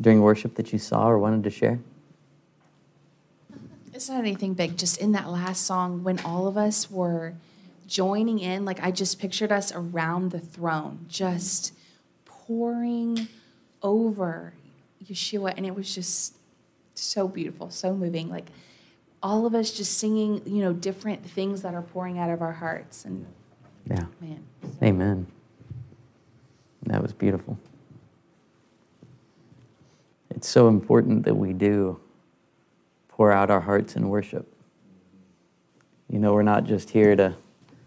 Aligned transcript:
during 0.00 0.20
worship 0.20 0.54
that 0.56 0.72
you 0.72 0.78
saw 0.78 1.08
or 1.08 1.18
wanted 1.18 1.42
to 1.44 1.50
share? 1.50 1.78
It's 3.92 4.08
not 4.08 4.20
anything 4.20 4.54
big, 4.54 4.76
just 4.76 4.98
in 4.98 5.12
that 5.12 5.28
last 5.28 5.66
song 5.66 6.04
when 6.04 6.20
all 6.20 6.46
of 6.46 6.56
us 6.56 6.90
were 6.90 7.34
joining 7.86 8.38
in, 8.38 8.64
like 8.64 8.80
I 8.82 8.90
just 8.90 9.18
pictured 9.18 9.50
us 9.50 9.72
around 9.74 10.30
the 10.30 10.38
throne, 10.38 11.06
just 11.08 11.72
pouring 12.24 13.26
over 13.82 14.52
Yeshua, 15.04 15.54
and 15.56 15.66
it 15.66 15.74
was 15.74 15.92
just 15.94 16.34
so 16.94 17.26
beautiful, 17.26 17.70
so 17.70 17.94
moving. 17.94 18.28
Like 18.28 18.46
all 19.22 19.46
of 19.46 19.54
us 19.54 19.72
just 19.72 19.98
singing, 19.98 20.42
you 20.46 20.62
know, 20.62 20.72
different 20.72 21.24
things 21.24 21.62
that 21.62 21.74
are 21.74 21.82
pouring 21.82 22.18
out 22.18 22.30
of 22.30 22.40
our 22.42 22.52
hearts. 22.52 23.04
And 23.04 23.26
Yeah. 23.90 24.04
man, 24.20 24.44
Amen. 24.82 25.26
That 26.84 27.02
was 27.02 27.12
beautiful. 27.12 27.58
It's 30.38 30.48
so 30.48 30.68
important 30.68 31.24
that 31.24 31.34
we 31.34 31.52
do 31.52 31.98
pour 33.08 33.32
out 33.32 33.50
our 33.50 33.62
hearts 33.62 33.96
in 33.96 34.08
worship. 34.08 34.46
You 36.08 36.20
know, 36.20 36.32
we're 36.32 36.44
not 36.44 36.62
just 36.62 36.90
here 36.90 37.16
to 37.16 37.34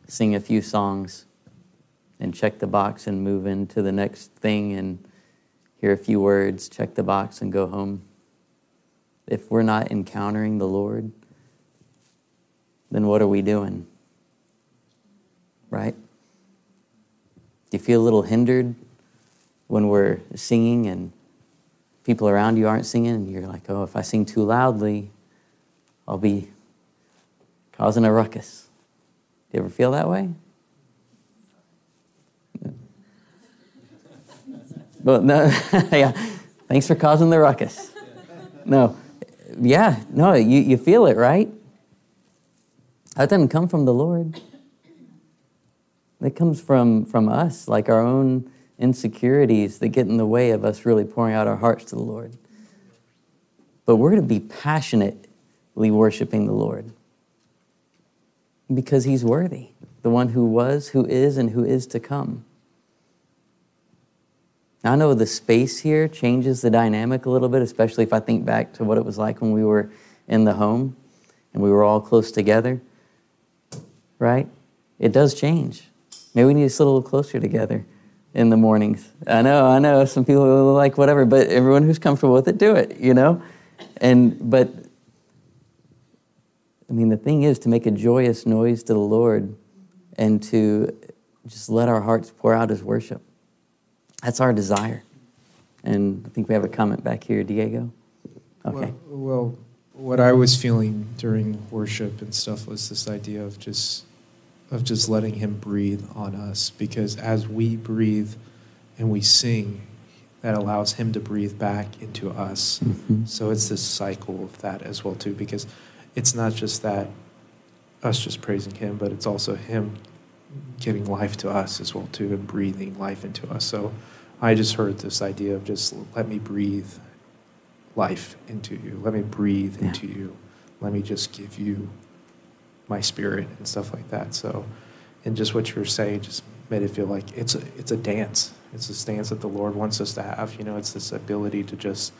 sing 0.06 0.36
a 0.36 0.40
few 0.42 0.62
songs 0.62 1.24
and 2.20 2.34
check 2.34 2.60
the 2.60 2.68
box 2.68 3.08
and 3.08 3.24
move 3.24 3.46
into 3.46 3.82
the 3.82 3.94
next 3.94 4.34
thing 4.34 4.74
and 4.74 5.02
hear 5.80 5.94
a 5.94 5.98
few 5.98 6.20
words, 6.20 6.68
check 6.68 6.94
the 6.96 7.04
box, 7.04 7.42
and 7.42 7.54
go 7.54 7.68
home. 7.68 8.02
If 9.28 9.50
we're 9.50 9.64
not 9.64 9.90
encountering 9.90 10.58
the 10.58 10.68
Lord, 10.68 11.10
then 12.92 13.08
what 13.08 13.22
are 13.22 13.28
we 13.28 13.42
doing? 13.42 13.88
Right? 15.70 15.96
Do 17.70 17.78
you 17.78 17.80
feel 17.80 18.02
a 18.02 18.04
little 18.04 18.24
hindered 18.24 18.76
when 19.68 19.88
we're 19.88 20.20
singing 20.36 20.88
and 20.88 21.14
people 22.04 22.28
around 22.28 22.58
you 22.58 22.68
aren't 22.68 22.86
singing 22.86 23.16
and 23.16 23.30
you're 23.30 23.48
like, 23.48 23.70
oh, 23.70 23.84
if 23.84 23.96
I 23.96 24.02
sing 24.02 24.26
too 24.26 24.44
loudly, 24.44 25.12
I'll 26.08 26.18
be 26.18 26.50
causing 27.72 28.06
a 28.06 28.12
ruckus. 28.12 28.68
Do 29.52 29.58
you 29.58 29.64
ever 29.64 29.70
feel 29.70 29.92
that 29.92 30.10
way? 30.10 30.30
Well, 35.04 35.20
no, 35.24 35.46
yeah. 35.92 36.12
Thanks 36.68 36.86
for 36.86 36.94
causing 36.94 37.32
the 37.32 37.40
ruckus. 37.40 37.92
No, 38.66 38.96
yeah, 39.60 40.00
no, 40.12 40.34
you, 40.34 40.60
you 40.60 40.78
feel 40.78 41.08
it, 41.08 41.18
right? 41.18 41.50
That 43.16 43.30
doesn't 43.30 43.50
come 43.50 43.68
from 43.68 43.86
the 43.86 43.94
Lord. 43.94 44.40
It 46.22 46.36
comes 46.36 46.62
from, 46.62 47.06
from 47.06 47.28
us, 47.28 47.68
like 47.68 47.90
our 47.90 48.00
own 48.00 48.52
insecurities 48.82 49.80
that 49.80 49.90
get 49.90 50.08
in 50.08 50.18
the 50.18 50.26
way 50.26 50.52
of 50.52 50.66
us 50.66 50.86
really 50.86 51.06
pouring 51.06 51.36
out 51.36 51.48
our 51.48 51.58
hearts 51.58 51.86
to 51.86 51.96
the 51.96 52.02
Lord. 52.02 52.36
But 53.86 53.98
we're 53.98 54.10
going 54.10 54.22
to 54.22 54.28
be 54.28 54.39
passionately 54.39 55.92
worshiping 55.92 56.48
the 56.48 56.54
Lord 56.54 56.92
because 58.73 59.04
He's 59.04 59.23
worthy, 59.23 59.70
the 60.02 60.10
one 60.10 60.30
who 60.30 60.45
was, 60.45 60.89
who 60.89 61.05
is, 61.05 61.38
and 61.38 61.52
who 61.52 61.64
is 61.64 61.86
to 61.88 62.00
come. 62.00 62.45
Now, 64.84 64.94
I 64.94 64.95
know 64.95 65.14
the 65.14 65.28
space 65.28 65.80
here 65.80 66.08
changes 66.08 66.61
the 66.61 66.72
dynamic 66.72 67.26
a 67.26 67.30
little 67.30 67.50
bit, 67.50 67.61
especially 67.61 68.04
if 68.04 68.14
I 68.14 68.20
think 68.20 68.45
back 68.45 68.73
to 68.73 68.84
what 68.84 68.98
it 68.98 69.05
was 69.05 69.17
like 69.17 69.42
when 69.42 69.52
we 69.52 69.64
were 69.64 69.92
in 70.28 70.44
the 70.44 70.54
home 70.54 70.95
and 71.54 71.61
we 71.61 71.70
were 71.70 71.84
all 71.84 72.02
close 72.02 72.32
together, 72.32 72.82
right? 74.17 74.48
It 74.98 75.11
does 75.11 75.36
change. 75.36 75.84
Maybe 76.34 76.48
we 76.48 76.54
need 76.55 76.64
to 76.64 76.70
sit 76.70 76.82
a 76.82 76.86
little 76.86 77.04
closer 77.04 77.39
together 77.39 77.86
in 78.33 78.49
the 78.49 78.58
mornings. 78.58 79.09
I 79.27 79.42
know, 79.42 79.67
I 79.67 79.80
know, 79.80 80.05
some 80.05 80.25
people 80.25 80.43
are 80.43 80.73
like 80.73 80.97
whatever, 80.97 81.25
but 81.25 81.47
everyone 81.47 81.83
who's 81.83 81.99
comfortable 81.99 82.33
with 82.33 82.47
it, 82.47 82.58
do 82.58 82.75
it, 82.75 82.97
you 82.97 83.14
know? 83.14 83.42
And, 83.97 84.49
but, 84.49 84.69
I 86.89 86.93
mean, 86.93 87.09
the 87.09 87.17
thing 87.17 87.43
is 87.43 87.59
to 87.59 87.69
make 87.69 87.86
a 87.86 87.92
joyous 87.92 88.45
noise 88.45 88.83
to 88.83 88.93
the 88.93 88.99
Lord 88.99 89.55
and 90.17 90.42
to 90.43 90.97
just 91.47 91.69
let 91.69 91.89
our 91.89 92.02
hearts 92.02 92.31
pour 92.37 92.53
out 92.53 92.69
His 92.69 92.83
worship. 92.83 93.21
That's 94.23 94.39
our 94.39 94.53
desire. 94.53 95.03
And 95.83 96.25
I 96.25 96.30
think 96.30 96.48
we 96.48 96.53
have 96.53 96.63
a 96.63 96.69
comment 96.69 97.03
back 97.03 97.23
here, 97.23 97.43
Diego. 97.43 97.92
Okay. 98.65 98.93
Well, 99.08 99.08
well, 99.08 99.58
what 99.93 100.19
I 100.19 100.31
was 100.31 100.55
feeling 100.55 101.08
during 101.17 101.59
worship 101.69 102.21
and 102.21 102.33
stuff 102.33 102.67
was 102.67 102.89
this 102.89 103.08
idea 103.08 103.43
of 103.43 103.59
just 103.59 104.05
of 104.71 104.83
just 104.83 105.09
letting 105.09 105.36
him 105.36 105.58
breathe 105.58 106.04
on 106.15 106.33
us 106.33 106.70
because 106.70 107.17
as 107.17 107.48
we 107.48 107.76
breathe 107.76 108.33
and 108.98 109.11
we 109.11 109.21
sing 109.21 109.82
that 110.42 110.55
allows 110.55 110.93
him 110.93 111.11
to 111.11 111.20
breathe 111.20 111.59
back 111.59 112.02
into 112.02 112.30
us. 112.32 112.80
Mhm. 112.80 113.27
So 113.27 113.52
it's 113.52 113.70
this 113.70 113.81
cycle 113.81 114.43
of 114.43 114.60
that 114.61 114.81
as 114.81 115.04
well 115.04 115.14
too 115.15 115.33
because 115.33 115.67
it's 116.15 116.33
not 116.33 116.54
just 116.55 116.81
that 116.83 117.10
us 118.02 118.20
just 118.20 118.42
praising 118.42 118.73
him 118.76 118.98
but 118.98 119.11
it's 119.11 119.26
also 119.27 119.55
him 119.55 119.95
giving 120.80 121.05
life 121.05 121.37
to 121.37 121.49
us 121.49 121.80
as 121.80 121.93
well 121.93 122.08
too 122.11 122.27
and 122.33 122.48
breathing 122.48 122.98
life 122.98 123.23
into 123.23 123.48
us. 123.52 123.64
So 123.65 123.92
I 124.42 124.55
just 124.55 124.73
heard 124.76 124.98
this 124.99 125.21
idea 125.21 125.55
of 125.55 125.64
just 125.65 125.93
let 126.15 126.27
me 126.27 126.39
breathe 126.39 126.89
life 127.95 128.36
into 128.48 128.75
you. 128.75 129.00
Let 129.04 129.13
me 129.13 129.21
breathe 129.21 129.77
Yeah. 129.80 129.88
into 129.89 130.07
you. 130.07 130.36
Let 130.80 130.94
me 130.94 131.01
just 131.01 131.31
give 131.33 131.60
you 131.60 131.89
my 132.92 133.02
spirit 133.02 133.48
and 133.57 133.68
stuff 133.68 133.92
like 133.94 134.07
that. 134.12 134.36
So, 134.36 134.63
and 135.25 135.36
just 135.36 135.56
what 135.56 135.69
you 135.69 135.78
were 135.78 135.86
saying 135.86 136.22
just 136.22 136.44
made 136.69 136.84
it 136.84 136.90
feel 136.90 137.07
like 137.07 137.36
it's 137.36 137.56
a 137.56 137.62
it's 137.78 137.92
a 137.92 137.98
dance. 137.98 138.54
It's 138.74 138.90
a 138.90 139.06
dance 139.06 139.30
that 139.30 139.42
the 139.42 139.48
Lord 139.48 139.74
wants 139.75 140.00
us 140.00 140.13
to 140.13 140.22
have. 140.22 140.54
You 140.56 140.63
know, 140.63 140.78
it's 140.78 140.94
this 140.94 141.12
ability 141.12 141.63
to 141.63 141.75
just 141.75 142.13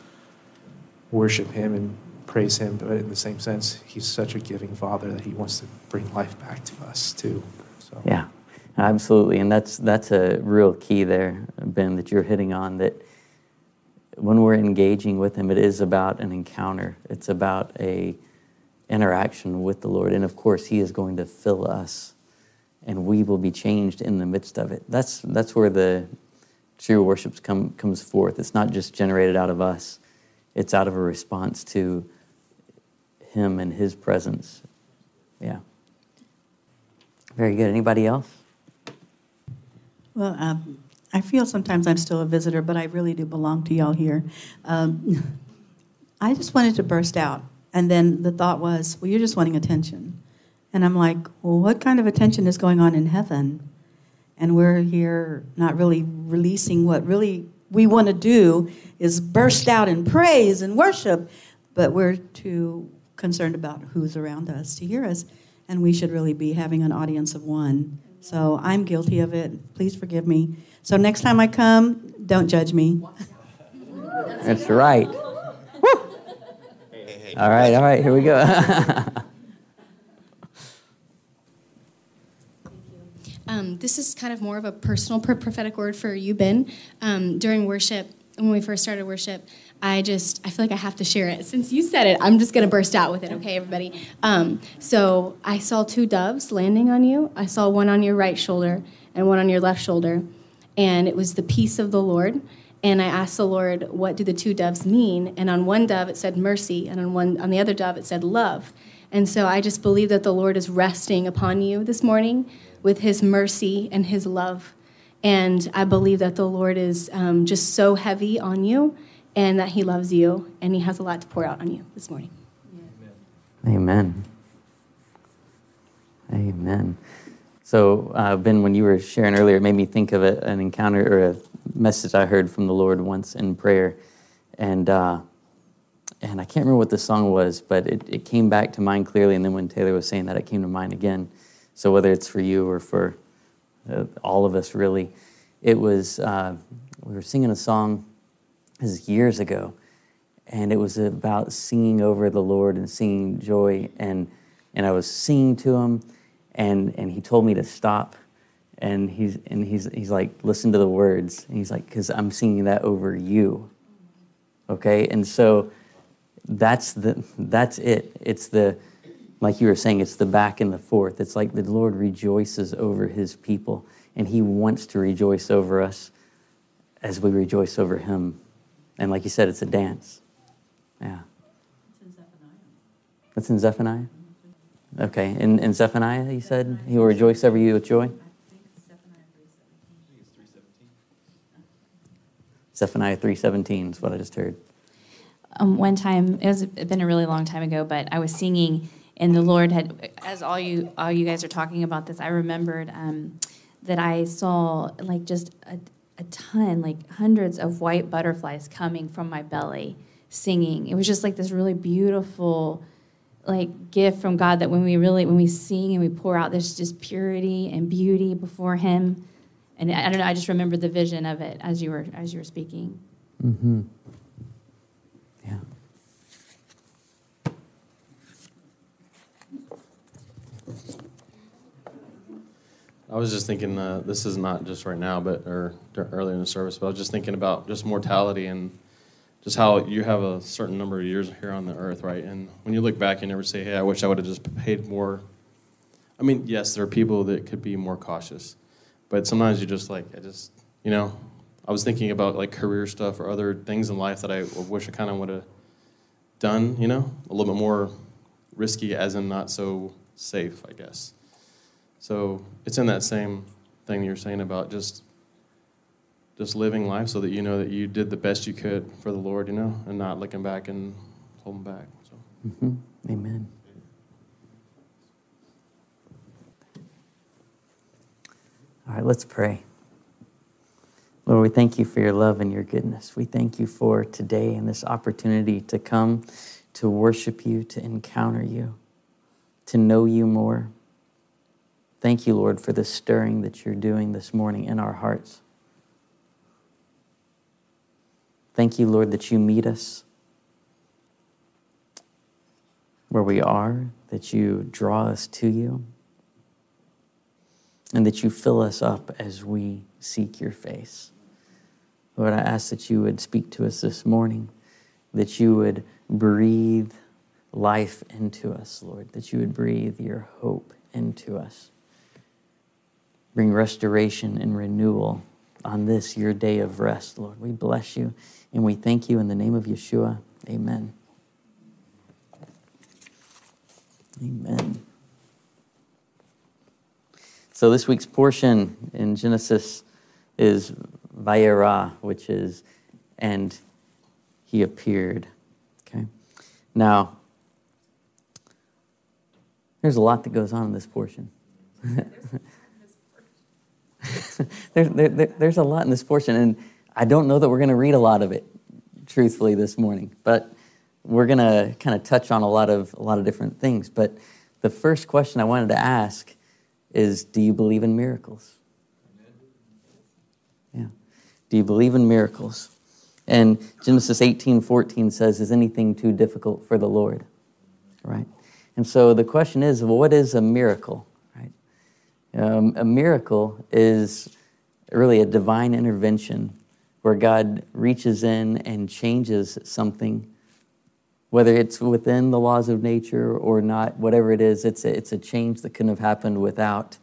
worship 1.12 1.50
Him 1.52 1.74
and 1.74 1.96
praise 2.26 2.58
Him, 2.58 2.76
but 2.78 2.90
in 2.92 3.08
the 3.08 3.16
same 3.16 3.38
sense, 3.38 3.80
He's 3.86 4.06
such 4.06 4.34
a 4.34 4.40
giving 4.40 4.74
Father 4.74 5.12
that 5.12 5.20
He 5.20 5.30
wants 5.30 5.60
to 5.60 5.66
bring 5.88 6.12
life 6.14 6.38
back 6.40 6.64
to 6.64 6.84
us 6.86 7.12
too. 7.12 7.42
So 7.78 8.02
Yeah, 8.04 8.26
absolutely. 8.78 9.38
And 9.38 9.52
that's, 9.52 9.76
that's 9.78 10.10
a 10.10 10.38
real 10.40 10.74
key 10.74 11.04
there, 11.04 11.46
Ben, 11.64 11.96
that 11.96 12.10
you're 12.10 12.22
hitting 12.22 12.52
on 12.52 12.78
that 12.78 12.94
when 14.16 14.42
we're 14.42 14.54
engaging 14.54 15.18
with 15.18 15.36
Him, 15.36 15.50
it 15.50 15.58
is 15.58 15.80
about 15.80 16.20
an 16.20 16.32
encounter, 16.32 16.96
it's 17.08 17.28
about 17.28 17.72
a 17.80 18.14
interaction 18.92 19.64
with 19.64 19.80
the 19.80 19.88
Lord. 19.88 20.12
And 20.12 20.24
of 20.24 20.36
course, 20.36 20.66
He 20.66 20.78
is 20.78 20.92
going 20.92 21.16
to 21.16 21.26
fill 21.26 21.68
us 21.68 22.14
and 22.86 23.06
we 23.06 23.22
will 23.22 23.38
be 23.38 23.50
changed 23.50 24.00
in 24.00 24.18
the 24.18 24.26
midst 24.26 24.58
of 24.58 24.72
it. 24.72 24.82
That's, 24.88 25.20
that's 25.20 25.54
where 25.54 25.70
the 25.70 26.08
true 26.78 27.02
worship 27.02 27.42
come, 27.42 27.70
comes 27.70 28.02
forth. 28.02 28.38
It's 28.38 28.54
not 28.54 28.70
just 28.72 28.94
generated 28.94 29.36
out 29.36 29.50
of 29.50 29.60
us, 29.60 29.98
it's 30.54 30.74
out 30.74 30.88
of 30.88 30.94
a 30.94 31.00
response 31.00 31.64
to 31.64 32.08
Him 33.30 33.58
and 33.58 33.72
His 33.72 33.94
presence. 33.94 34.62
Yeah. 35.40 35.60
Very 37.36 37.54
good. 37.54 37.68
Anybody 37.68 38.06
else? 38.06 38.28
Well, 40.14 40.36
um, 40.38 40.82
I 41.14 41.20
feel 41.20 41.46
sometimes 41.46 41.86
I'm 41.86 41.96
still 41.96 42.20
a 42.20 42.26
visitor, 42.26 42.60
but 42.60 42.76
I 42.76 42.84
really 42.84 43.14
do 43.14 43.24
belong 43.24 43.64
to 43.64 43.74
y'all 43.74 43.92
here. 43.92 44.24
Um, 44.64 45.38
I 46.20 46.34
just 46.34 46.54
wanted 46.54 46.76
to 46.76 46.82
burst 46.82 47.16
out. 47.16 47.42
And 47.72 47.90
then 47.90 48.22
the 48.22 48.32
thought 48.32 48.60
was, 48.60 48.98
well, 49.00 49.10
you're 49.10 49.18
just 49.18 49.36
wanting 49.36 49.56
attention. 49.56 50.22
And 50.72 50.84
I'm 50.84 50.96
like, 50.96 51.18
well, 51.42 51.58
what 51.58 51.80
kind 51.80 52.00
of 52.00 52.06
attention 52.06 52.46
is 52.46 52.58
going 52.58 52.80
on 52.80 52.94
in 52.94 53.06
heaven? 53.06 53.68
And 54.36 54.56
we're 54.56 54.80
here 54.80 55.44
not 55.56 55.76
really 55.76 56.02
releasing 56.02 56.84
what 56.84 57.06
really 57.06 57.48
we 57.70 57.86
want 57.86 58.06
to 58.08 58.12
do 58.12 58.70
is 58.98 59.20
burst 59.20 59.68
out 59.68 59.88
in 59.88 60.04
praise 60.04 60.62
and 60.62 60.76
worship, 60.76 61.30
but 61.74 61.92
we're 61.92 62.16
too 62.16 62.90
concerned 63.16 63.54
about 63.54 63.82
who's 63.92 64.16
around 64.16 64.50
us 64.50 64.74
to 64.76 64.86
hear 64.86 65.04
us. 65.04 65.24
And 65.68 65.82
we 65.82 65.92
should 65.92 66.10
really 66.10 66.34
be 66.34 66.52
having 66.52 66.82
an 66.82 66.92
audience 66.92 67.34
of 67.34 67.44
one. 67.44 67.98
So 68.20 68.58
I'm 68.62 68.84
guilty 68.84 69.20
of 69.20 69.32
it. 69.32 69.74
Please 69.74 69.96
forgive 69.96 70.26
me. 70.26 70.56
So 70.82 70.96
next 70.96 71.22
time 71.22 71.40
I 71.40 71.46
come, 71.46 72.14
don't 72.26 72.48
judge 72.48 72.72
me. 72.72 73.02
That's 74.42 74.68
right. 74.68 75.08
All 77.36 77.48
right, 77.48 77.74
all 77.74 77.82
right, 77.82 78.02
here 78.02 78.12
we 78.12 78.22
go. 78.22 78.44
Um, 83.44 83.76
this 83.78 83.98
is 83.98 84.14
kind 84.14 84.32
of 84.32 84.40
more 84.40 84.56
of 84.56 84.64
a 84.64 84.72
personal 84.72 85.20
pro- 85.20 85.36
prophetic 85.36 85.76
word 85.76 85.94
for 85.94 86.14
you, 86.14 86.32
Ben. 86.32 86.70
Um, 87.02 87.38
during 87.38 87.66
worship, 87.66 88.08
when 88.36 88.50
we 88.50 88.62
first 88.62 88.82
started 88.82 89.04
worship, 89.04 89.46
I 89.82 90.00
just 90.00 90.40
I 90.46 90.50
feel 90.50 90.64
like 90.64 90.72
I 90.72 90.76
have 90.76 90.96
to 90.96 91.04
share 91.04 91.28
it. 91.28 91.44
Since 91.44 91.70
you 91.70 91.82
said 91.82 92.06
it, 92.06 92.16
I'm 92.20 92.38
just 92.38 92.54
gonna 92.54 92.68
burst 92.68 92.94
out 92.94 93.10
with 93.10 93.24
it. 93.24 93.32
Okay, 93.32 93.56
everybody. 93.56 94.06
Um, 94.22 94.60
so 94.78 95.36
I 95.44 95.58
saw 95.58 95.82
two 95.82 96.06
doves 96.06 96.50
landing 96.50 96.88
on 96.88 97.04
you. 97.04 97.30
I 97.36 97.44
saw 97.46 97.68
one 97.68 97.88
on 97.90 98.02
your 98.02 98.14
right 98.14 98.38
shoulder 98.38 98.82
and 99.14 99.26
one 99.26 99.38
on 99.38 99.48
your 99.50 99.60
left 99.60 99.82
shoulder, 99.82 100.22
and 100.78 101.06
it 101.06 101.16
was 101.16 101.34
the 101.34 101.42
peace 101.42 101.78
of 101.78 101.90
the 101.90 102.00
Lord. 102.00 102.40
And 102.82 103.00
I 103.00 103.06
asked 103.06 103.36
the 103.36 103.46
Lord, 103.46 103.88
"What 103.90 104.16
do 104.16 104.24
the 104.24 104.32
two 104.32 104.54
doves 104.54 104.84
mean?" 104.84 105.34
And 105.36 105.48
on 105.48 105.66
one 105.66 105.86
dove 105.86 106.08
it 106.08 106.16
said 106.16 106.36
mercy, 106.36 106.88
and 106.88 106.98
on 106.98 107.14
one 107.14 107.40
on 107.40 107.50
the 107.50 107.58
other 107.58 107.74
dove 107.74 107.96
it 107.96 108.04
said 108.04 108.24
love. 108.24 108.72
And 109.12 109.28
so 109.28 109.46
I 109.46 109.60
just 109.60 109.82
believe 109.82 110.08
that 110.08 110.22
the 110.22 110.32
Lord 110.32 110.56
is 110.56 110.70
resting 110.70 111.26
upon 111.26 111.60
you 111.60 111.84
this 111.84 112.02
morning 112.02 112.50
with 112.82 113.00
His 113.00 113.22
mercy 113.22 113.88
and 113.92 114.06
His 114.06 114.26
love. 114.26 114.74
And 115.22 115.70
I 115.74 115.84
believe 115.84 116.18
that 116.18 116.34
the 116.36 116.48
Lord 116.48 116.76
is 116.76 117.10
um, 117.12 117.46
just 117.46 117.74
so 117.74 117.94
heavy 117.94 118.40
on 118.40 118.64
you 118.64 118.96
and 119.36 119.58
that 119.58 119.70
He 119.70 119.82
loves 119.82 120.12
you 120.12 120.50
and 120.60 120.74
He 120.74 120.80
has 120.80 120.98
a 120.98 121.02
lot 121.02 121.20
to 121.20 121.26
pour 121.26 121.44
out 121.44 121.60
on 121.60 121.70
you 121.70 121.84
this 121.94 122.10
morning. 122.10 122.30
Amen. 123.66 124.24
Amen. 126.32 126.96
So, 127.72 128.12
uh, 128.14 128.36
Ben, 128.36 128.62
when 128.62 128.74
you 128.74 128.84
were 128.84 128.98
sharing 128.98 129.34
earlier, 129.34 129.56
it 129.56 129.62
made 129.62 129.74
me 129.74 129.86
think 129.86 130.12
of 130.12 130.22
a, 130.22 130.36
an 130.40 130.60
encounter 130.60 131.10
or 131.10 131.30
a 131.30 131.36
message 131.74 132.14
I 132.14 132.26
heard 132.26 132.50
from 132.50 132.66
the 132.66 132.74
Lord 132.74 133.00
once 133.00 133.34
in 133.34 133.56
prayer. 133.56 133.96
And, 134.58 134.90
uh, 134.90 135.22
and 136.20 136.38
I 136.38 136.44
can't 136.44 136.66
remember 136.66 136.76
what 136.76 136.90
the 136.90 136.98
song 136.98 137.30
was, 137.30 137.62
but 137.62 137.86
it, 137.86 138.04
it 138.06 138.26
came 138.26 138.50
back 138.50 138.74
to 138.74 138.82
mind 138.82 139.06
clearly. 139.06 139.36
And 139.36 139.42
then 139.42 139.54
when 139.54 139.70
Taylor 139.70 139.94
was 139.94 140.06
saying 140.06 140.26
that, 140.26 140.36
it 140.36 140.44
came 140.44 140.60
to 140.60 140.68
mind 140.68 140.92
again. 140.92 141.30
So, 141.72 141.90
whether 141.90 142.12
it's 142.12 142.28
for 142.28 142.40
you 142.40 142.68
or 142.68 142.78
for 142.78 143.16
uh, 143.90 144.04
all 144.22 144.44
of 144.44 144.54
us 144.54 144.74
really. 144.74 145.10
It 145.62 145.80
was, 145.80 146.18
uh, 146.18 146.56
we 147.00 147.14
were 147.14 147.22
singing 147.22 147.50
a 147.50 147.56
song, 147.56 148.04
this 148.80 148.90
is 148.90 149.08
years 149.08 149.40
ago, 149.40 149.72
and 150.46 150.74
it 150.74 150.76
was 150.76 150.98
about 150.98 151.54
singing 151.54 152.02
over 152.02 152.28
the 152.28 152.42
Lord 152.42 152.76
and 152.76 152.90
singing 152.90 153.40
joy. 153.40 153.88
And, 153.96 154.30
and 154.74 154.84
I 154.84 154.90
was 154.90 155.10
singing 155.10 155.56
to 155.56 155.76
him, 155.76 156.02
and, 156.54 156.94
and 156.96 157.10
he 157.10 157.20
told 157.20 157.44
me 157.44 157.54
to 157.54 157.64
stop. 157.64 158.16
And 158.78 159.08
he's, 159.08 159.38
and 159.46 159.64
he's, 159.64 159.88
he's 159.92 160.10
like, 160.10 160.30
listen 160.42 160.72
to 160.72 160.78
the 160.78 160.88
words. 160.88 161.46
And 161.48 161.56
he's 161.56 161.70
like, 161.70 161.86
because 161.86 162.10
I'm 162.10 162.30
singing 162.30 162.64
that 162.64 162.82
over 162.82 163.14
you. 163.14 163.70
Okay? 164.68 165.06
And 165.06 165.26
so 165.26 165.70
that's, 166.48 166.92
the, 166.92 167.22
that's 167.38 167.78
it. 167.78 168.16
It's 168.20 168.48
the, 168.48 168.76
like 169.40 169.60
you 169.60 169.68
were 169.68 169.76
saying, 169.76 170.00
it's 170.00 170.16
the 170.16 170.26
back 170.26 170.60
and 170.60 170.72
the 170.72 170.78
forth. 170.78 171.20
It's 171.20 171.36
like 171.36 171.52
the 171.52 171.62
Lord 171.62 171.96
rejoices 171.96 172.74
over 172.74 173.08
his 173.08 173.34
people, 173.36 173.84
and 174.14 174.28
he 174.28 174.40
wants 174.40 174.86
to 174.86 175.00
rejoice 175.00 175.50
over 175.50 175.82
us 175.82 176.12
as 177.02 177.20
we 177.20 177.30
rejoice 177.30 177.78
over 177.78 177.98
him. 177.98 178.40
And 178.98 179.10
like 179.10 179.24
you 179.24 179.30
said, 179.30 179.48
it's 179.48 179.62
a 179.62 179.66
dance. 179.66 180.20
Yeah. 181.00 181.18
that's 182.00 182.02
in 182.04 182.12
Zephaniah. 182.12 182.50
That's 183.34 183.50
in 183.50 183.58
Zephaniah? 183.58 184.21
Okay. 185.00 185.36
In, 185.38 185.58
in 185.58 185.72
Zephaniah, 185.72 186.30
he 186.30 186.40
said, 186.40 186.78
he 186.86 186.98
will 186.98 187.06
rejoice 187.06 187.44
over 187.44 187.56
you 187.56 187.74
with 187.74 187.84
joy? 187.84 188.10
Zephaniah 192.74 193.16
3.17 193.16 193.92
is 193.92 194.02
what 194.02 194.12
I 194.12 194.18
just 194.18 194.34
heard. 194.34 194.56
Um, 195.60 195.76
one 195.76 195.94
time, 195.94 196.38
it 196.40 196.46
was 196.46 196.62
it 196.62 196.88
been 196.88 197.00
a 197.00 197.06
really 197.06 197.26
long 197.26 197.44
time 197.44 197.62
ago, 197.62 197.84
but 197.84 198.08
I 198.10 198.18
was 198.18 198.34
singing 198.34 198.88
and 199.16 199.34
the 199.34 199.42
Lord 199.42 199.70
had, 199.70 200.10
as 200.24 200.42
all 200.42 200.58
you 200.58 200.92
all 200.96 201.12
you 201.12 201.24
guys 201.24 201.44
are 201.44 201.48
talking 201.48 201.84
about 201.84 202.06
this, 202.06 202.20
I 202.20 202.28
remembered 202.28 202.90
um, 202.90 203.38
that 203.82 203.98
I 203.98 204.24
saw 204.24 204.90
like 204.98 205.24
just 205.24 205.54
a, 205.64 205.78
a 206.18 206.24
ton, 206.24 206.80
like 206.80 207.08
hundreds 207.08 207.58
of 207.58 207.80
white 207.80 208.10
butterflies 208.10 208.68
coming 208.68 209.08
from 209.08 209.28
my 209.28 209.42
belly, 209.42 209.96
singing. 210.28 210.88
It 210.88 210.94
was 210.94 211.06
just 211.06 211.22
like 211.22 211.36
this 211.36 211.50
really 211.50 211.74
beautiful, 211.74 212.82
like 213.46 213.90
gift 213.90 214.20
from 214.20 214.36
God 214.36 214.60
that 214.60 214.70
when 214.70 214.84
we 214.84 214.96
really 214.96 215.26
when 215.26 215.36
we 215.36 215.46
sing 215.46 215.92
and 215.94 216.00
we 216.00 216.08
pour 216.08 216.36
out, 216.36 216.50
there's 216.50 216.76
just 216.76 217.00
purity 217.00 217.70
and 217.72 217.88
beauty 217.88 218.34
before 218.34 218.76
Him. 218.76 219.26
And 219.78 219.90
I 219.92 220.08
don't 220.08 220.18
know, 220.18 220.24
I 220.24 220.34
just 220.34 220.48
remember 220.48 220.76
the 220.76 220.88
vision 220.88 221.26
of 221.26 221.40
it 221.40 221.58
as 221.60 221.82
you 221.82 221.90
were 221.90 222.06
as 222.14 222.32
you 222.32 222.40
were 222.40 222.44
speaking. 222.44 223.00
Mm-hmm. 223.44 223.82
Yeah. 225.46 225.58
I 233.10 233.16
was 233.16 233.30
just 233.30 233.46
thinking, 233.46 233.78
uh, 233.78 234.00
this 234.06 234.24
is 234.24 234.38
not 234.38 234.64
just 234.64 234.86
right 234.86 234.96
now, 234.96 235.20
but 235.20 235.46
or 235.46 235.74
earlier 235.96 236.32
in 236.32 236.40
the 236.40 236.46
service, 236.46 236.78
but 236.78 236.86
I 236.86 236.90
was 236.90 236.98
just 236.98 237.10
thinking 237.10 237.34
about 237.34 237.66
just 237.66 237.84
mortality 237.84 238.46
and 238.46 238.70
just 239.42 239.56
how 239.56 239.84
you 239.86 240.04
have 240.04 240.22
a 240.22 240.40
certain 240.40 240.78
number 240.78 241.00
of 241.00 241.06
years 241.06 241.30
here 241.40 241.50
on 241.52 241.66
the 241.66 241.74
earth, 241.74 242.02
right? 242.02 242.24
And 242.24 242.48
when 242.62 242.74
you 242.74 242.80
look 242.80 242.98
back, 242.98 243.22
you 243.22 243.26
never 243.26 243.42
say, 243.42 243.64
"Hey, 243.64 243.76
I 243.76 243.82
wish 243.82 244.02
I 244.02 244.06
would 244.06 244.18
have 244.18 244.26
just 244.26 244.54
paid 244.56 244.88
more." 244.88 245.22
I 246.18 246.22
mean, 246.22 246.44
yes, 246.46 246.74
there 246.74 246.84
are 246.84 246.88
people 246.88 247.24
that 247.24 247.46
could 247.46 247.62
be 247.62 247.76
more 247.76 247.96
cautious, 247.96 248.56
but 249.08 249.26
sometimes 249.26 249.60
you 249.60 249.66
just 249.66 249.90
like, 249.90 250.06
I 250.16 250.20
just, 250.20 250.52
you 250.84 250.90
know, 250.90 251.16
I 251.66 251.72
was 251.72 251.82
thinking 251.82 252.10
about 252.10 252.36
like 252.36 252.52
career 252.52 252.86
stuff 252.86 253.18
or 253.20 253.28
other 253.28 253.54
things 253.54 253.90
in 253.90 253.98
life 253.98 254.20
that 254.20 254.30
I 254.30 254.44
wish 254.68 254.88
I 254.88 254.92
kind 254.92 255.10
of 255.10 255.16
would 255.16 255.28
have 255.28 255.44
done, 256.38 256.76
you 256.80 256.88
know, 256.88 257.10
a 257.30 257.34
little 257.34 257.52
bit 257.52 257.58
more 257.58 257.90
risky, 258.54 258.94
as 258.94 259.14
in 259.14 259.28
not 259.28 259.50
so 259.50 259.92
safe, 260.14 260.64
I 260.68 260.72
guess. 260.72 261.14
So 261.98 262.44
it's 262.66 262.78
in 262.78 262.86
that 262.86 263.02
same 263.02 263.44
thing 263.86 264.02
you're 264.04 264.16
saying 264.16 264.40
about 264.40 264.70
just 264.70 265.02
just 266.38 266.54
living 266.54 266.88
life 266.88 267.08
so 267.08 267.20
that 267.20 267.30
you 267.30 267.42
know 267.42 267.58
that 267.58 267.70
you 267.70 267.86
did 267.86 268.10
the 268.10 268.16
best 268.16 268.46
you 268.46 268.52
could 268.52 268.90
for 269.02 269.12
the 269.12 269.18
Lord, 269.18 269.48
you 269.48 269.54
know, 269.54 269.80
and 269.86 269.98
not 269.98 270.18
looking 270.18 270.42
back 270.42 270.68
and 270.68 270.94
holding 271.44 271.62
back. 271.62 271.86
So. 272.08 272.16
Mm-hmm. 272.48 273.12
Amen. 273.12 273.48
All 278.88 278.94
right, 278.94 279.04
let's 279.04 279.24
pray. 279.24 279.62
Lord, 281.24 281.42
we 281.42 281.48
thank 281.48 281.78
you 281.78 281.84
for 281.84 282.00
your 282.00 282.12
love 282.12 282.40
and 282.40 282.52
your 282.52 282.64
goodness. 282.64 283.14
We 283.14 283.24
thank 283.24 283.60
you 283.60 283.66
for 283.66 284.04
today 284.04 284.54
and 284.54 284.68
this 284.68 284.84
opportunity 284.84 285.60
to 285.62 285.78
come 285.78 286.24
to 286.74 286.90
worship 286.90 287.46
you, 287.46 287.62
to 287.64 287.80
encounter 287.82 288.42
you, 288.42 288.74
to 289.66 289.78
know 289.78 290.04
you 290.04 290.26
more. 290.26 290.68
Thank 292.00 292.26
you, 292.26 292.34
Lord, 292.34 292.60
for 292.60 292.72
the 292.72 292.84
stirring 292.84 293.42
that 293.42 293.64
you're 293.64 293.76
doing 293.76 294.12
this 294.12 294.34
morning 294.34 294.64
in 294.64 294.80
our 294.80 294.94
hearts. 294.94 295.42
Thank 298.54 298.78
you, 298.78 298.86
Lord, 298.86 299.10
that 299.10 299.30
you 299.30 299.38
meet 299.38 299.66
us 299.66 300.04
where 303.08 303.22
we 303.22 303.40
are, 303.40 303.86
that 304.08 304.32
you 304.32 304.66
draw 304.70 305.04
us 305.06 305.26
to 305.26 305.48
you, 305.48 305.84
and 307.94 308.06
that 308.06 308.22
you 308.22 308.30
fill 308.30 308.62
us 308.62 308.82
up 308.82 309.10
as 309.18 309.44
we 309.44 309.84
seek 310.00 310.40
your 310.40 310.52
face. 310.52 311.12
Lord, 312.16 312.32
I 312.32 312.38
ask 312.38 312.70
that 312.70 312.90
you 312.90 313.02
would 313.02 313.20
speak 313.20 313.50
to 313.52 313.66
us 313.66 313.80
this 313.80 314.04
morning, 314.04 314.50
that 315.14 315.40
you 315.40 315.56
would 315.56 315.84
breathe 316.08 316.92
life 317.52 318.02
into 318.10 318.52
us, 318.52 318.82
Lord, 318.82 319.12
that 319.12 319.32
you 319.32 319.38
would 319.38 319.54
breathe 319.54 320.00
your 320.00 320.28
hope 320.40 320.72
into 320.92 321.36
us 321.36 321.70
bring 323.34 323.52
restoration 323.52 324.40
and 324.40 324.56
renewal 324.56 325.22
on 325.64 325.86
this, 325.86 326.16
your 326.16 326.32
day 326.32 326.58
of 326.58 326.80
rest, 326.80 327.18
Lord. 327.18 327.40
We 327.40 327.50
bless 327.50 327.96
you 327.96 328.14
and 328.52 328.64
we 328.64 328.74
thank 328.74 329.08
you 329.08 329.18
in 329.18 329.28
the 329.28 329.34
name 329.34 329.54
of 329.54 329.64
Yeshua. 329.64 330.18
Amen. 330.48 330.92
Amen. 334.22 334.84
So 337.52 337.70
this 337.70 337.86
week's 337.86 338.06
portion 338.06 338.90
in 338.92 339.16
Genesis 339.16 339.84
is 340.36 340.72
Vayeira, 341.16 341.92
which 342.00 342.28
is, 342.28 342.64
and 343.18 343.56
he 344.44 344.62
appeared. 344.62 345.26
Okay. 345.86 346.06
Now, 346.74 347.16
there's 349.80 349.96
a 349.96 350.00
lot 350.00 350.24
that 350.24 350.32
goes 350.32 350.52
on 350.52 350.66
in 350.66 350.72
this 350.72 350.86
portion. 350.86 351.30
there, 354.74 354.88
there, 354.88 355.26
there's 355.26 355.58
a 355.58 355.62
lot 355.62 355.84
in 355.84 355.90
this 355.90 356.02
portion, 356.02 356.36
and 356.36 356.56
I 356.94 357.04
don't 357.04 357.28
know 357.28 357.38
that 357.38 357.48
we're 357.48 357.58
going 357.58 357.68
to 357.68 357.76
read 357.76 357.94
a 357.94 357.98
lot 357.98 358.22
of 358.22 358.32
it, 358.32 358.44
truthfully, 359.06 359.54
this 359.54 359.78
morning. 359.78 360.14
But 360.24 360.52
we're 361.04 361.26
going 361.26 361.38
to 361.38 361.74
kind 361.80 361.96
of 361.96 362.02
touch 362.02 362.30
on 362.30 362.42
a 362.42 362.48
lot 362.48 362.70
of 362.70 362.94
a 362.94 363.02
lot 363.02 363.18
of 363.18 363.24
different 363.24 363.58
things. 363.58 363.88
But 363.88 364.16
the 364.60 364.70
first 364.70 365.08
question 365.08 365.40
I 365.40 365.44
wanted 365.44 365.68
to 365.70 365.78
ask 365.78 366.34
is, 366.92 367.24
do 367.24 367.40
you 367.40 367.52
believe 367.52 367.82
in 367.82 367.96
miracles? 367.96 368.58
Yeah. 370.72 370.86
Do 371.48 371.56
you 371.56 371.64
believe 371.64 371.94
in 371.94 372.06
miracles? 372.06 372.70
And 373.26 373.58
Genesis 373.84 374.20
18:14 374.20 375.10
says, 375.10 375.40
"Is 375.40 375.52
anything 375.52 375.94
too 375.94 376.12
difficult 376.12 376.64
for 376.64 376.76
the 376.76 376.88
Lord?" 376.88 377.24
Right. 378.04 378.26
And 378.76 378.86
so 378.86 379.14
the 379.14 379.24
question 379.24 379.62
is, 379.62 379.82
well, 379.84 379.98
what 379.98 380.12
is 380.12 380.34
a 380.34 380.40
miracle? 380.40 381.06
Um, 382.34 382.72
a 382.76 382.84
miracle 382.84 383.64
is 383.70 384.34
really 384.90 385.20
a 385.20 385.26
divine 385.26 385.74
intervention 385.74 386.52
where 387.02 387.14
God 387.14 387.64
reaches 387.72 388.24
in 388.24 388.58
and 388.58 388.88
changes 388.88 389.58
something, 389.64 390.32
whether 391.30 391.54
it's 391.54 391.80
within 391.80 392.30
the 392.30 392.38
laws 392.38 392.68
of 392.68 392.82
nature 392.82 393.36
or 393.36 393.60
not, 393.60 393.96
whatever 393.98 394.32
it 394.32 394.40
is, 394.40 394.64
it's 394.64 394.84
a, 394.84 394.96
it's 394.96 395.12
a 395.12 395.18
change 395.18 395.62
that 395.62 395.70
couldn't 395.70 395.90
have 395.90 395.98
happened 395.98 396.40
without 396.40 396.96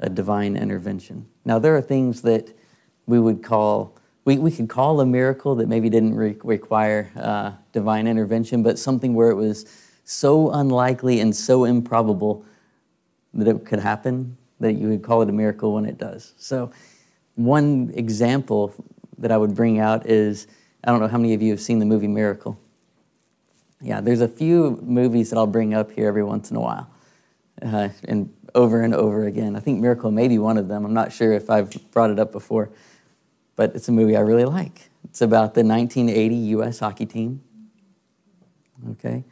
a 0.00 0.08
divine 0.08 0.56
intervention. 0.56 1.26
Now, 1.44 1.58
there 1.58 1.76
are 1.76 1.82
things 1.82 2.22
that 2.22 2.52
we 3.06 3.20
would 3.20 3.42
call, 3.42 3.94
we, 4.24 4.38
we 4.38 4.50
could 4.50 4.68
call 4.68 5.00
a 5.00 5.06
miracle 5.06 5.54
that 5.56 5.68
maybe 5.68 5.88
didn't 5.90 6.14
re- 6.14 6.36
require 6.42 7.10
uh, 7.16 7.52
divine 7.72 8.06
intervention, 8.06 8.62
but 8.62 8.78
something 8.78 9.14
where 9.14 9.30
it 9.30 9.36
was 9.36 9.66
so 10.04 10.50
unlikely 10.50 11.20
and 11.20 11.34
so 11.34 11.64
improbable 11.64 12.44
that 13.34 13.48
it 13.48 13.64
could 13.66 13.80
happen 13.80 14.36
that 14.60 14.74
you 14.74 14.88
would 14.88 15.02
call 15.02 15.22
it 15.22 15.28
a 15.28 15.32
miracle 15.32 15.74
when 15.74 15.84
it 15.84 15.98
does. 15.98 16.34
So, 16.38 16.70
one 17.34 17.92
example 17.94 18.72
that 19.18 19.30
I 19.30 19.36
would 19.36 19.54
bring 19.54 19.78
out 19.78 20.06
is 20.06 20.46
I 20.86 20.90
don't 20.90 21.00
know 21.00 21.08
how 21.08 21.18
many 21.18 21.34
of 21.34 21.42
you 21.42 21.50
have 21.50 21.60
seen 21.60 21.80
the 21.80 21.84
movie 21.84 22.06
Miracle. 22.06 22.58
Yeah, 23.80 24.00
there's 24.00 24.20
a 24.20 24.28
few 24.28 24.78
movies 24.82 25.30
that 25.30 25.36
I'll 25.36 25.46
bring 25.46 25.74
up 25.74 25.90
here 25.90 26.06
every 26.06 26.22
once 26.22 26.50
in 26.50 26.56
a 26.56 26.60
while, 26.60 26.88
uh, 27.60 27.88
and 28.04 28.32
over 28.54 28.82
and 28.82 28.94
over 28.94 29.26
again. 29.26 29.56
I 29.56 29.60
think 29.60 29.80
Miracle 29.80 30.10
may 30.10 30.28
be 30.28 30.38
one 30.38 30.56
of 30.56 30.68
them. 30.68 30.84
I'm 30.84 30.94
not 30.94 31.12
sure 31.12 31.32
if 31.32 31.50
I've 31.50 31.70
brought 31.90 32.10
it 32.10 32.18
up 32.20 32.30
before, 32.30 32.70
but 33.56 33.74
it's 33.74 33.88
a 33.88 33.92
movie 33.92 34.16
I 34.16 34.20
really 34.20 34.44
like. 34.44 34.90
It's 35.04 35.20
about 35.20 35.54
the 35.54 35.64
1980 35.64 36.34
U.S. 36.34 36.78
hockey 36.78 37.04
team. 37.04 37.42
Okay, 38.92 39.24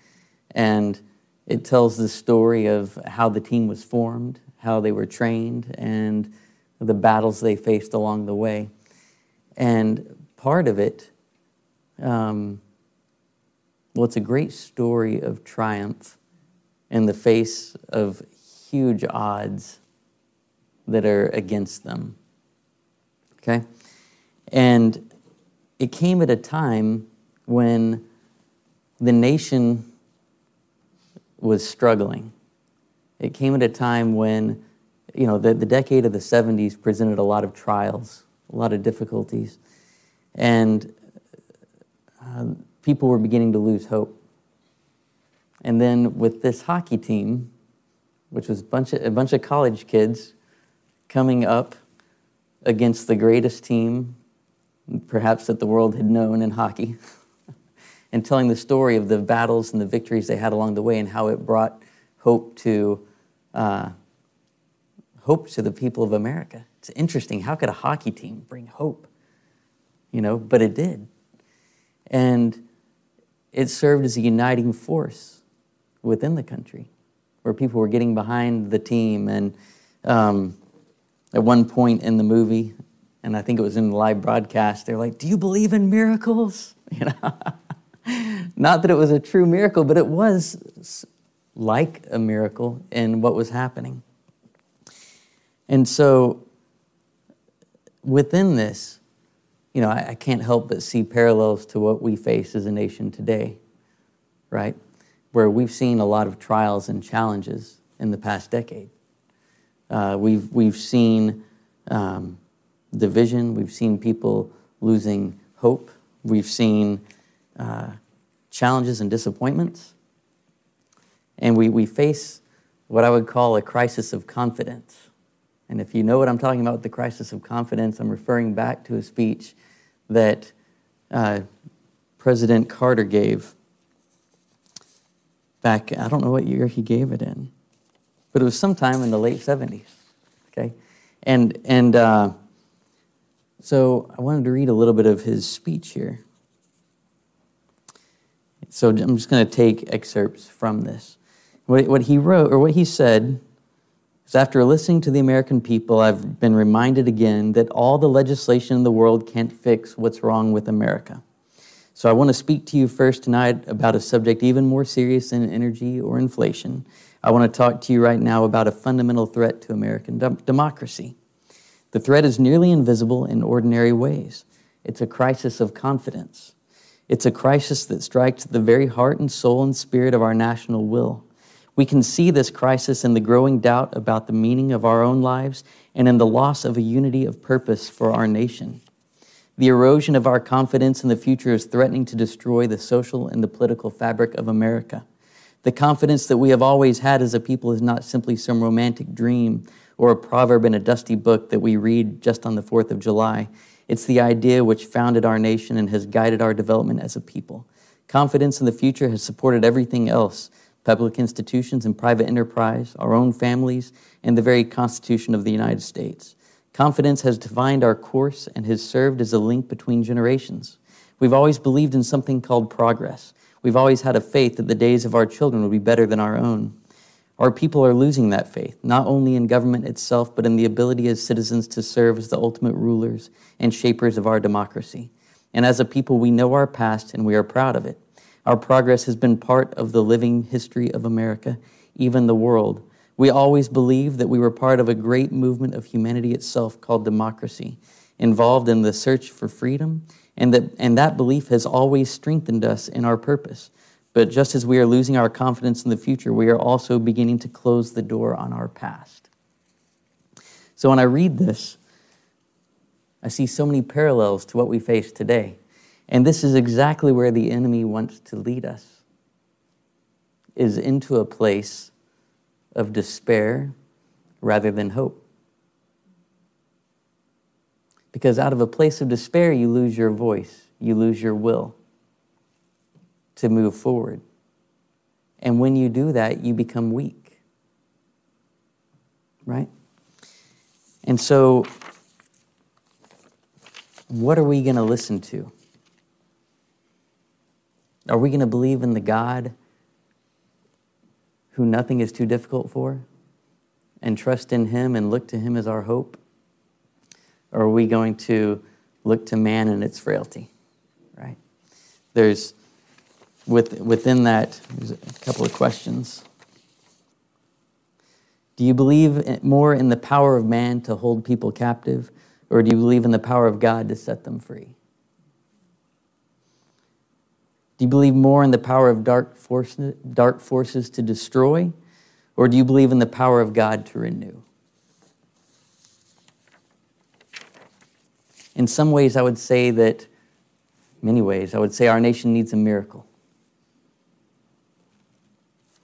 and 0.50 1.00
it 1.46 1.64
tells 1.64 1.96
the 1.96 2.08
story 2.08 2.66
of 2.66 2.98
how 3.06 3.28
the 3.28 3.40
team 3.40 3.68
was 3.68 3.84
formed, 3.84 4.40
how 4.64 4.80
they 4.80 4.92
were 4.92 5.06
trained, 5.06 5.74
and 5.78 6.32
the 6.80 6.94
battles 6.94 7.40
they 7.40 7.54
faced 7.54 7.94
along 7.94 8.26
the 8.26 8.34
way. 8.34 8.68
And 9.56 10.26
part 10.36 10.66
of 10.66 10.78
it, 10.78 11.10
um, 12.02 12.60
well, 13.94 14.04
it's 14.04 14.16
a 14.16 14.20
great 14.20 14.52
story 14.52 15.20
of 15.20 15.44
triumph 15.44 16.18
in 16.90 17.06
the 17.06 17.14
face 17.14 17.76
of 17.90 18.22
huge 18.70 19.04
odds 19.08 19.78
that 20.88 21.04
are 21.04 21.26
against 21.28 21.84
them. 21.84 22.16
Okay? 23.38 23.64
And 24.48 25.12
it 25.78 25.92
came 25.92 26.22
at 26.22 26.30
a 26.30 26.36
time 26.36 27.06
when 27.44 28.04
the 29.00 29.12
nation 29.12 29.92
was 31.38 31.68
struggling. 31.68 32.32
It 33.24 33.32
came 33.32 33.54
at 33.54 33.62
a 33.62 33.70
time 33.70 34.14
when, 34.14 34.62
you 35.14 35.26
know, 35.26 35.38
the, 35.38 35.54
the 35.54 35.64
decade 35.64 36.04
of 36.04 36.12
the 36.12 36.18
70s 36.18 36.78
presented 36.78 37.18
a 37.18 37.22
lot 37.22 37.42
of 37.42 37.54
trials, 37.54 38.24
a 38.52 38.56
lot 38.56 38.74
of 38.74 38.82
difficulties. 38.82 39.58
And 40.34 40.94
uh, 42.22 42.48
people 42.82 43.08
were 43.08 43.18
beginning 43.18 43.54
to 43.54 43.58
lose 43.58 43.86
hope. 43.86 44.22
And 45.62 45.80
then 45.80 46.18
with 46.18 46.42
this 46.42 46.60
hockey 46.60 46.98
team, 46.98 47.50
which 48.28 48.46
was 48.46 48.60
a 48.60 48.64
bunch 48.64 48.92
of, 48.92 49.02
a 49.02 49.10
bunch 49.10 49.32
of 49.32 49.40
college 49.40 49.86
kids 49.86 50.34
coming 51.08 51.46
up 51.46 51.74
against 52.66 53.06
the 53.06 53.16
greatest 53.16 53.64
team 53.64 54.16
perhaps 55.06 55.46
that 55.46 55.60
the 55.60 55.66
world 55.66 55.96
had 55.96 56.04
known 56.04 56.42
in 56.42 56.50
hockey. 56.50 56.96
and 58.12 58.26
telling 58.26 58.48
the 58.48 58.56
story 58.56 58.96
of 58.96 59.08
the 59.08 59.16
battles 59.16 59.72
and 59.72 59.80
the 59.80 59.86
victories 59.86 60.26
they 60.26 60.36
had 60.36 60.52
along 60.52 60.74
the 60.74 60.82
way 60.82 60.98
and 60.98 61.08
how 61.08 61.28
it 61.28 61.46
brought 61.46 61.82
hope 62.18 62.54
to 62.56 63.06
uh, 63.54 63.90
hope 65.22 65.48
to 65.50 65.62
the 65.62 65.72
people 65.72 66.02
of 66.02 66.12
America. 66.12 66.66
It's 66.78 66.90
interesting. 66.90 67.40
How 67.40 67.54
could 67.54 67.68
a 67.68 67.72
hockey 67.72 68.10
team 68.10 68.44
bring 68.48 68.66
hope? 68.66 69.06
You 70.10 70.20
know, 70.20 70.36
but 70.36 70.60
it 70.60 70.74
did. 70.74 71.08
And 72.08 72.68
it 73.52 73.70
served 73.70 74.04
as 74.04 74.16
a 74.16 74.20
uniting 74.20 74.72
force 74.72 75.40
within 76.02 76.34
the 76.34 76.42
country 76.42 76.90
where 77.42 77.54
people 77.54 77.80
were 77.80 77.88
getting 77.88 78.14
behind 78.14 78.70
the 78.70 78.78
team. 78.78 79.28
And 79.28 79.56
um, 80.04 80.56
at 81.32 81.42
one 81.42 81.68
point 81.68 82.02
in 82.02 82.16
the 82.16 82.24
movie, 82.24 82.74
and 83.22 83.36
I 83.36 83.42
think 83.42 83.58
it 83.58 83.62
was 83.62 83.76
in 83.76 83.90
the 83.90 83.96
live 83.96 84.20
broadcast, 84.20 84.86
they're 84.86 84.98
like, 84.98 85.18
Do 85.18 85.26
you 85.26 85.38
believe 85.38 85.72
in 85.72 85.88
miracles? 85.88 86.74
You 86.92 87.06
know? 87.06 87.38
Not 88.56 88.82
that 88.82 88.90
it 88.90 88.94
was 88.94 89.10
a 89.10 89.18
true 89.18 89.46
miracle, 89.46 89.82
but 89.82 89.96
it 89.96 90.06
was 90.06 91.04
like 91.56 92.06
a 92.10 92.18
miracle 92.18 92.84
in 92.90 93.20
what 93.20 93.34
was 93.34 93.50
happening. 93.50 94.02
And 95.68 95.88
so, 95.88 96.44
within 98.02 98.56
this, 98.56 99.00
you 99.72 99.80
know, 99.80 99.88
I, 99.88 100.08
I, 100.10 100.14
can't 100.14 100.42
help 100.42 100.68
but 100.68 100.82
see 100.82 101.02
parallels 101.02 101.64
to 101.66 101.80
what 101.80 102.02
we 102.02 102.16
face 102.16 102.54
as 102.54 102.66
a 102.66 102.72
nation 102.72 103.10
today, 103.10 103.56
right? 104.50 104.76
Where 105.32 105.48
we've 105.48 105.70
seen 105.70 106.00
a 106.00 106.04
lot 106.04 106.26
of 106.26 106.38
trials 106.38 106.88
and 106.88 107.02
challenges 107.02 107.78
in 107.98 108.10
the 108.10 108.18
past 108.18 108.50
decade. 108.50 108.90
Uh, 109.90 110.16
we've, 110.18 110.52
we've 110.52 110.76
seen 110.76 111.44
um, 111.88 112.38
division, 112.96 113.54
we've 113.54 113.72
seen 113.72 113.98
people 113.98 114.50
losing 114.80 115.38
hope, 115.56 115.90
we've 116.22 116.46
seen 116.46 117.00
uh, 117.58 117.90
challenges 118.50 119.00
and 119.00 119.10
disappointments. 119.10 119.93
And 121.44 121.58
we, 121.58 121.68
we 121.68 121.84
face 121.84 122.40
what 122.88 123.04
I 123.04 123.10
would 123.10 123.26
call 123.26 123.54
a 123.56 123.62
crisis 123.62 124.14
of 124.14 124.26
confidence. 124.26 125.10
And 125.68 125.78
if 125.78 125.94
you 125.94 126.02
know 126.02 126.18
what 126.18 126.26
I'm 126.26 126.38
talking 126.38 126.62
about 126.62 126.82
the 126.82 126.88
crisis 126.88 127.34
of 127.34 127.42
confidence, 127.42 128.00
I'm 128.00 128.08
referring 128.08 128.54
back 128.54 128.82
to 128.84 128.96
a 128.96 129.02
speech 129.02 129.54
that 130.08 130.50
uh, 131.10 131.40
President 132.16 132.70
Carter 132.70 133.04
gave 133.04 133.54
back, 135.60 135.92
I 135.98 136.08
don't 136.08 136.24
know 136.24 136.30
what 136.30 136.46
year 136.46 136.66
he 136.66 136.80
gave 136.80 137.12
it 137.12 137.20
in, 137.20 137.52
but 138.32 138.40
it 138.40 138.44
was 138.46 138.58
sometime 138.58 139.02
in 139.02 139.10
the 139.10 139.18
late 139.18 139.40
70s. 139.40 139.84
Okay? 140.48 140.72
And, 141.24 141.58
and 141.66 141.94
uh, 141.94 142.32
so 143.60 144.10
I 144.16 144.22
wanted 144.22 144.44
to 144.44 144.50
read 144.50 144.70
a 144.70 144.74
little 144.74 144.94
bit 144.94 145.06
of 145.06 145.20
his 145.20 145.46
speech 145.46 145.90
here. 145.90 146.24
So 148.70 148.88
I'm 148.88 149.16
just 149.16 149.28
going 149.28 149.46
to 149.46 149.52
take 149.52 149.92
excerpts 149.92 150.48
from 150.48 150.80
this. 150.80 151.18
What, 151.66 151.88
what 151.88 152.02
he 152.02 152.18
wrote, 152.18 152.52
or 152.52 152.58
what 152.58 152.72
he 152.72 152.84
said, 152.84 153.40
is 154.26 154.34
after 154.34 154.64
listening 154.64 155.00
to 155.02 155.10
the 155.10 155.18
American 155.18 155.60
people, 155.60 156.00
I've 156.00 156.38
been 156.38 156.54
reminded 156.54 157.08
again 157.08 157.52
that 157.52 157.70
all 157.70 157.98
the 157.98 158.08
legislation 158.08 158.76
in 158.76 158.84
the 158.84 158.92
world 158.92 159.26
can't 159.26 159.52
fix 159.52 159.96
what's 159.96 160.22
wrong 160.22 160.52
with 160.52 160.68
America. 160.68 161.22
So 161.94 162.10
I 162.10 162.12
want 162.12 162.28
to 162.28 162.34
speak 162.34 162.66
to 162.66 162.76
you 162.76 162.88
first 162.88 163.22
tonight 163.22 163.68
about 163.68 163.94
a 163.94 164.00
subject 164.00 164.42
even 164.42 164.66
more 164.66 164.84
serious 164.84 165.30
than 165.30 165.48
energy 165.48 166.00
or 166.00 166.18
inflation. 166.18 166.84
I 167.22 167.30
want 167.30 167.50
to 167.50 167.56
talk 167.56 167.80
to 167.82 167.92
you 167.92 168.02
right 168.02 168.18
now 168.18 168.44
about 168.44 168.66
a 168.66 168.72
fundamental 168.72 169.26
threat 169.26 169.62
to 169.62 169.72
American 169.72 170.18
de- 170.18 170.30
democracy. 170.44 171.16
The 171.92 172.00
threat 172.00 172.24
is 172.24 172.40
nearly 172.40 172.72
invisible 172.72 173.24
in 173.24 173.42
ordinary 173.42 173.92
ways. 173.92 174.44
It's 174.82 175.00
a 175.00 175.06
crisis 175.06 175.60
of 175.60 175.72
confidence. 175.72 176.54
It's 177.08 177.24
a 177.24 177.30
crisis 177.30 177.86
that 177.86 178.02
strikes 178.02 178.44
the 178.44 178.60
very 178.60 178.88
heart 178.88 179.20
and 179.20 179.30
soul 179.30 179.62
and 179.62 179.74
spirit 179.74 180.12
of 180.12 180.20
our 180.20 180.34
national 180.34 180.86
will. 180.86 181.24
We 181.76 181.84
can 181.84 182.02
see 182.02 182.30
this 182.30 182.50
crisis 182.50 183.04
in 183.04 183.14
the 183.14 183.20
growing 183.20 183.58
doubt 183.58 183.96
about 183.96 184.26
the 184.26 184.32
meaning 184.32 184.72
of 184.72 184.84
our 184.84 185.02
own 185.02 185.22
lives 185.22 185.64
and 185.94 186.06
in 186.06 186.18
the 186.18 186.26
loss 186.26 186.64
of 186.64 186.76
a 186.76 186.82
unity 186.82 187.24
of 187.24 187.42
purpose 187.42 187.88
for 187.88 188.12
our 188.12 188.28
nation. 188.28 188.80
The 189.58 189.68
erosion 189.68 190.16
of 190.16 190.26
our 190.26 190.40
confidence 190.40 191.02
in 191.02 191.08
the 191.08 191.16
future 191.16 191.52
is 191.52 191.64
threatening 191.64 192.04
to 192.06 192.16
destroy 192.16 192.66
the 192.66 192.78
social 192.78 193.28
and 193.28 193.42
the 193.42 193.48
political 193.48 193.90
fabric 193.90 194.34
of 194.34 194.48
America. 194.48 195.04
The 195.62 195.72
confidence 195.72 196.26
that 196.26 196.38
we 196.38 196.50
have 196.50 196.62
always 196.62 197.00
had 197.00 197.22
as 197.22 197.34
a 197.34 197.40
people 197.40 197.72
is 197.72 197.80
not 197.80 198.04
simply 198.04 198.36
some 198.36 198.62
romantic 198.62 199.14
dream 199.14 199.66
or 199.96 200.10
a 200.10 200.16
proverb 200.16 200.64
in 200.64 200.74
a 200.74 200.80
dusty 200.80 201.14
book 201.14 201.50
that 201.50 201.60
we 201.60 201.76
read 201.76 202.20
just 202.20 202.44
on 202.46 202.54
the 202.54 202.62
4th 202.62 202.90
of 202.90 202.98
July. 202.98 203.48
It's 203.88 204.04
the 204.04 204.20
idea 204.20 204.64
which 204.64 204.86
founded 204.86 205.24
our 205.24 205.38
nation 205.38 205.76
and 205.76 205.90
has 205.90 206.06
guided 206.06 206.42
our 206.42 206.54
development 206.54 207.00
as 207.00 207.16
a 207.16 207.20
people. 207.20 207.66
Confidence 208.08 208.60
in 208.60 208.66
the 208.66 208.72
future 208.72 209.08
has 209.08 209.22
supported 209.22 209.64
everything 209.64 210.08
else 210.08 210.50
public 210.84 211.18
institutions 211.18 211.84
and 211.84 211.96
private 211.96 212.28
enterprise, 212.28 212.94
our 212.98 213.14
own 213.14 213.32
families, 213.32 213.92
and 214.22 214.38
the 214.38 214.42
very 214.42 214.64
Constitution 214.64 215.34
of 215.34 215.44
the 215.44 215.50
United 215.50 215.82
States. 215.82 216.36
Confidence 216.72 217.22
has 217.22 217.38
defined 217.38 217.82
our 217.82 217.94
course 217.94 218.48
and 218.54 218.66
has 218.66 218.86
served 218.86 219.20
as 219.20 219.32
a 219.32 219.38
link 219.38 219.68
between 219.68 220.02
generations. 220.02 220.78
We've 221.18 221.32
always 221.32 221.58
believed 221.58 221.94
in 221.94 222.02
something 222.02 222.40
called 222.40 222.68
progress. 222.68 223.32
We've 223.62 223.76
always 223.76 224.02
had 224.02 224.16
a 224.16 224.20
faith 224.20 224.56
that 224.56 224.68
the 224.68 224.74
days 224.74 225.04
of 225.04 225.14
our 225.14 225.24
children 225.24 225.62
would 225.62 225.70
be 225.70 225.78
better 225.78 226.06
than 226.06 226.20
our 226.20 226.36
own. 226.36 226.78
Our 227.38 227.50
people 227.50 227.84
are 227.84 227.94
losing 227.94 228.30
that 228.30 228.52
faith, 228.52 228.78
not 228.84 229.06
only 229.06 229.34
in 229.34 229.46
government 229.46 229.86
itself, 229.86 230.36
but 230.36 230.46
in 230.46 230.56
the 230.56 230.66
ability 230.66 231.08
as 231.08 231.24
citizens 231.24 231.66
to 231.68 231.82
serve 231.82 232.18
as 232.18 232.28
the 232.28 232.36
ultimate 232.36 232.74
rulers 232.74 233.30
and 233.58 233.72
shapers 233.72 234.18
of 234.18 234.26
our 234.26 234.38
democracy. 234.38 235.10
And 235.52 235.64
as 235.64 235.80
a 235.80 235.84
people, 235.84 236.18
we 236.18 236.30
know 236.30 236.52
our 236.52 236.66
past 236.66 237.14
and 237.14 237.24
we 237.24 237.34
are 237.34 237.42
proud 237.42 237.74
of 237.74 237.86
it. 237.86 237.98
Our 238.46 238.56
progress 238.56 239.04
has 239.04 239.16
been 239.16 239.36
part 239.36 239.72
of 239.74 239.92
the 239.92 240.02
living 240.02 240.44
history 240.44 240.92
of 240.92 241.04
America, 241.04 241.58
even 241.96 242.26
the 242.26 242.34
world. 242.34 242.88
We 243.16 243.30
always 243.30 243.68
believed 243.68 244.18
that 244.18 244.28
we 244.28 244.38
were 244.38 244.50
part 244.50 244.80
of 244.80 244.88
a 244.88 244.94
great 244.94 245.32
movement 245.32 245.74
of 245.74 245.86
humanity 245.86 246.32
itself 246.32 246.80
called 246.80 247.04
democracy. 247.04 247.78
involved 248.18 248.68
in 248.68 248.82
the 248.82 248.92
search 248.92 249.30
for 249.30 249.48
freedom, 249.48 250.06
and 250.36 250.52
that, 250.54 250.74
and 250.78 250.96
that 250.98 251.16
belief 251.16 251.48
has 251.48 251.66
always 251.66 252.10
strengthened 252.10 252.64
us 252.64 252.88
in 252.88 253.04
our 253.04 253.16
purpose. 253.16 253.70
But 254.12 254.30
just 254.30 254.54
as 254.54 254.64
we 254.64 254.78
are 254.78 254.86
losing 254.86 255.16
our 255.16 255.28
confidence 255.28 255.82
in 255.82 255.90
the 255.90 255.96
future, 255.96 256.32
we 256.32 256.48
are 256.48 256.58
also 256.58 256.98
beginning 256.98 257.40
to 257.40 257.48
close 257.48 257.92
the 257.92 258.02
door 258.02 258.34
on 258.34 258.52
our 258.52 258.68
past. 258.68 259.28
So 260.76 260.90
when 260.90 260.98
I 260.98 261.02
read 261.02 261.38
this, 261.38 261.76
I 263.22 263.28
see 263.28 263.46
so 263.46 263.66
many 263.66 263.82
parallels 263.82 264.44
to 264.46 264.56
what 264.56 264.68
we 264.68 264.78
face 264.78 265.10
today. 265.10 265.56
And 266.14 266.24
this 266.24 266.44
is 266.44 266.54
exactly 266.54 267.10
where 267.10 267.32
the 267.32 267.50
enemy 267.50 267.84
wants 267.84 268.20
to 268.20 268.36
lead 268.36 268.64
us 268.64 269.02
is 270.54 270.78
into 270.78 271.16
a 271.16 271.24
place 271.24 271.90
of 272.76 272.92
despair 272.92 273.74
rather 274.40 274.70
than 274.70 274.90
hope. 274.90 275.28
Because 278.12 278.38
out 278.38 278.52
of 278.52 278.60
a 278.60 278.66
place 278.68 279.00
of 279.00 279.08
despair, 279.08 279.50
you 279.52 279.68
lose 279.68 279.98
your 279.98 280.10
voice, 280.10 280.68
you 280.78 280.94
lose 280.94 281.20
your 281.20 281.34
will 281.34 281.74
to 283.34 283.48
move 283.48 283.74
forward. 283.74 284.20
And 285.40 285.58
when 285.58 285.74
you 285.74 285.88
do 285.88 286.12
that, 286.12 286.44
you 286.44 286.54
become 286.54 286.92
weak. 286.92 287.40
Right? 289.44 289.68
And 291.02 291.20
so, 291.20 291.66
what 294.06 294.38
are 294.38 294.44
we 294.44 294.62
going 294.62 294.76
to 294.76 294.84
listen 294.84 295.20
to? 295.22 295.50
Are 298.08 298.18
we 298.18 298.28
going 298.28 298.40
to 298.40 298.46
believe 298.46 298.82
in 298.82 298.90
the 298.90 299.00
God 299.00 299.52
who 301.52 301.64
nothing 301.64 302.00
is 302.00 302.12
too 302.12 302.26
difficult 302.26 302.70
for 302.70 303.00
and 304.02 304.18
trust 304.18 304.52
in 304.52 304.66
Him 304.66 304.94
and 304.94 305.10
look 305.10 305.28
to 305.28 305.38
Him 305.38 305.56
as 305.56 305.66
our 305.66 305.82
hope? 305.82 306.18
Or 307.50 307.62
are 307.62 307.70
we 307.70 307.86
going 307.86 308.16
to 308.16 308.62
look 309.04 309.26
to 309.26 309.36
man 309.36 309.68
and 309.68 309.82
its 309.82 309.98
frailty? 309.98 310.50
Right? 311.16 311.36
There's 312.12 312.54
with, 313.46 313.80
within 313.80 314.24
that, 314.24 314.60
there's 314.74 314.90
a 314.92 314.96
couple 315.20 315.44
of 315.44 315.52
questions. 315.52 316.24
Do 318.56 318.64
you 318.64 318.74
believe 318.74 319.42
more 319.42 319.74
in 319.74 319.88
the 319.88 319.96
power 319.96 320.36
of 320.36 320.46
man 320.46 320.80
to 320.82 320.96
hold 320.96 321.24
people 321.24 321.52
captive, 321.52 322.10
or 322.50 322.62
do 322.62 322.70
you 322.70 322.80
believe 322.80 323.04
in 323.04 323.10
the 323.10 323.18
power 323.18 323.46
of 323.46 323.58
God 323.58 323.88
to 323.88 323.96
set 323.96 324.24
them 324.24 324.38
free? 324.38 324.68
Do 327.84 327.86
you 327.86 327.90
believe 327.90 328.14
more 328.14 328.42
in 328.42 328.50
the 328.50 328.56
power 328.56 328.88
of 328.88 329.04
dark, 329.04 329.36
force, 329.36 329.76
dark 330.14 330.40
forces 330.40 330.88
to 330.88 331.02
destroy, 331.02 331.70
or 332.34 332.48
do 332.48 332.56
you 332.56 332.64
believe 332.64 332.92
in 332.92 332.98
the 332.98 333.04
power 333.04 333.42
of 333.42 333.52
God 333.52 333.84
to 333.84 333.98
renew? 333.98 334.40
In 338.54 338.66
some 338.66 338.90
ways, 338.90 339.18
I 339.18 339.20
would 339.20 339.36
say 339.36 339.70
that, 339.72 340.06
many 341.02 341.20
ways, 341.20 341.54
I 341.54 341.58
would 341.58 341.74
say 341.74 341.88
our 341.88 342.00
nation 342.00 342.32
needs 342.32 342.54
a 342.54 342.56
miracle. 342.56 343.04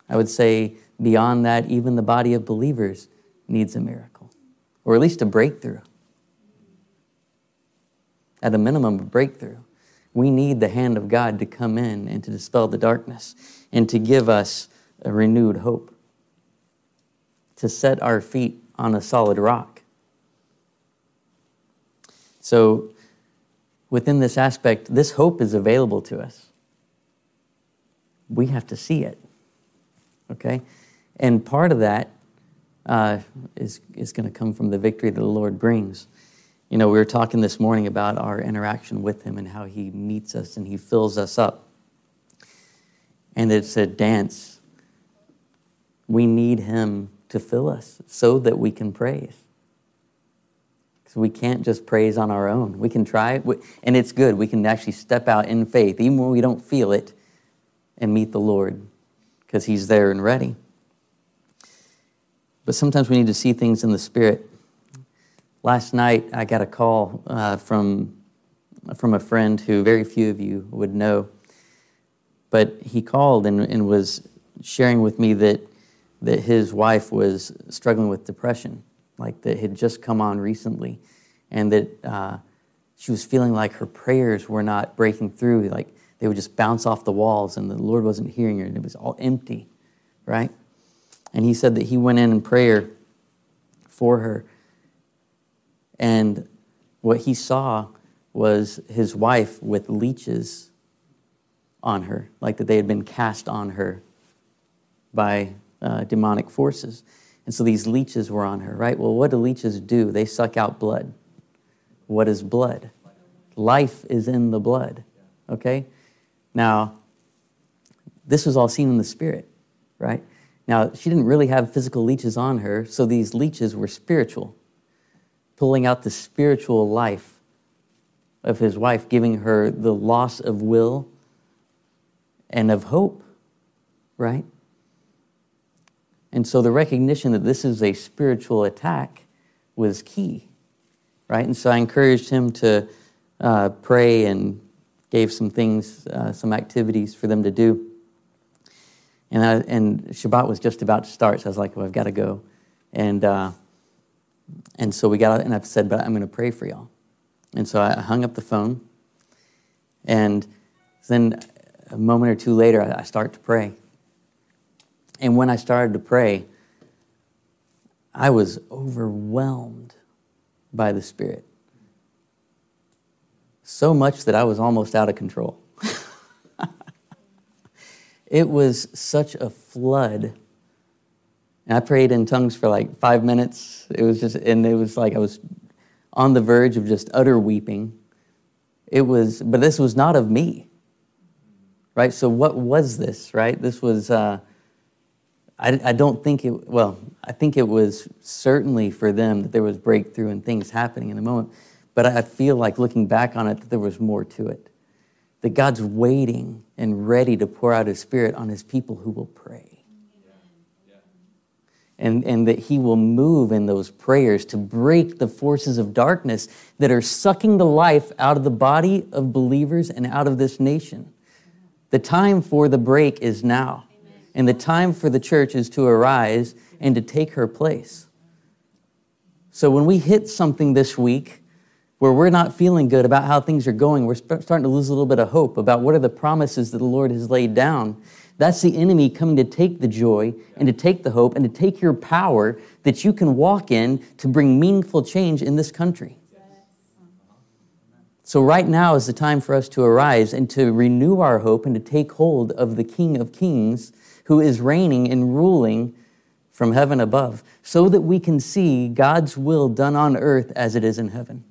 I 0.09 0.17
would 0.17 0.31
say 0.31 0.77
beyond 1.03 1.45
that, 1.45 1.67
even 1.67 1.97
the 1.97 2.03
body 2.03 2.33
of 2.33 2.47
believers 2.47 3.09
needs 3.47 3.77
a 3.77 3.81
miracle, 3.81 4.31
or 4.87 4.95
at 4.95 5.03
least 5.03 5.21
a 5.21 5.27
breakthrough. 5.27 5.81
At 8.43 8.55
a 8.55 8.59
minimum, 8.59 9.01
a 9.01 9.03
breakthrough. 9.03 9.59
We 10.13 10.31
need 10.31 10.61
the 10.61 10.69
hand 10.69 10.97
of 10.97 11.09
God 11.09 11.39
to 11.39 11.47
come 11.47 11.79
in 11.79 12.09
and 12.09 12.23
to 12.25 12.31
dispel 12.31 12.69
the 12.69 12.79
darkness 12.79 13.35
and 13.73 13.89
to 13.89 13.99
give 13.99 14.29
us 14.29 14.69
a 15.05 15.13
renewed 15.13 15.59
hope, 15.59 15.95
to 17.57 17.69
set 17.69 18.03
our 18.03 18.21
feet 18.21 18.63
on 18.77 18.95
a 18.95 19.01
solid 19.01 19.39
rock. 19.39 19.83
So, 22.41 22.91
within 23.91 24.19
this 24.19 24.37
aspect, 24.37 24.93
this 24.93 25.13
hope 25.13 25.41
is 25.41 25.55
available 25.55 26.03
to 26.03 26.21
us. 26.21 26.47
We 28.29 28.47
have 28.47 28.67
to 28.69 28.77
see 28.77 29.05
it. 29.05 29.19
Okay? 30.31 30.63
And 31.19 31.45
part 31.45 31.71
of 31.71 31.81
that 31.81 32.11
uh, 32.87 33.19
is 33.57 33.81
is 33.95 34.13
going 34.13 34.25
to 34.25 34.37
come 34.37 34.53
from 34.53 34.71
the 34.71 34.79
victory 34.79 35.11
that 35.11 35.21
the 35.21 35.27
Lord 35.27 35.59
brings. 35.59 36.07
You 36.71 36.79
know, 36.79 36.89
we 36.89 36.99
were 36.99 37.05
talking 37.05 37.41
this 37.41 37.59
morning 37.59 37.89
about 37.89 38.17
our 38.17 38.41
interaction 38.41 39.03
with 39.03 39.25
Him 39.25 39.39
and 39.39 39.49
how 39.49 39.65
He 39.65 39.91
meets 39.91 40.37
us 40.37 40.57
and 40.57 40.69
He 40.69 40.77
fills 40.77 41.19
us 41.19 41.37
up. 41.37 41.69
And 43.35 43.51
it's 43.51 43.77
a 43.77 43.89
dance. 43.89 44.61
We 46.07 46.27
need 46.27 46.61
Him 46.61 47.11
to 47.29 47.41
fill 47.41 47.69
us 47.69 48.01
so 48.07 48.39
that 48.39 48.57
we 48.57 48.71
can 48.71 48.93
praise. 48.93 49.35
Because 51.03 51.17
we 51.17 51.29
can't 51.29 51.63
just 51.63 51.87
praise 51.87 52.17
on 52.17 52.31
our 52.31 52.49
own. 52.49 52.79
We 52.79 52.89
can 52.89 53.05
try, 53.05 53.43
and 53.83 53.97
it's 53.97 54.13
good. 54.13 54.37
We 54.37 54.47
can 54.47 54.65
actually 54.65 54.93
step 54.93 55.27
out 55.27 55.47
in 55.47 55.67
faith, 55.67 56.01
even 56.01 56.19
when 56.19 56.31
we 56.31 56.41
don't 56.41 56.63
feel 56.63 56.93
it, 56.93 57.13
and 57.99 58.15
meet 58.15 58.31
the 58.31 58.41
Lord 58.41 58.81
because 59.41 59.65
He's 59.65 59.89
there 59.89 60.13
and 60.13 60.23
ready. 60.23 60.55
But 62.65 62.77
sometimes 62.77 63.11
we 63.11 63.17
need 63.17 63.27
to 63.27 63.35
see 63.35 63.53
things 63.53 63.83
in 63.83 63.91
the 63.91 63.99
Spirit. 63.99 64.50
Last 65.63 65.93
night, 65.93 66.25
I 66.33 66.47
got 66.47 66.63
a 66.63 66.67
call 66.67 67.23
uh, 67.27 67.59
from, 67.59 68.17
from 68.97 69.13
a 69.13 69.21
friend 69.21 69.61
who 69.61 69.83
very 69.85 70.05
few 70.05 70.31
of 70.31 70.41
you 70.41 70.67
would 70.71 70.95
know. 70.95 71.29
But 72.49 72.79
he 72.83 73.03
called 73.03 73.45
and, 73.45 73.61
and 73.61 73.87
was 73.87 74.27
sharing 74.63 75.03
with 75.03 75.19
me 75.19 75.35
that, 75.35 75.61
that 76.23 76.41
his 76.41 76.73
wife 76.73 77.13
was 77.13 77.53
struggling 77.69 78.09
with 78.09 78.25
depression, 78.25 78.83
like 79.19 79.43
that 79.43 79.59
had 79.59 79.77
just 79.77 80.01
come 80.01 80.23
on 80.23 80.41
recently, 80.41 80.99
and 81.51 81.71
that 81.73 82.05
uh, 82.07 82.39
she 82.97 83.11
was 83.11 83.23
feeling 83.23 83.53
like 83.53 83.75
her 83.75 83.87
prayers 83.87 84.49
were 84.49 84.63
not 84.63 84.97
breaking 84.97 85.31
through. 85.31 85.69
Like 85.69 85.89
they 86.21 86.27
would 86.27 86.37
just 86.37 86.57
bounce 86.57 86.87
off 86.87 87.05
the 87.05 87.13
walls 87.13 87.59
and 87.59 87.71
the 87.71 87.77
Lord 87.77 88.05
wasn't 88.05 88.31
hearing 88.31 88.59
her 88.61 88.65
and 88.65 88.79
it 88.79 88.83
was 88.83 88.95
all 88.95 89.15
empty, 89.19 89.69
right? 90.25 90.51
And 91.35 91.45
he 91.45 91.53
said 91.53 91.75
that 91.75 91.83
he 91.83 91.99
went 91.99 92.19
in 92.19 92.33
in 92.33 92.41
prayer 92.41 92.89
for 93.91 94.21
her. 94.21 94.47
And 96.01 96.49
what 97.03 97.19
he 97.19 97.35
saw 97.35 97.89
was 98.33 98.81
his 98.89 99.15
wife 99.15 99.63
with 99.63 99.89
leeches 99.89 100.71
on 101.83 102.03
her, 102.05 102.31
like 102.41 102.57
that 102.57 102.67
they 102.67 102.77
had 102.77 102.89
been 102.89 103.03
cast 103.03 103.49
on 103.49 103.71
her 103.71 104.03
by 105.13 105.55
uh, 105.83 106.05
demonic 106.05 106.51
forces. 106.51 107.05
And 107.47 107.55
so 107.55 107.65
these 107.65 107.87
leeches 107.87 108.31
were 108.31 108.45
on 108.45 108.61
her, 108.61 108.75
right? 108.77 108.99
Well, 108.99 109.15
what 109.15 109.31
do 109.31 109.37
leeches 109.37 109.81
do? 109.81 110.11
They 110.11 110.25
suck 110.25 110.57
out 110.57 110.79
blood. 110.79 111.13
What 112.07 112.29
is 112.29 112.43
blood? 112.43 112.91
Life 113.57 114.05
is 114.09 114.27
in 114.27 114.51
the 114.51 114.61
blood, 114.61 115.05
okay? 115.49 115.87
Now, 116.55 116.99
this 118.27 118.47
was 118.47 118.57
all 118.57 118.69
seen 118.69 118.89
in 118.89 118.99
the 118.99 119.05
spirit, 119.05 119.49
right? 119.99 120.23
Now, 120.67 120.93
she 120.93 121.11
didn't 121.11 121.25
really 121.25 121.49
have 121.49 121.73
physical 121.73 122.05
leeches 122.05 122.37
on 122.37 122.59
her, 122.59 122.85
so 122.87 123.05
these 123.05 123.35
leeches 123.35 123.75
were 123.75 123.89
spiritual, 123.89 124.55
pulling 125.61 125.85
out 125.85 126.03
the 126.03 126.11
spiritual 126.11 126.89
life 126.89 127.35
of 128.43 128.59
his 128.59 128.79
wife, 128.79 129.11
giving 129.11 129.41
her 129.41 129.71
the 129.71 129.93
loss 129.93 130.41
of 130.41 130.63
will 130.63 131.07
and 132.49 132.71
of 132.71 132.85
hope, 132.85 133.23
right? 134.17 134.47
And 136.33 136.49
so 136.49 136.63
the 136.63 136.71
recognition 136.71 137.33
that 137.33 137.45
this 137.45 137.67
is 137.67 137.83
a 137.83 137.93
spiritual 137.93 138.65
attack 138.65 139.27
was 139.77 140.01
key, 140.01 140.49
right? 141.29 141.45
And 141.45 141.55
so 141.55 141.69
I 141.71 141.77
encouraged 141.77 142.31
him 142.31 142.51
to 142.53 142.89
uh, 143.39 143.69
pray 143.69 144.25
and 144.25 144.59
gave 145.11 145.31
some 145.31 145.51
things, 145.51 146.07
uh, 146.07 146.33
some 146.33 146.55
activities 146.55 147.15
for 147.15 147.27
them 147.27 147.43
to 147.43 147.51
do. 147.51 147.87
And, 149.31 149.45
I, 149.45 149.55
and 149.69 150.07
Shabbat 150.07 150.49
was 150.49 150.59
just 150.59 150.81
about 150.81 151.05
to 151.05 151.11
start, 151.11 151.43
so 151.43 151.49
I 151.49 151.51
was 151.51 151.59
like, 151.59 151.77
well, 151.77 151.85
I've 151.85 151.93
got 151.93 152.05
to 152.05 152.13
go. 152.13 152.41
And, 152.95 153.23
uh, 153.23 153.51
and 154.77 154.95
so 154.95 155.09
we 155.09 155.19
got 155.19 155.41
out, 155.41 155.45
and 155.45 155.55
I 155.55 155.61
said, 155.61 155.89
but 155.89 156.01
I'm 156.01 156.11
going 156.11 156.23
to 156.23 156.27
pray 156.27 156.51
for 156.51 156.67
y'all. 156.67 156.89
And 157.55 157.67
so 157.67 157.81
I 157.81 158.01
hung 158.01 158.25
up 158.25 158.35
the 158.35 158.41
phone. 158.41 158.81
And 160.05 160.47
then 161.09 161.41
a 161.91 161.99
moment 161.99 162.33
or 162.33 162.37
two 162.37 162.55
later, 162.55 162.83
I 162.83 163.03
start 163.03 163.33
to 163.35 163.41
pray. 163.41 163.73
And 165.21 165.37
when 165.37 165.51
I 165.51 165.57
started 165.57 165.93
to 165.93 165.99
pray, 165.99 166.47
I 168.15 168.31
was 168.31 168.59
overwhelmed 168.71 169.95
by 170.73 170.93
the 170.93 171.03
Spirit 171.03 171.45
so 173.71 173.95
much 173.95 174.25
that 174.25 174.35
I 174.35 174.43
was 174.43 174.59
almost 174.59 174.97
out 174.97 175.09
of 175.09 175.15
control. 175.15 175.57
it 178.27 178.49
was 178.49 178.89
such 178.93 179.37
a 179.37 179.49
flood. 179.49 180.37
And 181.71 181.77
I 181.77 181.81
prayed 181.81 182.11
in 182.11 182.27
tongues 182.27 182.57
for 182.57 182.69
like 182.69 182.99
five 182.99 183.23
minutes. 183.23 183.87
It 183.93 184.03
was 184.03 184.19
just, 184.19 184.35
and 184.35 184.67
it 184.67 184.75
was 184.75 184.97
like 184.97 185.15
I 185.15 185.19
was 185.21 185.39
on 186.13 186.35
the 186.35 186.41
verge 186.41 186.77
of 186.77 186.85
just 186.85 187.09
utter 187.15 187.39
weeping. 187.39 187.97
It 188.89 189.03
was, 189.03 189.41
but 189.41 189.61
this 189.61 189.79
was 189.79 189.95
not 189.95 190.17
of 190.17 190.29
me, 190.29 190.67
right? 191.95 192.13
So 192.13 192.29
what 192.29 192.57
was 192.57 192.99
this, 192.99 193.35
right? 193.35 193.63
This 193.63 193.81
was, 193.81 194.11
uh, 194.11 194.41
I, 195.61 195.81
I 195.85 195.93
don't 195.93 196.25
think 196.25 196.45
it, 196.45 196.69
well, 196.69 196.99
I 197.23 197.31
think 197.31 197.57
it 197.57 197.69
was 197.69 198.09
certainly 198.21 198.91
for 198.91 199.13
them 199.13 199.43
that 199.43 199.53
there 199.53 199.63
was 199.63 199.79
breakthrough 199.79 200.31
and 200.31 200.45
things 200.45 200.71
happening 200.71 201.11
in 201.11 201.15
the 201.15 201.23
moment. 201.23 201.53
But 201.95 202.05
I 202.05 202.23
feel 202.23 202.57
like 202.57 202.81
looking 202.81 203.07
back 203.07 203.37
on 203.37 203.47
it, 203.47 203.61
that 203.61 203.71
there 203.71 203.79
was 203.79 204.01
more 204.01 204.25
to 204.25 204.49
it. 204.49 204.71
That 205.43 205.51
God's 205.51 205.81
waiting 205.81 206.65
and 206.77 207.07
ready 207.09 207.37
to 207.37 207.47
pour 207.47 207.73
out 207.73 207.87
his 207.87 208.01
spirit 208.01 208.35
on 208.35 208.49
his 208.49 208.65
people 208.65 208.97
who 208.97 209.13
will 209.13 209.27
pray. 209.27 209.80
And, 212.03 212.25
and 212.25 212.49
that 212.49 212.59
he 212.59 212.79
will 212.79 212.97
move 212.97 213.53
in 213.53 213.67
those 213.67 213.91
prayers 213.91 214.47
to 214.47 214.57
break 214.57 215.19
the 215.19 215.29
forces 215.29 215.77
of 215.77 215.93
darkness 215.93 216.49
that 216.79 216.91
are 216.91 217.03
sucking 217.03 217.59
the 217.59 217.67
life 217.67 218.11
out 218.19 218.39
of 218.39 218.43
the 218.43 218.51
body 218.51 219.07
of 219.13 219.35
believers 219.35 219.91
and 219.91 220.07
out 220.07 220.27
of 220.27 220.39
this 220.39 220.59
nation. 220.59 221.13
The 221.91 221.99
time 221.99 222.41
for 222.41 222.69
the 222.69 222.79
break 222.79 223.21
is 223.21 223.45
now. 223.45 223.85
And 224.35 224.49
the 224.49 224.55
time 224.55 224.95
for 224.95 225.11
the 225.11 225.21
church 225.21 225.55
is 225.55 225.69
to 225.71 225.85
arise 225.85 226.55
and 226.81 226.95
to 226.95 227.03
take 227.03 227.33
her 227.33 227.47
place. 227.47 228.07
So 229.51 229.71
when 229.71 229.85
we 229.85 229.99
hit 229.99 230.29
something 230.29 230.73
this 230.73 230.97
week 230.97 231.43
where 231.99 232.13
we're 232.13 232.31
not 232.31 232.55
feeling 232.55 232.89
good 232.89 233.05
about 233.05 233.25
how 233.25 233.41
things 233.43 233.67
are 233.67 233.73
going, 233.73 234.07
we're 234.07 234.15
starting 234.15 234.63
to 234.63 234.69
lose 234.69 234.89
a 234.89 234.93
little 234.93 235.05
bit 235.05 235.19
of 235.19 235.29
hope 235.29 235.59
about 235.59 235.83
what 235.83 235.95
are 235.95 235.99
the 235.99 236.09
promises 236.09 236.71
that 236.71 236.79
the 236.79 236.85
Lord 236.85 237.11
has 237.11 237.29
laid 237.29 237.53
down. 237.53 238.01
That's 238.41 238.63
the 238.63 238.75
enemy 238.79 239.11
coming 239.11 239.37
to 239.37 239.45
take 239.45 239.81
the 239.81 239.87
joy 239.87 240.33
and 240.57 240.67
to 240.67 240.73
take 240.73 241.03
the 241.03 241.11
hope 241.11 241.37
and 241.37 241.45
to 241.45 241.51
take 241.51 241.83
your 241.83 241.93
power 241.93 242.59
that 242.85 243.05
you 243.05 243.13
can 243.13 243.37
walk 243.37 243.71
in 243.71 244.03
to 244.17 244.29
bring 244.29 244.59
meaningful 244.59 245.03
change 245.03 245.43
in 245.43 245.57
this 245.57 245.71
country. 245.71 246.17
So, 248.23 248.41
right 248.41 248.67
now 248.67 248.95
is 248.95 249.07
the 249.07 249.13
time 249.13 249.43
for 249.43 249.55
us 249.55 249.69
to 249.71 249.83
arise 249.83 250.33
and 250.33 250.49
to 250.51 250.73
renew 250.73 251.21
our 251.21 251.41
hope 251.41 251.67
and 251.67 251.75
to 251.75 251.81
take 251.83 252.13
hold 252.13 252.53
of 252.53 252.77
the 252.77 252.85
King 252.85 253.21
of 253.21 253.31
Kings 253.31 253.93
who 254.25 254.41
is 254.41 254.59
reigning 254.59 255.11
and 255.11 255.37
ruling 255.37 255.95
from 256.51 256.73
heaven 256.73 256.99
above, 256.99 257.43
so 257.63 257.91
that 257.91 258.01
we 258.01 258.19
can 258.19 258.41
see 258.41 258.89
God's 258.89 259.37
will 259.37 259.69
done 259.69 259.97
on 259.97 260.17
earth 260.17 260.51
as 260.57 260.75
it 260.77 260.83
is 260.83 260.99
in 260.99 261.09
heaven. 261.09 261.45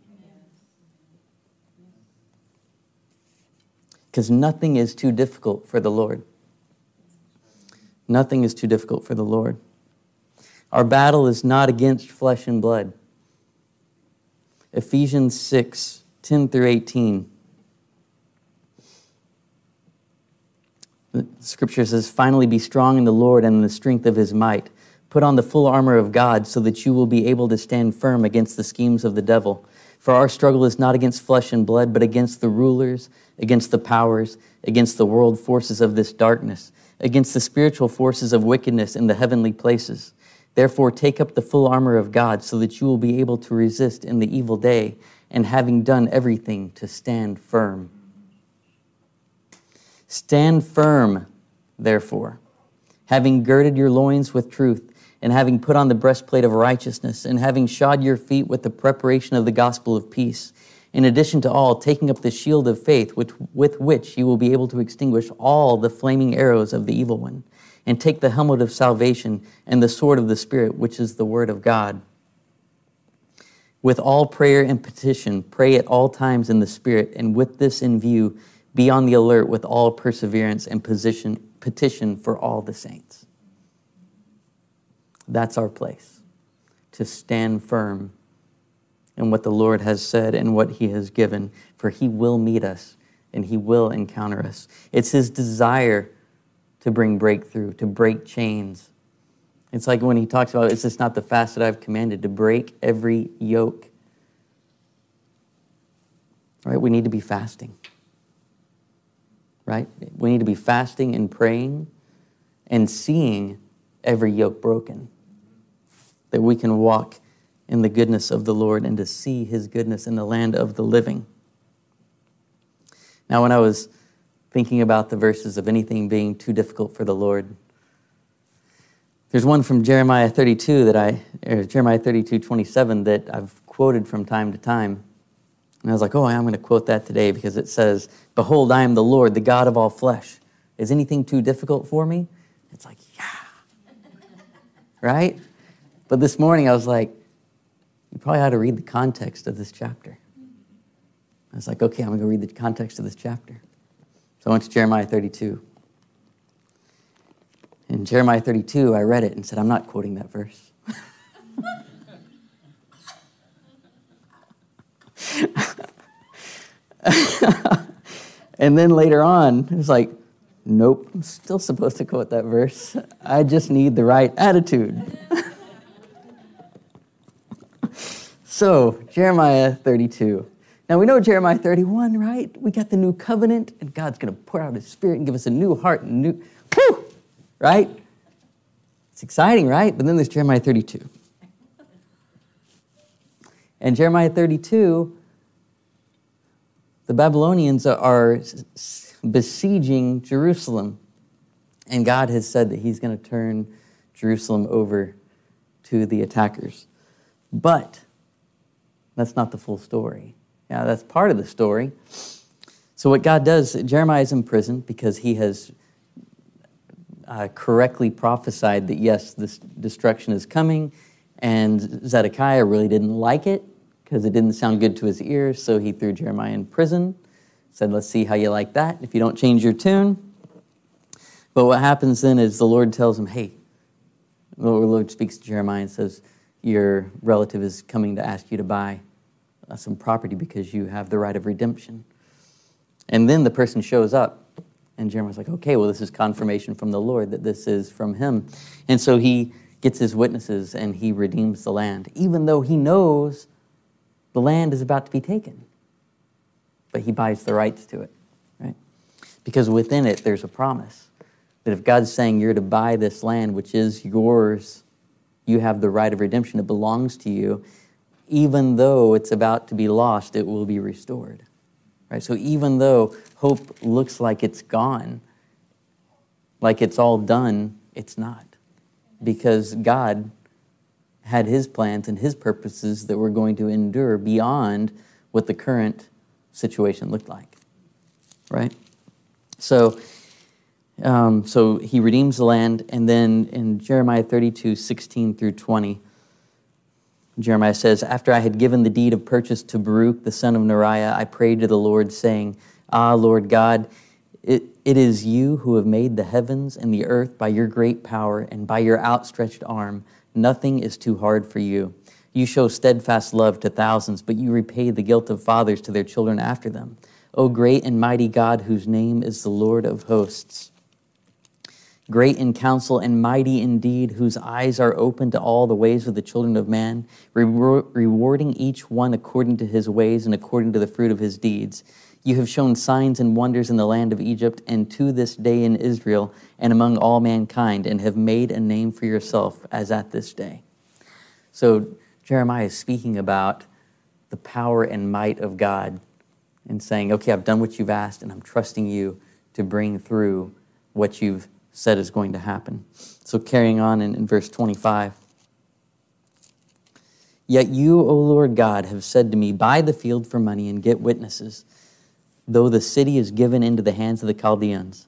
Because 4.10 4.32
nothing 4.32 4.76
is 4.76 4.96
too 4.96 5.12
difficult 5.12 5.68
for 5.68 5.80
the 5.80 5.92
Lord. 5.92 6.24
Nothing 8.10 8.44
is 8.44 8.54
too 8.54 8.68
difficult 8.68 9.06
for 9.06 9.16
the 9.16 9.24
Lord. 9.24 9.58
Our 10.72 10.84
battle 10.84 11.28
is 11.28 11.44
not 11.44 11.70
against 11.70 12.10
flesh 12.10 12.48
and 12.48 12.62
blood. 12.62 12.92
Ephesians 14.74 15.40
6 15.40 16.04
10 16.22 16.50
through 16.50 16.68
18. 16.68 17.32
The 21.12 21.26
scripture 21.40 21.86
says, 21.86 22.10
Finally 22.10 22.46
be 22.46 22.60
strong 22.60 22.98
in 22.98 23.04
the 23.04 23.14
Lord 23.14 23.44
and 23.46 23.56
in 23.56 23.62
the 23.62 23.70
strength 23.70 24.06
of 24.06 24.16
his 24.16 24.34
might. 24.34 24.70
Put 25.10 25.24
on 25.24 25.36
the 25.36 25.44
full 25.44 25.66
armor 25.66 25.98
of 25.98 26.12
God 26.12 26.46
so 26.46 26.60
that 26.60 26.86
you 26.86 26.94
will 26.94 27.08
be 27.08 27.28
able 27.28 27.48
to 27.48 27.58
stand 27.58 27.96
firm 27.96 28.26
against 28.26 28.58
the 28.58 28.64
schemes 28.64 29.04
of 29.04 29.16
the 29.16 29.22
devil. 29.22 29.66
For 29.98 30.14
our 30.14 30.30
struggle 30.30 30.66
is 30.66 30.78
not 30.78 30.94
against 30.94 31.24
flesh 31.24 31.52
and 31.52 31.66
blood, 31.66 31.94
but 31.94 32.04
against 32.04 32.42
the 32.42 32.50
rulers, 32.50 33.10
against 33.40 33.72
the 33.72 33.80
powers, 33.80 34.38
against 34.64 34.98
the 34.98 35.06
world 35.06 35.40
forces 35.40 35.82
of 35.82 35.96
this 35.96 36.14
darkness, 36.14 36.72
against 37.00 37.34
the 37.34 37.40
spiritual 37.40 37.88
forces 37.88 38.34
of 38.34 38.44
wickedness 38.44 38.96
in 38.96 39.08
the 39.08 39.16
heavenly 39.16 39.54
places. 39.54 40.14
Therefore, 40.56 40.92
take 40.92 41.22
up 41.22 41.36
the 41.36 41.42
full 41.42 41.68
armor 41.68 41.98
of 41.98 42.12
God 42.12 42.44
so 42.44 42.60
that 42.60 42.82
you 42.82 42.88
will 42.88 42.98
be 42.98 43.20
able 43.20 43.38
to 43.38 43.54
resist 43.54 44.04
in 44.04 44.20
the 44.20 44.36
evil 44.36 44.58
day, 44.58 44.98
and 45.32 45.46
having 45.46 45.84
done 45.84 46.10
everything, 46.12 46.72
to 46.72 46.88
stand 46.88 47.40
firm. 47.40 47.90
Stand 50.08 50.66
firm, 50.66 51.28
therefore, 51.78 52.40
having 53.06 53.44
girded 53.44 53.78
your 53.78 53.92
loins 53.92 54.34
with 54.34 54.50
truth, 54.50 54.92
and 55.22 55.32
having 55.32 55.60
put 55.60 55.76
on 55.76 55.88
the 55.88 55.96
breastplate 55.96 56.44
of 56.44 56.52
righteousness, 56.52 57.26
and 57.26 57.40
having 57.40 57.68
shod 57.68 58.04
your 58.04 58.18
feet 58.18 58.48
with 58.48 58.64
the 58.64 58.70
preparation 58.70 59.36
of 59.36 59.46
the 59.46 59.52
gospel 59.52 59.96
of 59.96 60.10
peace. 60.10 60.52
In 60.92 61.06
addition 61.06 61.40
to 61.42 61.52
all, 61.52 61.76
taking 61.76 62.10
up 62.10 62.22
the 62.22 62.32
shield 62.32 62.68
of 62.68 62.82
faith, 62.82 63.12
which, 63.12 63.32
with 63.54 63.80
which 63.80 64.18
you 64.18 64.26
will 64.26 64.38
be 64.38 64.52
able 64.54 64.68
to 64.70 64.80
extinguish 64.80 65.30
all 65.38 65.78
the 65.78 65.90
flaming 65.90 66.36
arrows 66.36 66.74
of 66.74 66.86
the 66.88 66.98
evil 66.98 67.20
one, 67.20 67.44
and 67.86 68.02
take 68.02 68.20
the 68.20 68.32
helmet 68.32 68.62
of 68.62 68.72
salvation 68.72 69.46
and 69.68 69.84
the 69.84 69.90
sword 69.90 70.18
of 70.18 70.28
the 70.28 70.36
Spirit, 70.36 70.76
which 70.76 71.00
is 71.00 71.16
the 71.16 71.26
word 71.26 71.50
of 71.50 71.62
God. 71.62 72.02
With 73.82 74.00
all 74.00 74.26
prayer 74.26 74.64
and 74.64 74.84
petition, 74.84 75.44
pray 75.44 75.76
at 75.76 75.86
all 75.86 76.10
times 76.10 76.50
in 76.50 76.60
the 76.60 76.68
Spirit, 76.68 77.14
and 77.16 77.36
with 77.36 77.60
this 77.60 77.82
in 77.82 78.00
view, 78.00 78.38
be 78.76 78.90
on 78.90 79.06
the 79.06 79.14
alert 79.14 79.48
with 79.48 79.66
all 79.66 79.92
perseverance 79.92 80.68
and 80.68 80.84
position, 80.84 81.38
petition 81.60 82.18
for 82.18 82.38
all 82.38 82.62
the 82.62 82.74
saints. 82.74 83.26
That's 85.28 85.58
our 85.58 85.70
place, 85.70 86.22
to 86.94 87.06
stand 87.06 87.64
firm 87.64 88.12
in 89.20 89.30
what 89.30 89.44
the 89.44 89.52
Lord 89.52 89.82
has 89.82 90.06
said 90.06 90.34
and 90.34 90.56
what 90.56 90.72
He 90.72 90.90
has 90.90 91.10
given, 91.10 91.52
for 91.78 91.90
He 91.90 92.08
will 92.08 92.38
meet 92.38 92.64
us 92.64 92.98
and 93.34 93.46
He 93.46 93.58
will 93.58 93.90
encounter 93.90 94.44
us. 94.44 94.68
It's 94.92 95.12
His 95.12 95.30
desire 95.30 96.10
to 96.80 96.90
bring 96.90 97.18
breakthrough, 97.18 97.74
to 97.74 97.86
break 97.86 98.26
chains. 98.26 98.90
It's 99.72 99.86
like 99.86 100.02
when 100.02 100.18
He 100.18 100.26
talks 100.26 100.54
about, 100.54 100.72
it's 100.72 100.82
just 100.82 101.00
not 101.00 101.14
the 101.14 101.22
fast 101.22 101.56
that 101.56 101.64
I've 101.64 101.80
commanded, 101.80 102.24
to 102.24 102.30
break 102.30 102.76
every 102.82 103.30
yoke. 103.40 103.88
Right? 106.66 106.82
We 106.82 106.90
need 106.90 107.04
to 107.04 107.10
be 107.10 107.20
fasting 107.20 107.76
right? 109.70 109.88
We 110.18 110.32
need 110.32 110.40
to 110.40 110.46
be 110.46 110.56
fasting 110.56 111.14
and 111.14 111.30
praying 111.30 111.86
and 112.66 112.90
seeing 112.90 113.60
every 114.04 114.32
yoke 114.32 114.64
broken. 114.64 115.10
That 116.32 116.42
we 116.42 116.56
can 116.56 116.80
walk 116.80 117.20
in 117.70 117.84
the 117.84 117.90
goodness 117.90 118.32
of 118.32 118.46
the 118.46 118.54
Lord 118.54 118.84
and 118.84 118.98
to 118.98 119.06
see 119.06 119.46
his 119.46 119.68
goodness 119.68 120.08
in 120.08 120.16
the 120.16 120.26
land 120.26 120.56
of 120.56 120.74
the 120.74 120.82
living. 120.82 121.26
Now, 123.30 123.44
when 123.44 123.52
I 123.52 123.60
was 123.60 123.88
thinking 124.50 124.82
about 124.82 125.10
the 125.10 125.16
verses 125.16 125.58
of 125.58 125.68
anything 125.68 126.10
being 126.10 126.36
too 126.36 126.52
difficult 126.52 126.96
for 126.96 127.06
the 127.06 127.14
Lord, 127.14 127.56
there's 129.30 129.46
one 129.46 129.62
from 129.62 129.84
Jeremiah 129.84 130.30
32 130.30 130.86
that 130.86 130.96
I, 130.96 131.22
Jeremiah 131.66 132.00
32, 132.00 132.40
27 132.40 133.04
that 133.04 133.34
I've 133.34 133.64
quoted 133.68 134.08
from 134.08 134.26
time 134.26 134.52
to 134.52 134.58
time. 134.58 135.04
And 135.84 135.92
I 135.92 135.94
was 135.94 136.02
like, 136.02 136.16
oh, 136.16 136.26
I'm 136.26 136.42
going 136.42 136.54
to 136.54 136.60
quote 136.60 136.88
that 136.88 137.06
today 137.06 137.32
because 137.32 137.56
it 137.56 137.68
says, 137.68 138.10
Behold, 138.34 138.72
I 138.72 138.82
am 138.82 138.96
the 138.96 139.04
Lord, 139.04 139.36
the 139.36 139.40
God 139.40 139.68
of 139.68 139.78
all 139.78 139.92
flesh. 139.92 140.40
Is 140.80 140.90
anything 140.90 141.24
too 141.24 141.44
difficult 141.44 141.88
for 141.88 142.06
me? 142.06 142.28
It's 142.72 142.86
like, 142.86 142.98
yeah. 143.16 143.92
right? 145.02 145.40
But 146.08 146.20
this 146.20 146.40
morning 146.40 146.68
I 146.68 146.74
was 146.74 146.88
like, 146.88 147.14
you 148.12 148.20
probably 148.20 148.42
ought 148.42 148.50
to 148.50 148.58
read 148.58 148.78
the 148.78 148.82
context 148.82 149.48
of 149.48 149.58
this 149.58 149.72
chapter. 149.72 150.18
I 151.52 151.56
was 151.56 151.68
like, 151.68 151.82
okay, 151.82 152.04
I'm 152.04 152.10
going 152.10 152.20
to 152.20 152.26
go 152.26 152.30
read 152.30 152.42
the 152.42 152.48
context 152.48 153.00
of 153.00 153.06
this 153.06 153.16
chapter. 153.16 153.60
So 154.40 154.50
I 154.50 154.52
went 154.52 154.64
to 154.64 154.70
Jeremiah 154.70 155.06
32. 155.06 155.62
In 157.90 158.06
Jeremiah 158.06 158.40
32, 158.40 158.94
I 158.94 159.02
read 159.02 159.24
it 159.24 159.34
and 159.34 159.46
said, 159.46 159.60
I'm 159.60 159.68
not 159.68 159.88
quoting 159.88 160.16
that 160.16 160.32
verse. 160.32 160.72
and 168.60 168.78
then 168.78 168.92
later 168.92 169.24
on, 169.24 169.68
it 169.72 169.72
was 169.72 169.90
like, 169.90 170.12
nope, 170.66 171.10
I'm 171.14 171.24
still 171.24 171.60
supposed 171.60 171.98
to 171.98 172.06
quote 172.06 172.30
that 172.30 172.46
verse. 172.46 172.96
I 173.24 173.44
just 173.44 173.72
need 173.72 173.96
the 173.96 174.06
right 174.06 174.32
attitude. 174.38 175.18
so, 178.60 179.02
Jeremiah 179.10 179.74
32. 179.74 180.46
Now 180.90 181.00
we 181.00 181.06
know 181.06 181.22
Jeremiah 181.22 181.58
31, 181.58 182.18
right? 182.18 182.54
We 182.62 182.72
got 182.72 182.90
the 182.90 182.98
new 182.98 183.14
covenant, 183.14 183.72
and 183.80 183.94
God's 183.94 184.18
going 184.18 184.36
to 184.36 184.42
pour 184.42 184.60
out 184.60 184.76
his 184.76 184.86
spirit 184.86 185.16
and 185.16 185.26
give 185.26 185.34
us 185.34 185.46
a 185.46 185.50
new 185.50 185.76
heart 185.76 186.02
and 186.02 186.22
new, 186.22 186.44
whew, 186.76 187.06
right? 187.58 187.90
It's 189.14 189.24
exciting, 189.24 189.68
right? 189.68 189.96
But 189.96 190.06
then 190.06 190.18
there's 190.18 190.28
Jeremiah 190.28 190.60
32. 190.60 191.08
And 193.80 193.96
Jeremiah 193.96 194.30
32 194.30 195.16
the 197.06 197.14
Babylonians 197.16 197.88
are 197.88 198.40
besieging 199.32 200.22
Jerusalem. 200.22 201.00
And 201.88 202.06
God 202.06 202.30
has 202.30 202.48
said 202.48 202.70
that 202.70 202.80
He's 202.80 203.00
going 203.00 203.18
to 203.18 203.24
turn 203.24 203.74
Jerusalem 204.14 204.68
over 204.70 205.16
to 205.86 206.06
the 206.06 206.22
attackers. 206.22 206.86
But 207.52 208.02
that's 209.20 209.36
not 209.36 209.52
the 209.52 209.58
full 209.58 209.78
story. 209.78 210.36
Yeah, 210.70 210.86
that's 210.86 211.04
part 211.04 211.32
of 211.32 211.38
the 211.38 211.46
story. 211.46 211.92
So, 212.96 213.10
what 213.10 213.24
God 213.24 213.44
does, 213.44 213.74
Jeremiah 213.84 214.22
is 214.22 214.32
in 214.32 214.44
prison 214.44 214.82
because 214.82 215.18
he 215.18 215.36
has 215.36 215.72
uh, 217.28 217.48
correctly 217.54 218.10
prophesied 218.10 218.88
that 218.88 218.98
yes, 218.98 219.34
this 219.34 219.58
destruction 219.58 220.34
is 220.34 220.46
coming. 220.46 220.92
And 221.40 221.80
Zedekiah 222.06 222.66
really 222.66 222.88
didn't 222.88 223.14
like 223.14 223.48
it 223.48 223.64
because 224.04 224.26
it 224.26 224.34
didn't 224.34 224.54
sound 224.54 224.80
good 224.80 224.98
to 224.98 225.06
his 225.06 225.22
ears, 225.22 225.64
so 225.64 225.78
he 225.78 225.92
threw 225.92 226.12
Jeremiah 226.12 226.52
in 226.52 226.66
prison. 226.66 227.16
Said, 227.72 227.92
Let's 227.92 228.10
see 228.10 228.26
how 228.26 228.36
you 228.36 228.50
like 228.50 228.74
that 228.74 228.98
if 229.02 229.14
you 229.14 229.20
don't 229.20 229.38
change 229.38 229.64
your 229.64 229.74
tune. 229.74 230.34
But 231.54 231.66
what 231.66 231.80
happens 231.80 232.22
then 232.22 232.40
is 232.40 232.58
the 232.58 232.68
Lord 232.68 232.92
tells 232.92 233.18
him, 233.18 233.28
Hey, 233.28 233.54
the 234.58 234.70
Lord 234.70 235.10
speaks 235.10 235.38
to 235.38 235.44
Jeremiah 235.46 235.82
and 235.82 235.92
says, 235.92 236.22
Your 236.62 237.12
relative 237.22 237.62
is 237.62 237.82
coming 237.82 238.16
to 238.18 238.26
ask 238.26 238.52
you 238.52 238.58
to 238.58 238.64
buy 238.64 239.00
Uh, 239.70 239.76
some 239.76 239.96
property 239.96 240.36
because 240.36 240.74
you 240.74 240.86
have 240.86 241.10
the 241.10 241.18
right 241.18 241.36
of 241.36 241.46
redemption. 241.46 242.04
And 243.10 243.30
then 243.30 243.44
the 243.44 243.52
person 243.52 243.82
shows 243.82 244.14
up, 244.14 244.44
and 244.98 245.12
Jeremiah's 245.12 245.38
like, 245.38 245.50
okay, 245.50 245.76
well, 245.76 245.88
this 245.88 246.02
is 246.02 246.10
confirmation 246.10 246.74
from 246.74 246.92
the 246.92 247.00
Lord 247.00 247.32
that 247.32 247.44
this 247.44 247.68
is 247.68 247.92
from 247.92 248.16
him. 248.16 248.48
And 248.88 249.00
so 249.00 249.18
he 249.18 249.54
gets 249.82 250.00
his 250.00 250.16
witnesses 250.16 250.76
and 250.76 250.96
he 250.96 251.12
redeems 251.12 251.64
the 251.64 251.72
land, 251.72 252.10
even 252.16 252.46
though 252.46 252.62
he 252.62 252.76
knows 252.76 253.48
the 254.34 254.42
land 254.42 254.74
is 254.74 254.82
about 254.82 255.06
to 255.06 255.12
be 255.12 255.22
taken. 255.22 255.66
But 256.92 257.02
he 257.02 257.12
buys 257.12 257.44
the 257.44 257.54
rights 257.54 257.86
to 257.88 258.02
it, 258.02 258.12
right? 258.60 258.76
Because 259.44 259.70
within 259.70 260.06
it, 260.06 260.24
there's 260.24 260.44
a 260.44 260.48
promise 260.48 261.10
that 261.64 261.72
if 261.72 261.84
God's 261.84 262.12
saying 262.12 262.40
you're 262.40 262.54
to 262.54 262.62
buy 262.62 262.96
this 262.96 263.24
land, 263.24 263.54
which 263.54 263.76
is 263.76 264.04
yours, 264.04 264.84
you 265.46 265.60
have 265.60 265.80
the 265.80 265.90
right 265.90 266.12
of 266.12 266.20
redemption, 266.20 266.60
it 266.60 266.68
belongs 266.68 267.16
to 267.18 267.30
you, 267.30 267.64
even 268.30 268.76
though 268.76 269.16
it's 269.16 269.32
about 269.32 269.68
to 269.68 269.76
be 269.76 269.90
lost, 269.90 270.36
it 270.36 270.46
will 270.46 270.66
be 270.66 270.80
restored. 270.80 271.44
Right? 272.10 272.24
So 272.24 272.36
even 272.36 272.78
though 272.78 273.16
hope 273.36 273.78
looks 273.82 274.20
like 274.20 274.44
it's 274.44 274.62
gone, 274.62 275.22
like 276.62 276.82
it's 276.82 276.98
all 276.98 277.18
done, 277.18 277.80
it's 277.94 278.18
not. 278.18 278.46
Because 279.22 279.76
God 279.76 280.32
had 281.24 281.46
his 281.46 281.68
plans 281.68 282.08
and 282.08 282.20
his 282.20 282.36
purposes 282.36 283.08
that 283.08 283.18
were 283.18 283.30
going 283.30 283.56
to 283.58 283.68
endure 283.68 284.18
beyond 284.18 284.92
what 285.32 285.48
the 285.48 285.54
current 285.54 286.10
situation 286.52 287.10
looked 287.10 287.30
like. 287.30 287.56
Right? 288.50 288.74
So, 289.58 290.00
um, 291.04 291.46
so 291.46 291.78
he 291.78 292.00
redeems 292.00 292.38
the 292.38 292.46
land, 292.46 292.86
and 292.90 293.08
then 293.08 293.50
in 293.52 293.80
Jeremiah 293.80 294.24
32, 294.24 294.76
16 294.76 295.36
through 295.36 295.52
20, 295.52 296.02
Jeremiah 297.40 297.74
says, 297.74 298.04
After 298.04 298.34
I 298.34 298.40
had 298.40 298.58
given 298.58 298.84
the 298.84 298.90
deed 298.90 299.14
of 299.14 299.26
purchase 299.26 299.64
to 299.64 299.80
Baruch, 299.80 300.24
the 300.24 300.32
son 300.32 300.56
of 300.56 300.62
Neriah, 300.62 301.14
I 301.14 301.24
prayed 301.26 301.62
to 301.62 301.68
the 301.68 301.78
Lord, 301.78 302.12
saying, 302.12 302.58
Ah, 302.92 303.14
Lord 303.14 303.50
God, 303.50 303.88
it, 304.44 304.64
it 304.84 304.98
is 304.98 305.26
you 305.26 305.58
who 305.58 305.76
have 305.76 305.86
made 305.86 306.18
the 306.18 306.24
heavens 306.24 306.76
and 306.76 306.94
the 306.94 307.06
earth 307.06 307.38
by 307.38 307.48
your 307.48 307.68
great 307.68 308.04
power 308.04 308.42
and 308.42 308.68
by 308.68 308.80
your 308.80 309.00
outstretched 309.00 309.64
arm. 309.66 310.04
Nothing 310.36 310.80
is 310.80 310.98
too 310.98 311.18
hard 311.18 311.46
for 311.46 311.60
you. 311.60 311.94
You 312.34 312.46
show 312.46 312.68
steadfast 312.68 313.34
love 313.34 313.60
to 313.62 313.70
thousands, 313.70 314.22
but 314.22 314.36
you 314.36 314.52
repay 314.52 314.92
the 314.92 315.04
guilt 315.04 315.30
of 315.30 315.44
fathers 315.44 315.82
to 315.82 315.92
their 315.92 316.04
children 316.04 316.40
after 316.40 316.70
them. 316.70 316.98
O 317.34 317.48
great 317.48 317.86
and 317.86 318.00
mighty 318.00 318.28
God, 318.28 318.62
whose 318.62 318.88
name 318.88 319.24
is 319.24 319.44
the 319.44 319.50
Lord 319.50 319.86
of 319.86 320.04
hosts 320.04 320.72
great 322.10 322.38
in 322.38 322.54
counsel 322.54 323.00
and 323.00 323.22
mighty 323.22 323.62
indeed, 323.62 324.12
whose 324.12 324.38
eyes 324.38 324.80
are 324.80 324.98
open 324.98 325.30
to 325.32 325.40
all 325.40 325.68
the 325.68 325.76
ways 325.76 326.08
of 326.08 326.16
the 326.16 326.22
children 326.22 326.58
of 326.58 326.68
man, 326.68 327.08
rewarding 327.34 328.54
each 328.54 328.90
one 328.90 329.14
according 329.14 329.58
to 329.58 329.66
his 329.66 329.88
ways 329.88 330.26
and 330.26 330.34
according 330.34 330.74
to 330.74 330.80
the 330.80 330.88
fruit 330.88 331.12
of 331.12 331.20
his 331.20 331.38
deeds. 331.38 331.84
You 332.24 332.36
have 332.36 332.50
shown 332.50 332.76
signs 332.76 333.20
and 333.20 333.36
wonders 333.36 333.70
in 333.70 333.78
the 333.78 333.88
land 333.88 334.12
of 334.12 334.20
Egypt 334.20 334.62
and 334.68 334.90
to 334.92 335.12
this 335.12 335.36
day 335.36 335.64
in 335.64 335.76
Israel 335.76 336.34
and 336.58 336.74
among 336.74 336.98
all 336.98 337.20
mankind, 337.20 337.86
and 337.86 338.02
have 338.02 338.18
made 338.18 338.52
a 338.52 338.60
name 338.60 338.92
for 338.92 339.06
yourself 339.06 339.66
as 339.72 339.92
at 339.92 340.12
this 340.12 340.34
day. 340.34 340.64
So 341.52 341.88
Jeremiah 342.24 342.66
is 342.66 342.78
speaking 342.78 343.18
about 343.18 343.66
the 344.30 344.38
power 344.38 344.84
and 344.84 345.12
might 345.12 345.40
of 345.40 345.58
God 345.58 346.00
and 346.68 346.82
saying, 346.84 347.12
Okay, 347.14 347.32
I've 347.32 347.44
done 347.44 347.60
what 347.60 347.80
you've 347.80 347.90
asked, 347.90 348.22
and 348.22 348.32
I'm 348.32 348.42
trusting 348.42 348.86
you 348.88 349.20
to 349.54 349.64
bring 349.64 349.98
through 349.98 350.54
what 350.94 351.22
you've 351.22 351.48
said 351.72 351.98
is 351.98 352.12
going 352.12 352.34
to 352.34 352.40
happen. 352.40 352.86
So, 352.94 353.40
carrying 353.40 353.80
on 353.80 354.02
in, 354.02 354.16
in 354.16 354.28
verse 354.28 354.50
25. 354.50 355.14
Yet 357.48 357.70
you, 357.70 358.00
O 358.00 358.14
Lord 358.14 358.56
God, 358.56 358.86
have 358.86 359.04
said 359.04 359.32
to 359.32 359.38
me, 359.38 359.52
Buy 359.52 359.82
the 359.82 359.94
field 359.94 360.28
for 360.28 360.40
money 360.40 360.70
and 360.70 360.84
get 360.84 361.00
witnesses, 361.00 361.66
though 362.48 362.70
the 362.70 362.82
city 362.82 363.18
is 363.18 363.32
given 363.32 363.64
into 363.64 363.82
the 363.82 363.92
hands 363.92 364.22
of 364.22 364.28
the 364.28 364.36
Chaldeans. 364.36 365.08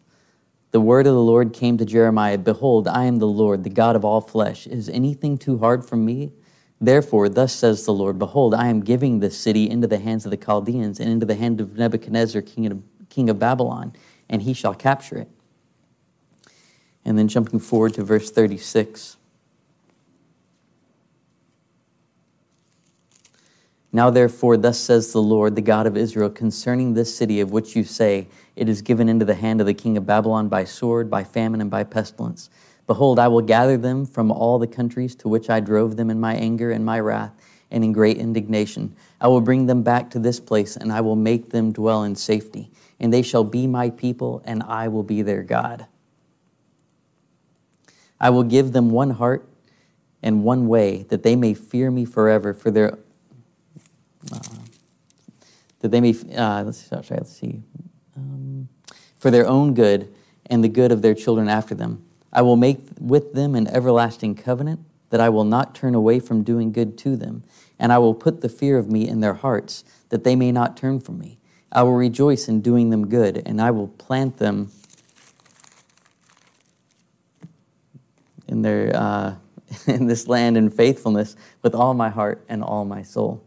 The 0.71 0.81
word 0.81 1.05
of 1.05 1.13
the 1.13 1.21
Lord 1.21 1.53
came 1.53 1.77
to 1.77 1.85
Jeremiah 1.85 2.37
Behold, 2.37 2.87
I 2.87 3.03
am 3.03 3.17
the 3.17 3.27
Lord, 3.27 3.63
the 3.63 3.69
God 3.69 3.95
of 3.95 4.05
all 4.05 4.21
flesh. 4.21 4.65
Is 4.65 4.89
anything 4.89 5.37
too 5.37 5.59
hard 5.59 5.85
for 5.85 5.97
me? 5.97 6.31
Therefore, 6.79 7.29
thus 7.29 7.53
says 7.53 7.85
the 7.85 7.93
Lord 7.93 8.17
Behold, 8.17 8.55
I 8.55 8.69
am 8.69 8.79
giving 8.81 9.19
this 9.19 9.37
city 9.37 9.69
into 9.69 9.85
the 9.85 9.99
hands 9.99 10.25
of 10.25 10.31
the 10.31 10.37
Chaldeans 10.37 10.99
and 10.99 11.09
into 11.09 11.27
the 11.27 11.35
hand 11.35 11.61
of 11.61 11.77
Nebuchadnezzar, 11.77 12.41
king 12.41 12.65
of, 12.71 12.81
king 13.09 13.29
of 13.29 13.37
Babylon, 13.37 13.93
and 14.29 14.41
he 14.41 14.53
shall 14.53 14.73
capture 14.73 15.17
it. 15.17 15.29
And 17.03 17.17
then 17.17 17.27
jumping 17.27 17.59
forward 17.59 17.93
to 17.95 18.03
verse 18.03 18.29
36. 18.31 19.17
Now, 23.93 24.09
therefore, 24.09 24.55
thus 24.55 24.79
says 24.79 25.11
the 25.11 25.21
Lord, 25.21 25.55
the 25.55 25.61
God 25.61 25.85
of 25.85 25.97
Israel, 25.97 26.29
concerning 26.29 26.93
this 26.93 27.13
city 27.13 27.41
of 27.41 27.51
which 27.51 27.75
you 27.75 27.83
say, 27.83 28.27
It 28.55 28.69
is 28.69 28.81
given 28.81 29.09
into 29.09 29.25
the 29.25 29.35
hand 29.35 29.59
of 29.59 29.67
the 29.67 29.73
king 29.73 29.97
of 29.97 30.05
Babylon 30.05 30.47
by 30.47 30.63
sword, 30.63 31.09
by 31.09 31.25
famine, 31.25 31.59
and 31.59 31.69
by 31.69 31.83
pestilence. 31.83 32.49
Behold, 32.87 33.19
I 33.19 33.27
will 33.27 33.41
gather 33.41 33.77
them 33.77 34.05
from 34.05 34.31
all 34.31 34.59
the 34.59 34.67
countries 34.67 35.15
to 35.15 35.27
which 35.27 35.49
I 35.49 35.59
drove 35.59 35.97
them 35.97 36.09
in 36.09 36.19
my 36.19 36.35
anger 36.35 36.71
and 36.71 36.85
my 36.85 36.99
wrath 36.99 37.33
and 37.69 37.83
in 37.83 37.91
great 37.91 38.17
indignation. 38.17 38.95
I 39.19 39.27
will 39.27 39.41
bring 39.41 39.65
them 39.65 39.83
back 39.83 40.09
to 40.11 40.19
this 40.19 40.39
place, 40.39 40.77
and 40.77 40.91
I 40.91 41.01
will 41.01 41.15
make 41.15 41.49
them 41.49 41.71
dwell 41.71 42.03
in 42.03 42.15
safety. 42.15 42.71
And 42.99 43.13
they 43.13 43.21
shall 43.21 43.43
be 43.43 43.67
my 43.67 43.89
people, 43.89 44.41
and 44.45 44.63
I 44.63 44.87
will 44.87 45.03
be 45.03 45.21
their 45.21 45.43
God. 45.43 45.87
I 48.21 48.29
will 48.29 48.43
give 48.43 48.71
them 48.71 48.91
one 48.91 49.09
heart 49.09 49.49
and 50.21 50.43
one 50.43 50.67
way, 50.67 51.03
that 51.09 51.23
they 51.23 51.35
may 51.35 51.55
fear 51.55 51.89
me 51.89 52.05
forever 52.05 52.53
for 52.53 52.69
their 52.69 52.99
uh, 54.31 54.39
that 55.79 55.89
they 55.89 55.99
may 55.99 56.13
uh, 56.37 56.63
let's, 56.63 56.77
see, 56.77 56.95
let's 57.09 57.35
see 57.35 57.63
um, 58.15 58.69
for 59.17 59.31
their 59.31 59.47
own 59.47 59.73
good 59.73 60.13
and 60.45 60.63
the 60.63 60.69
good 60.69 60.91
of 60.91 61.01
their 61.01 61.15
children 61.15 61.49
after 61.49 61.73
them. 61.73 62.05
I 62.31 62.43
will 62.43 62.55
make 62.55 62.77
with 62.99 63.33
them 63.33 63.55
an 63.55 63.67
everlasting 63.67 64.35
covenant 64.35 64.81
that 65.09 65.19
I 65.19 65.29
will 65.29 65.43
not 65.43 65.73
turn 65.73 65.95
away 65.95 66.19
from 66.19 66.43
doing 66.43 66.71
good 66.71 66.99
to 66.99 67.15
them, 67.17 67.43
and 67.79 67.91
I 67.91 67.97
will 67.97 68.13
put 68.13 68.41
the 68.41 68.49
fear 68.49 68.77
of 68.77 68.91
me 68.91 69.07
in 69.07 69.21
their 69.21 69.33
hearts 69.33 69.83
that 70.09 70.23
they 70.23 70.35
may 70.35 70.51
not 70.51 70.77
turn 70.77 70.99
from 70.99 71.17
me. 71.17 71.39
I 71.71 71.81
will 71.81 71.95
rejoice 71.95 72.47
in 72.47 72.61
doing 72.61 72.91
them 72.91 73.07
good, 73.07 73.41
and 73.45 73.59
I 73.59 73.71
will 73.71 73.87
plant 73.87 74.37
them 74.37 74.71
in 78.51 78.61
their 78.61 78.95
uh, 78.95 79.35
in 79.87 80.07
this 80.07 80.27
land 80.27 80.57
in 80.57 80.69
faithfulness 80.69 81.35
with 81.61 81.73
all 81.73 81.93
my 81.93 82.09
heart 82.09 82.43
and 82.49 82.63
all 82.63 82.85
my 82.85 83.01
soul. 83.01 83.43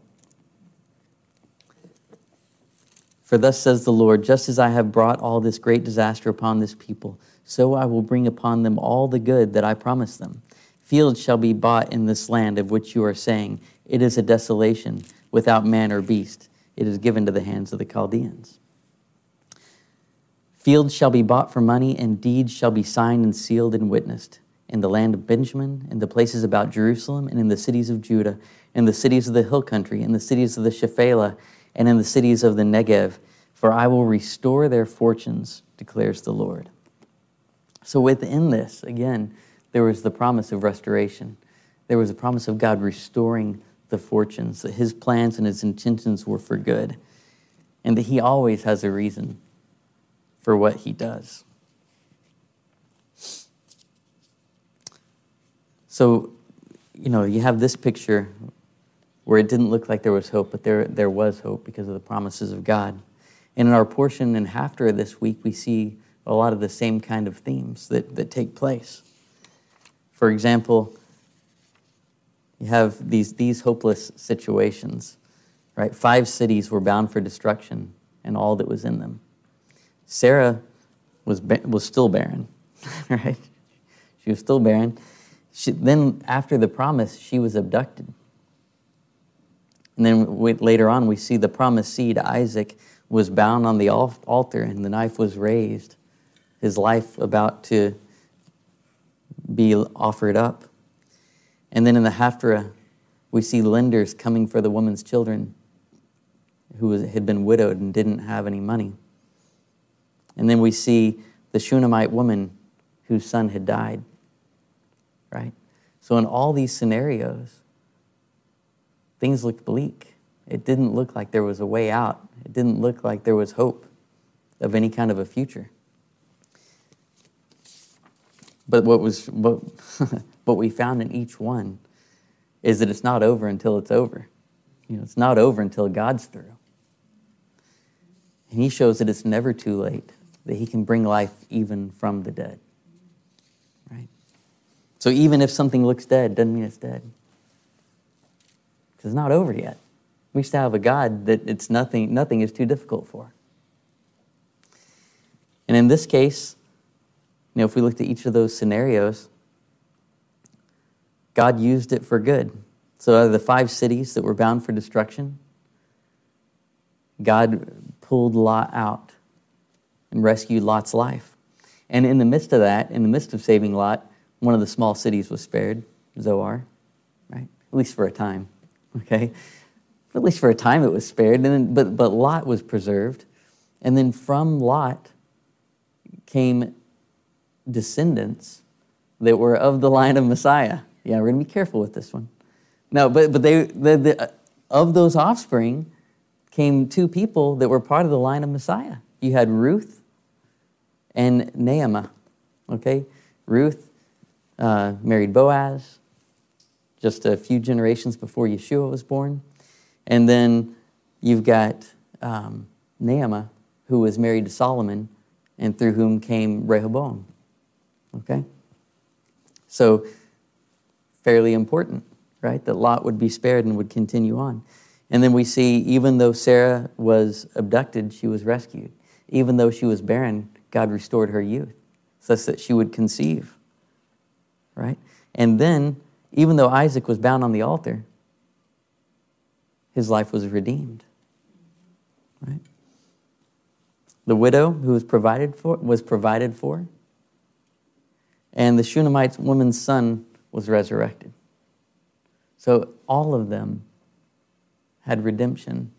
For 3.23 3.37
thus 3.37 3.59
says 3.59 3.85
the 3.85 3.91
Lord, 3.91 4.23
just 4.23 4.49
as 4.49 4.59
I 4.59 4.69
have 4.69 4.91
brought 4.91 5.19
all 5.19 5.41
this 5.41 5.57
great 5.57 5.83
disaster 5.83 6.29
upon 6.29 6.59
this 6.59 6.75
people, 6.75 7.19
so 7.43 7.73
I 7.73 7.85
will 7.85 8.03
bring 8.03 8.27
upon 8.27 8.63
them 8.63 8.77
all 8.77 9.07
the 9.07 9.19
good 9.19 9.53
that 9.53 9.63
I 9.63 9.73
promised 9.73 10.19
them. 10.19 10.41
Fields 10.81 11.21
shall 11.21 11.37
be 11.37 11.53
bought 11.53 11.91
in 11.91 12.05
this 12.05 12.29
land 12.29 12.59
of 12.59 12.69
which 12.69 12.93
you 12.93 13.03
are 13.03 13.15
saying, 13.15 13.61
It 13.85 14.03
is 14.03 14.17
a 14.17 14.21
desolation, 14.21 15.03
without 15.31 15.65
man 15.65 15.91
or 15.91 16.01
beast. 16.01 16.49
It 16.77 16.87
is 16.87 16.99
given 16.99 17.25
to 17.25 17.31
the 17.31 17.41
hands 17.41 17.73
of 17.73 17.79
the 17.79 17.85
Chaldeans. 17.85 18.59
Fields 20.55 20.93
shall 20.93 21.09
be 21.09 21.23
bought 21.23 21.51
for 21.51 21.61
money, 21.61 21.97
and 21.97 22.21
deeds 22.21 22.51
shall 22.51 22.71
be 22.71 22.83
signed 22.83 23.23
and 23.23 23.35
sealed 23.35 23.73
and 23.73 23.89
witnessed 23.89 24.39
in 24.75 24.81
the 24.81 24.89
land 24.89 25.13
of 25.13 25.25
Benjamin, 25.25 25.87
in 25.89 25.99
the 25.99 26.07
places 26.07 26.43
about 26.43 26.69
Jerusalem, 26.69 27.29
and 27.29 27.39
in 27.39 27.47
the 27.47 27.55
cities 27.55 27.89
of 27.89 28.01
Judah, 28.01 28.37
in 28.73 28.83
the 28.83 28.91
cities 28.91 29.25
of 29.29 29.33
the 29.33 29.43
hill 29.43 29.61
country, 29.61 30.01
in 30.01 30.11
the 30.11 30.19
cities 30.19 30.57
of 30.57 30.65
the 30.65 30.69
Shephelah, 30.69 31.37
and 31.73 31.87
in 31.87 31.97
the 31.97 32.03
cities 32.03 32.43
of 32.43 32.57
the 32.57 32.63
Negev, 32.63 33.17
for 33.53 33.71
I 33.71 33.87
will 33.87 34.03
restore 34.03 34.67
their 34.67 34.85
fortunes, 34.85 35.63
declares 35.77 36.23
the 36.23 36.33
Lord. 36.33 36.69
So 37.83 38.01
within 38.01 38.49
this, 38.49 38.83
again, 38.83 39.33
there 39.71 39.83
was 39.83 40.03
the 40.03 40.11
promise 40.11 40.51
of 40.51 40.61
restoration. 40.63 41.37
There 41.87 41.97
was 41.97 42.09
a 42.09 42.15
promise 42.15 42.49
of 42.49 42.57
God 42.57 42.81
restoring 42.81 43.61
the 43.87 43.97
fortunes, 43.97 44.61
that 44.63 44.73
his 44.73 44.93
plans 44.93 45.37
and 45.37 45.47
his 45.47 45.63
intentions 45.63 46.27
were 46.27 46.39
for 46.39 46.57
good, 46.57 46.97
and 47.85 47.97
that 47.97 48.07
he 48.07 48.19
always 48.19 48.63
has 48.63 48.83
a 48.83 48.91
reason 48.91 49.39
for 50.37 50.57
what 50.57 50.77
he 50.77 50.91
does. 50.91 51.44
So, 55.95 56.33
you 56.93 57.09
know, 57.09 57.23
you 57.23 57.39
have 57.39 57.61
this 57.61 57.77
picture 57.77 58.27
where 59.23 59.39
it 59.39 59.47
didn't 59.47 59.69
look 59.69 59.87
like 59.87 60.03
there 60.03 60.11
was 60.11 60.27
hope, 60.27 60.51
but 60.51 60.61
there, 60.61 60.83
there 60.83 61.09
was 61.09 61.39
hope 61.39 61.63
because 61.63 61.87
of 61.87 61.93
the 61.93 62.01
promises 62.01 62.51
of 62.51 62.65
God. 62.65 62.99
And 63.55 63.69
in 63.69 63.73
our 63.73 63.85
portion 63.85 64.35
and 64.35 64.45
after 64.49 64.91
this 64.91 65.21
week, 65.21 65.37
we 65.43 65.53
see 65.53 65.95
a 66.27 66.33
lot 66.33 66.51
of 66.51 66.59
the 66.59 66.67
same 66.67 66.99
kind 66.99 67.29
of 67.29 67.37
themes 67.37 67.87
that, 67.87 68.13
that 68.17 68.29
take 68.29 68.55
place. 68.55 69.03
For 70.11 70.29
example, 70.29 70.93
you 72.59 72.67
have 72.67 73.09
these, 73.09 73.35
these 73.35 73.61
hopeless 73.61 74.11
situations, 74.17 75.15
right? 75.77 75.95
Five 75.95 76.27
cities 76.27 76.69
were 76.69 76.81
bound 76.81 77.09
for 77.09 77.21
destruction 77.21 77.93
and 78.21 78.35
all 78.35 78.57
that 78.57 78.67
was 78.67 78.83
in 78.83 78.99
them. 78.99 79.21
Sarah 80.05 80.61
was, 81.23 81.41
was 81.41 81.85
still 81.85 82.09
barren, 82.09 82.49
right? 83.09 83.39
She 84.25 84.29
was 84.29 84.39
still 84.39 84.59
barren. 84.59 84.97
She, 85.57 85.71
then, 85.71 86.21
after 86.27 86.57
the 86.57 86.67
promise, 86.67 87.17
she 87.17 87.39
was 87.39 87.55
abducted. 87.55 88.13
And 89.95 90.05
then 90.05 90.37
later 90.37 90.89
on, 90.89 91.07
we 91.07 91.15
see 91.15 91.37
the 91.37 91.47
promised 91.47 91.93
seed, 91.93 92.17
Isaac, 92.17 92.77
was 93.07 93.29
bound 93.29 93.65
on 93.65 93.77
the 93.77 93.87
altar 93.87 94.63
and 94.63 94.83
the 94.83 94.89
knife 94.89 95.17
was 95.17 95.37
raised, 95.37 95.95
his 96.59 96.77
life 96.77 97.17
about 97.17 97.63
to 97.65 97.97
be 99.53 99.73
offered 99.73 100.35
up. 100.35 100.65
And 101.71 101.87
then 101.87 101.95
in 101.95 102.03
the 102.03 102.09
Haftarah, 102.09 102.73
we 103.31 103.41
see 103.41 103.61
lenders 103.61 104.13
coming 104.13 104.47
for 104.47 104.59
the 104.59 104.69
woman's 104.69 105.03
children 105.03 105.55
who 106.79 106.87
was, 106.87 107.03
had 107.03 107.25
been 107.25 107.45
widowed 107.45 107.79
and 107.79 107.93
didn't 107.93 108.19
have 108.19 108.45
any 108.45 108.59
money. 108.59 108.91
And 110.35 110.49
then 110.49 110.59
we 110.59 110.71
see 110.71 111.21
the 111.53 111.59
Shunammite 111.59 112.11
woman 112.11 112.57
whose 113.05 113.25
son 113.25 113.47
had 113.49 113.65
died, 113.65 114.03
right? 115.35 115.51
So, 115.99 116.17
in 116.17 116.25
all 116.25 116.53
these 116.53 116.71
scenarios, 116.71 117.59
things 119.19 119.43
looked 119.43 119.65
bleak. 119.65 120.15
It 120.47 120.63
didn't 120.63 120.93
look 120.93 121.15
like 121.15 121.31
there 121.31 121.43
was 121.43 121.59
a 121.59 121.65
way 121.65 121.91
out, 121.91 122.27
it 122.45 122.53
didn't 122.53 122.79
look 122.79 123.03
like 123.03 123.23
there 123.23 123.35
was 123.35 123.51
hope 123.53 123.85
of 124.61 124.73
any 124.73 124.89
kind 124.89 125.11
of 125.11 125.19
a 125.19 125.25
future. 125.25 125.69
But 128.67 128.83
what, 128.83 128.99
was, 128.99 129.27
what, 129.27 129.59
what 130.45 130.57
we 130.57 130.69
found 130.69 131.01
in 131.01 131.11
each 131.11 131.39
one 131.39 131.79
is 132.63 132.79
that 132.79 132.89
it's 132.89 133.03
not 133.03 133.21
over 133.21 133.47
until 133.47 133.77
it's 133.77 133.91
over. 133.91 134.27
You 134.87 134.97
know, 134.97 135.03
it's 135.03 135.17
not 135.17 135.37
over 135.37 135.61
until 135.61 135.87
God's 135.87 136.25
through. 136.25 136.55
And 138.49 138.61
He 138.61 138.69
shows 138.69 138.99
that 138.99 139.09
it's 139.09 139.25
never 139.25 139.53
too 139.53 139.79
late, 139.79 140.13
that 140.45 140.55
He 140.55 140.65
can 140.65 140.83
bring 140.83 141.03
life 141.03 141.33
even 141.49 141.91
from 141.91 142.23
the 142.23 142.31
dead. 142.31 142.59
So 145.05 145.11
even 145.11 145.39
if 145.43 145.51
something 145.51 145.85
looks 145.85 146.07
dead, 146.07 146.33
doesn't 146.33 146.51
mean 146.51 146.63
it's 146.63 146.77
dead. 146.77 147.03
Because 148.97 149.11
it's 149.11 149.15
not 149.15 149.31
over 149.31 149.53
yet. 149.53 149.77
We 150.33 150.41
still 150.41 150.61
have 150.61 150.73
a 150.73 150.79
God 150.79 151.27
that 151.27 151.47
it's 151.47 151.69
nothing, 151.69 152.11
nothing 152.11 152.41
is 152.41 152.51
too 152.51 152.65
difficult 152.65 153.07
for. 153.07 153.31
And 155.67 155.77
in 155.77 155.89
this 155.89 156.07
case, 156.07 156.55
you 157.53 157.59
know, 157.59 157.65
if 157.65 157.75
we 157.75 157.83
looked 157.83 158.01
at 158.01 158.07
each 158.07 158.25
of 158.25 158.33
those 158.33 158.57
scenarios, 158.57 159.29
God 161.35 161.59
used 161.59 161.93
it 161.93 162.03
for 162.03 162.17
good. 162.17 162.51
So, 162.97 163.15
out 163.15 163.27
of 163.27 163.31
the 163.31 163.37
five 163.37 163.69
cities 163.69 164.15
that 164.15 164.23
were 164.23 164.33
bound 164.33 164.65
for 164.65 164.71
destruction, 164.71 165.37
God 167.21 167.91
pulled 168.01 168.33
Lot 168.33 168.71
out 168.73 169.11
and 170.09 170.23
rescued 170.23 170.63
Lot's 170.63 170.95
life. 170.95 171.37
And 171.91 172.07
in 172.07 172.17
the 172.17 172.25
midst 172.25 172.53
of 172.53 172.61
that, 172.61 172.89
in 172.89 173.03
the 173.03 173.09
midst 173.09 173.35
of 173.35 173.43
saving 173.43 173.75
Lot, 173.75 174.09
one 174.39 174.53
of 174.53 174.59
the 174.59 174.67
small 174.67 174.95
cities 174.95 175.29
was 175.29 175.41
spared, 175.41 175.83
Zoar, 176.19 176.65
right? 177.29 177.47
At 177.71 177.77
least 177.77 177.95
for 177.95 178.05
a 178.05 178.11
time, 178.11 178.47
okay? 178.97 179.31
At 180.13 180.23
least 180.23 180.39
for 180.39 180.49
a 180.49 180.55
time 180.55 180.83
it 180.83 180.91
was 180.91 181.05
spared, 181.05 181.35
and 181.35 181.45
then, 181.45 181.73
but, 181.73 181.95
but 181.95 182.09
Lot 182.09 182.45
was 182.45 182.61
preserved. 182.61 183.25
And 183.81 183.97
then 183.97 184.11
from 184.11 184.59
Lot 184.59 185.11
came 186.25 186.75
descendants 187.69 188.61
that 189.21 189.37
were 189.37 189.55
of 189.55 189.81
the 189.81 189.89
line 189.89 190.17
of 190.17 190.25
Messiah. 190.25 190.79
Yeah, 191.03 191.17
we're 191.17 191.31
going 191.31 191.39
to 191.39 191.45
be 191.45 191.51
careful 191.51 191.79
with 191.79 191.93
this 191.93 192.13
one. 192.13 192.29
No, 192.91 193.09
but, 193.09 193.31
but 193.31 193.41
they, 193.41 193.63
the, 193.63 193.97
the, 193.97 194.33
of 194.69 194.93
those 194.93 195.15
offspring 195.15 195.91
came 196.51 196.87
two 196.87 197.07
people 197.07 197.55
that 197.57 197.69
were 197.69 197.79
part 197.79 198.05
of 198.05 198.11
the 198.11 198.19
line 198.19 198.43
of 198.43 198.49
Messiah. 198.49 198.97
You 199.19 199.33
had 199.33 199.49
Ruth 199.49 200.01
and 201.13 201.51
Naamah. 201.53 202.09
Okay? 202.69 203.05
Ruth 203.45 203.84
uh, 204.59 204.93
married 205.01 205.33
Boaz 205.33 205.99
just 207.01 207.25
a 207.25 207.37
few 207.37 207.59
generations 207.59 208.17
before 208.17 208.47
Yeshua 208.47 208.89
was 208.89 209.03
born. 209.03 209.41
And 210.07 210.27
then 210.27 210.75
you've 211.21 211.43
got 211.43 211.87
um, 212.21 212.67
Naamah, 213.01 213.49
who 213.87 213.99
was 213.99 214.17
married 214.17 214.45
to 214.45 214.51
Solomon, 214.51 215.09
and 215.57 215.77
through 215.77 215.93
whom 215.93 216.19
came 216.19 216.67
Rehoboam. 216.67 217.25
Okay? 218.15 218.43
So, 219.67 220.05
fairly 221.21 221.53
important, 221.53 222.03
right? 222.41 222.63
That 222.65 222.75
Lot 222.75 223.03
would 223.03 223.19
be 223.19 223.29
spared 223.29 223.65
and 223.65 223.75
would 223.77 223.89
continue 223.89 224.37
on. 224.37 224.63
And 225.09 225.21
then 225.21 225.33
we 225.33 225.43
see, 225.43 225.77
even 225.77 226.17
though 226.17 226.31
Sarah 226.31 226.89
was 226.97 227.47
abducted, 227.55 228.13
she 228.13 228.27
was 228.27 228.43
rescued. 228.43 228.91
Even 229.29 229.57
though 229.57 229.71
she 229.71 229.85
was 229.85 230.01
barren, 230.01 230.49
God 230.71 230.91
restored 230.91 231.29
her 231.29 231.41
youth, 231.41 231.73
such 232.19 232.45
that 232.45 232.59
she 232.59 232.73
would 232.73 232.91
conceive, 232.91 233.54
right? 234.75 234.97
And 235.33 235.59
then, 235.59 235.97
even 236.31 236.55
though 236.55 236.69
Isaac 236.69 237.07
was 237.07 237.17
bound 237.17 237.43
on 237.43 237.51
the 237.51 237.61
altar, 237.61 238.03
his 239.93 240.09
life 240.09 240.31
was 240.33 240.47
redeemed, 240.47 241.03
right? 242.41 242.59
The 244.25 244.35
widow 244.35 244.71
who 244.71 244.93
was 244.93 245.03
provided 245.03 245.55
for 245.55 245.77
was 245.77 246.01
provided 246.01 246.55
for 246.55 246.87
and 248.55 248.79
the 248.79 248.83
Shunammite 248.83 249.37
woman's 249.37 249.79
son 249.79 250.25
was 250.51 250.69
resurrected. 250.69 251.33
So 252.57 252.89
all 253.07 253.35
of 253.35 253.49
them 253.49 253.83
had 255.01 255.23
redemption. 255.23 255.91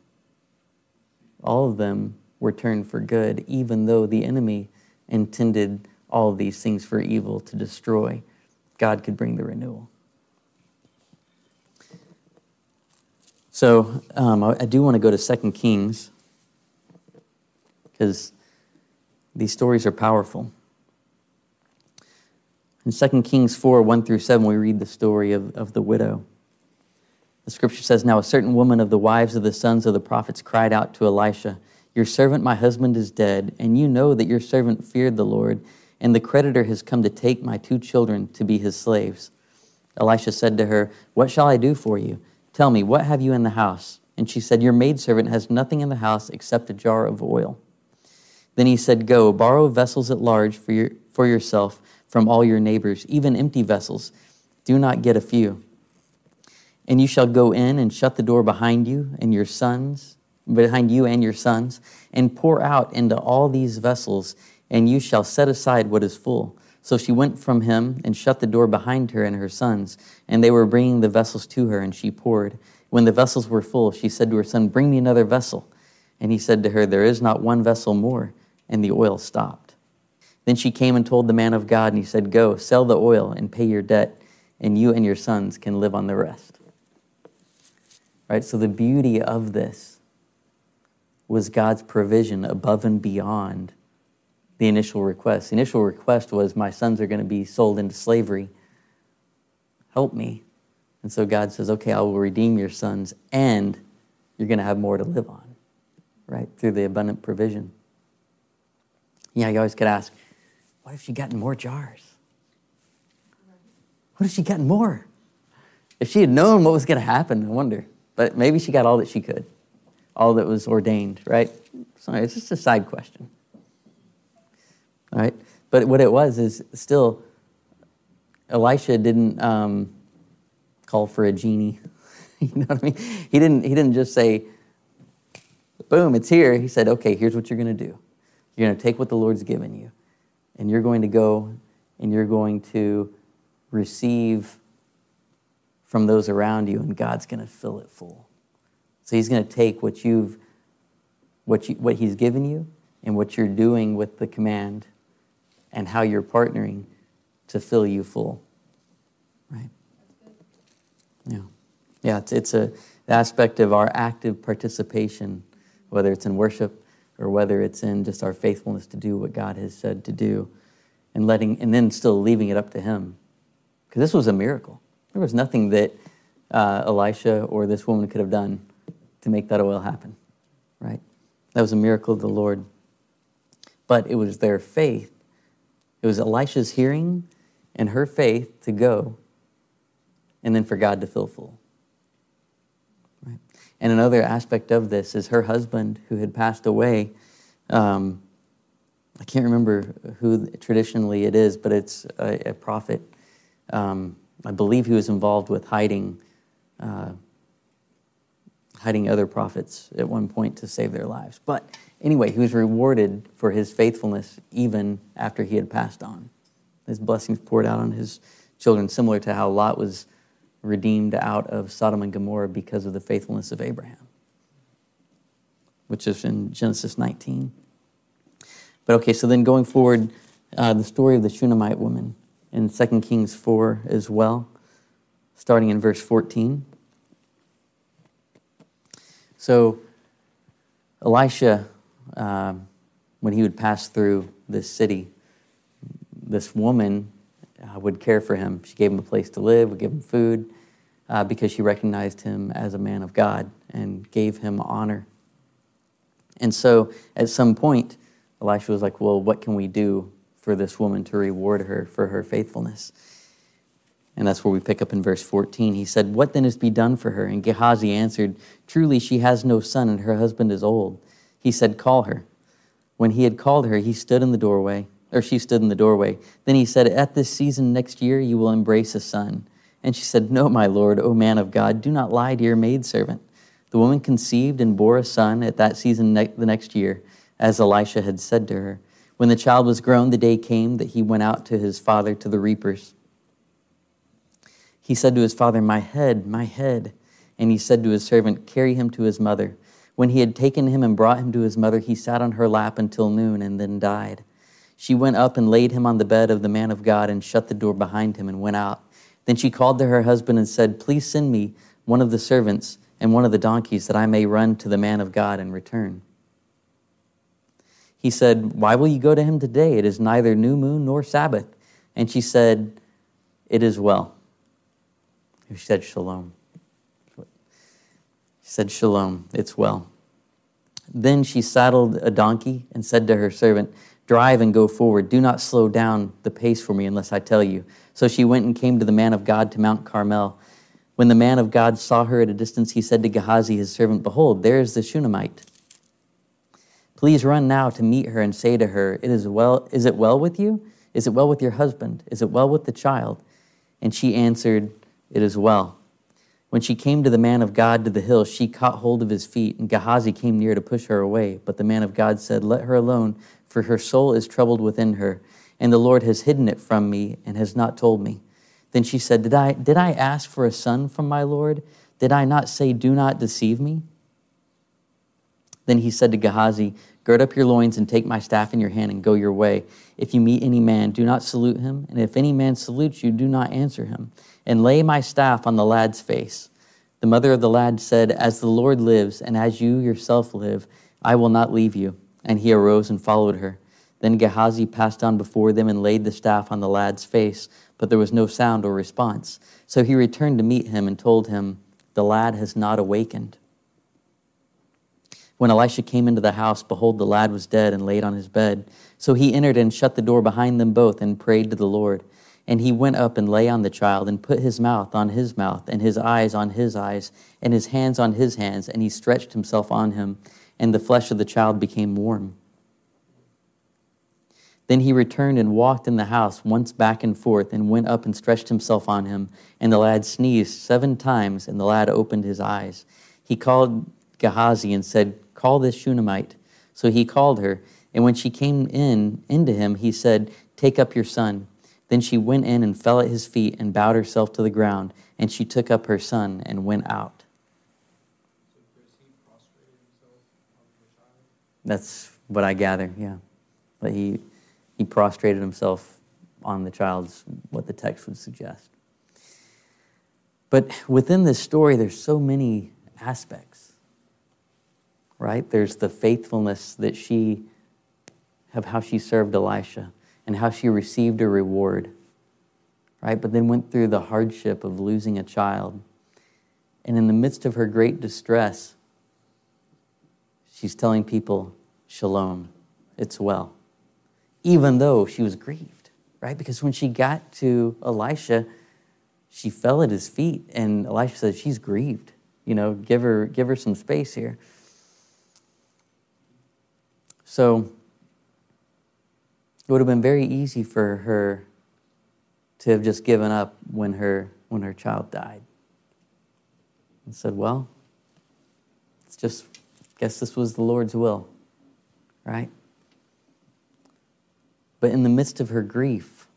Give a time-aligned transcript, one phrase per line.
[1.42, 4.70] All of them were turned for good, even though the enemy
[5.06, 8.22] intended all these things for evil to destroy.
[8.78, 9.88] God could bring the renewal.
[13.50, 16.10] So um, I, do want to go to 2 Kings
[17.90, 18.32] because
[19.34, 20.52] these stories are powerful.
[22.84, 26.22] In 2 Kings 4 1 through 7, we read the story of, of the widow.
[27.46, 30.00] The scripture says, Now a certain woman of the wives of the sons of the
[30.00, 31.58] prophets cried out to Elisha,
[31.94, 35.64] Your servant, my husband, is dead, and you know that your servant feared the Lord,
[36.00, 39.30] and the creditor has come to take my two children to be his slaves.
[39.96, 42.20] Elisha said to her, What shall I do for you?
[42.52, 44.00] Tell me, what have you in the house?
[44.16, 47.58] And she said, Your maidservant has nothing in the house except a jar of oil.
[48.56, 52.60] Then he said, Go, borrow vessels at large for, your, for yourself from all your
[52.60, 54.12] neighbors, even empty vessels.
[54.64, 55.62] Do not get a few.
[56.88, 60.16] And you shall go in and shut the door behind you and your sons,
[60.50, 61.80] behind you and your sons,
[62.12, 64.36] and pour out into all these vessels,
[64.70, 66.58] and you shall set aside what is full.
[66.82, 69.98] So she went from him and shut the door behind her and her sons,
[70.28, 72.58] and they were bringing the vessels to her, and she poured.
[72.90, 75.70] When the vessels were full, she said to her son, Bring me another vessel.
[76.20, 78.34] And he said to her, There is not one vessel more.
[78.68, 79.74] And the oil stopped.
[80.44, 82.96] Then she came and told the man of God, and he said, Go, sell the
[82.96, 84.20] oil and pay your debt,
[84.60, 86.60] and you and your sons can live on the rest.
[88.28, 88.44] Right?
[88.44, 89.98] So the beauty of this
[91.28, 93.72] was God's provision above and beyond
[94.58, 95.50] the initial request.
[95.50, 98.48] The initial request was, My sons are going to be sold into slavery.
[99.92, 100.44] Help me.
[101.02, 103.78] And so God says, Okay, I will redeem your sons, and
[104.38, 105.54] you're going to have more to live on,
[106.26, 106.48] right?
[106.56, 107.72] Through the abundant provision.
[109.34, 110.12] Yeah, you always could ask,
[110.82, 112.00] what if she gotten more jars?
[114.16, 115.06] What if she gotten more?
[116.00, 117.86] If she had known what was going to happen, I wonder.
[118.14, 119.44] But maybe she got all that she could,
[120.14, 121.50] all that was ordained, right?
[121.98, 123.28] So it's just a side question.
[125.16, 125.34] Right?
[125.70, 127.22] But what it was is still,
[128.50, 129.94] Elisha didn't um,
[130.84, 131.80] call for a genie.
[132.38, 132.96] you know what I mean?
[132.96, 134.44] He didn't, he didn't just say,
[135.88, 136.58] boom, it's here.
[136.58, 137.98] He said, okay, here's what you're going to do.
[138.56, 139.90] You're going to take what the Lord's given you,
[140.58, 141.54] and you're going to go
[141.98, 143.14] and you're going to
[143.70, 144.58] receive
[145.82, 148.28] from those around you, and God's going to fill it full.
[149.04, 150.36] So He's going to take what you've,
[151.46, 152.66] what, you, what He's given you,
[153.02, 154.86] and what you're doing with the command,
[155.76, 156.84] and how you're partnering
[157.46, 158.42] to fill you full.
[159.48, 159.70] Right?
[161.26, 161.42] Yeah.
[162.02, 162.72] Yeah, it's, it's a
[163.06, 165.44] aspect of our active participation,
[165.90, 166.82] whether it's in worship
[167.18, 170.50] or whether it's in just our faithfulness to do what God has said to do
[171.14, 173.16] and letting and then still leaving it up to him.
[173.88, 174.80] Because this was a miracle.
[175.12, 175.92] There was nothing that
[176.50, 178.66] uh, Elisha or this woman could have done
[179.22, 180.16] to make that oil happen,
[180.80, 181.00] right?
[181.54, 182.64] That was a miracle of the Lord.
[183.86, 185.15] But it was their faith.
[186.06, 187.26] It was Elisha's hearing
[187.74, 189.18] and her faith to go
[190.44, 191.58] and then for God to fill full.
[193.24, 193.40] Right?
[193.80, 197.10] And another aspect of this is her husband, who had passed away.
[197.70, 198.22] Um,
[199.18, 203.02] I can't remember who traditionally it is, but it's a, a prophet.
[203.72, 206.22] Um, I believe he was involved with hiding,
[206.78, 207.14] uh,
[208.78, 211.40] hiding other prophets at one point to save their lives.
[211.44, 216.30] But anyway, he was rewarded for his faithfulness even after he had passed on.
[216.86, 218.20] His blessings poured out on his
[218.58, 220.06] children, similar to how Lot was
[220.62, 224.08] redeemed out of Sodom and Gomorrah because of the faithfulness of Abraham,
[225.86, 227.52] which is in Genesis 19.
[228.84, 230.10] But okay, so then going forward,
[230.56, 232.14] uh, the story of the Shunammite woman
[232.52, 234.48] in 2 Kings 4 as well,
[235.34, 236.64] starting in verse 14.
[239.36, 239.80] So,
[241.04, 241.68] Elisha,
[242.16, 242.54] uh,
[243.20, 245.08] when he would pass through this city,
[246.22, 247.10] this woman
[247.62, 248.62] uh, would care for him.
[248.64, 250.50] She gave him a place to live, would give him food,
[251.08, 255.06] uh, because she recognized him as a man of God and gave him honor.
[256.38, 257.96] And so, at some point,
[258.42, 262.08] Elisha was like, Well, what can we do for this woman to reward her for
[262.08, 262.92] her faithfulness?
[264.16, 265.74] And that's where we pick up in verse 14.
[265.74, 267.26] He said, What then is to be done for her?
[267.26, 268.36] And Gehazi answered,
[268.66, 271.00] Truly, she has no son, and her husband is old.
[271.46, 272.24] He said, Call her.
[272.96, 275.76] When he had called her, he stood in the doorway, or she stood in the
[275.76, 276.18] doorway.
[276.44, 279.46] Then he said, At this season next year you will embrace a son.
[279.80, 282.56] And she said, No, my lord, O man of God, do not lie to your
[282.56, 283.22] maidservant.
[283.70, 287.00] The woman conceived and bore a son at that season ne- the next year
[287.38, 288.80] as Elisha had said to her.
[289.16, 292.16] When the child was grown, the day came that he went out to his father
[292.16, 292.92] to the reapers.
[294.82, 296.92] He said to his father, My head, my head.
[297.38, 299.56] And he said to his servant, Carry him to his mother.
[299.96, 302.48] When he had taken him and brought him to his mother, he sat on her
[302.48, 304.22] lap until noon and then died.
[304.76, 307.24] She went up and laid him on the bed of the man of God and
[307.24, 308.82] shut the door behind him and went out.
[309.24, 311.54] Then she called to her husband and said, Please send me
[311.86, 314.78] one of the servants and one of the donkeys that I may run to the
[314.78, 316.02] man of God and return.
[317.98, 319.78] He said, Why will you go to him today?
[319.78, 321.46] It is neither new moon nor Sabbath.
[321.96, 322.78] And she said,
[323.48, 324.14] It is well.
[325.48, 326.35] She said, Shalom.
[328.46, 329.90] She said, Shalom, it's well.
[330.94, 333.74] Then she saddled a donkey and said to her servant,
[334.06, 335.08] Drive and go forward.
[335.08, 337.64] Do not slow down the pace for me unless I tell you.
[337.92, 340.38] So she went and came to the man of God to Mount Carmel.
[340.94, 343.72] When the man of God saw her at a distance, he said to Gehazi, his
[343.72, 345.42] servant, Behold, there is the Shunammite
[346.94, 349.96] Please run now to meet her and say to her, it is, well, is it
[349.96, 350.64] well with you?
[350.94, 352.04] Is it well with your husband?
[352.12, 353.24] Is it well with the child?
[353.82, 354.70] And she answered,
[355.10, 355.78] It is well.
[356.56, 359.10] When she came to the man of God to the hill, she caught hold of
[359.10, 361.38] his feet, and Gehazi came near to push her away.
[361.44, 364.94] But the man of God said, Let her alone, for her soul is troubled within
[364.94, 365.20] her,
[365.60, 368.22] and the Lord has hidden it from me and has not told me.
[368.70, 371.62] Then she said, Did I, did I ask for a son from my Lord?
[371.98, 373.82] Did I not say, Do not deceive me?
[375.66, 376.72] Then he said to Gehazi,
[377.04, 379.64] Gird up your loins and take my staff in your hand and go your way.
[379.98, 383.10] If you meet any man, do not salute him, and if any man salutes you,
[383.10, 384.10] do not answer him.
[384.46, 386.48] And lay my staff on the lad's face.
[387.00, 390.66] The mother of the lad said, As the Lord lives, and as you yourself live,
[391.02, 391.98] I will not leave you.
[392.24, 393.58] And he arose and followed her.
[394.00, 397.90] Then Gehazi passed on before them and laid the staff on the lad's face, but
[397.90, 399.40] there was no sound or response.
[399.66, 401.60] So he returned to meet him and told him,
[401.94, 403.38] The lad has not awakened.
[405.38, 408.28] When Elisha came into the house, behold, the lad was dead and laid on his
[408.28, 408.70] bed.
[408.96, 412.02] So he entered and shut the door behind them both and prayed to the Lord.
[412.48, 415.36] And he went up and lay on the child and put his mouth on his
[415.36, 417.10] mouth and his eyes on his eyes
[417.42, 418.68] and his hands on his hands.
[418.68, 420.18] And he stretched himself on him,
[420.58, 422.36] and the flesh of the child became warm.
[424.68, 428.04] Then he returned and walked in the house once back and forth and went up
[428.04, 429.28] and stretched himself on him.
[429.60, 432.84] And the lad sneezed seven times, and the lad opened his eyes.
[433.22, 436.34] He called Gehazi and said, Call this Shunammite.
[436.74, 437.62] So he called her,
[437.94, 441.46] and when she came in into him, he said, Take up your son.
[441.88, 444.92] Then she went in and fell at his feet and bowed herself to the ground,
[445.18, 447.24] and she took up her son and went out.
[451.64, 453.16] That's what I gather, yeah.
[453.80, 454.20] But he,
[454.78, 456.00] he prostrated himself
[456.44, 458.70] on the child's what the text would suggest.
[460.48, 463.72] But within this story, there's so many aspects,
[465.18, 465.48] right?
[465.50, 467.42] There's the faithfulness that she,
[468.54, 469.92] of how she served Elisha
[470.26, 471.90] and how she received a reward,
[473.00, 473.20] right?
[473.20, 475.80] But then went through the hardship of losing a child.
[476.84, 478.74] And in the midst of her great distress,
[480.52, 481.54] she's telling people,
[481.86, 482.48] Shalom,
[482.96, 483.54] it's well.
[484.42, 486.36] Even though she was grieved, right?
[486.36, 488.46] Because when she got to Elisha,
[489.30, 492.12] she fell at his feet, and Elisha said, She's grieved.
[492.44, 494.38] You know, give her, give her some space here.
[497.24, 497.70] So
[499.66, 501.44] it would have been very easy for her
[502.58, 505.42] to have just given up when her, when her child died
[507.04, 507.68] and said, Well,
[509.06, 509.46] it's just,
[509.98, 511.28] guess this was the Lord's will,
[512.24, 512.50] right?
[514.78, 516.28] But in the midst of her grief,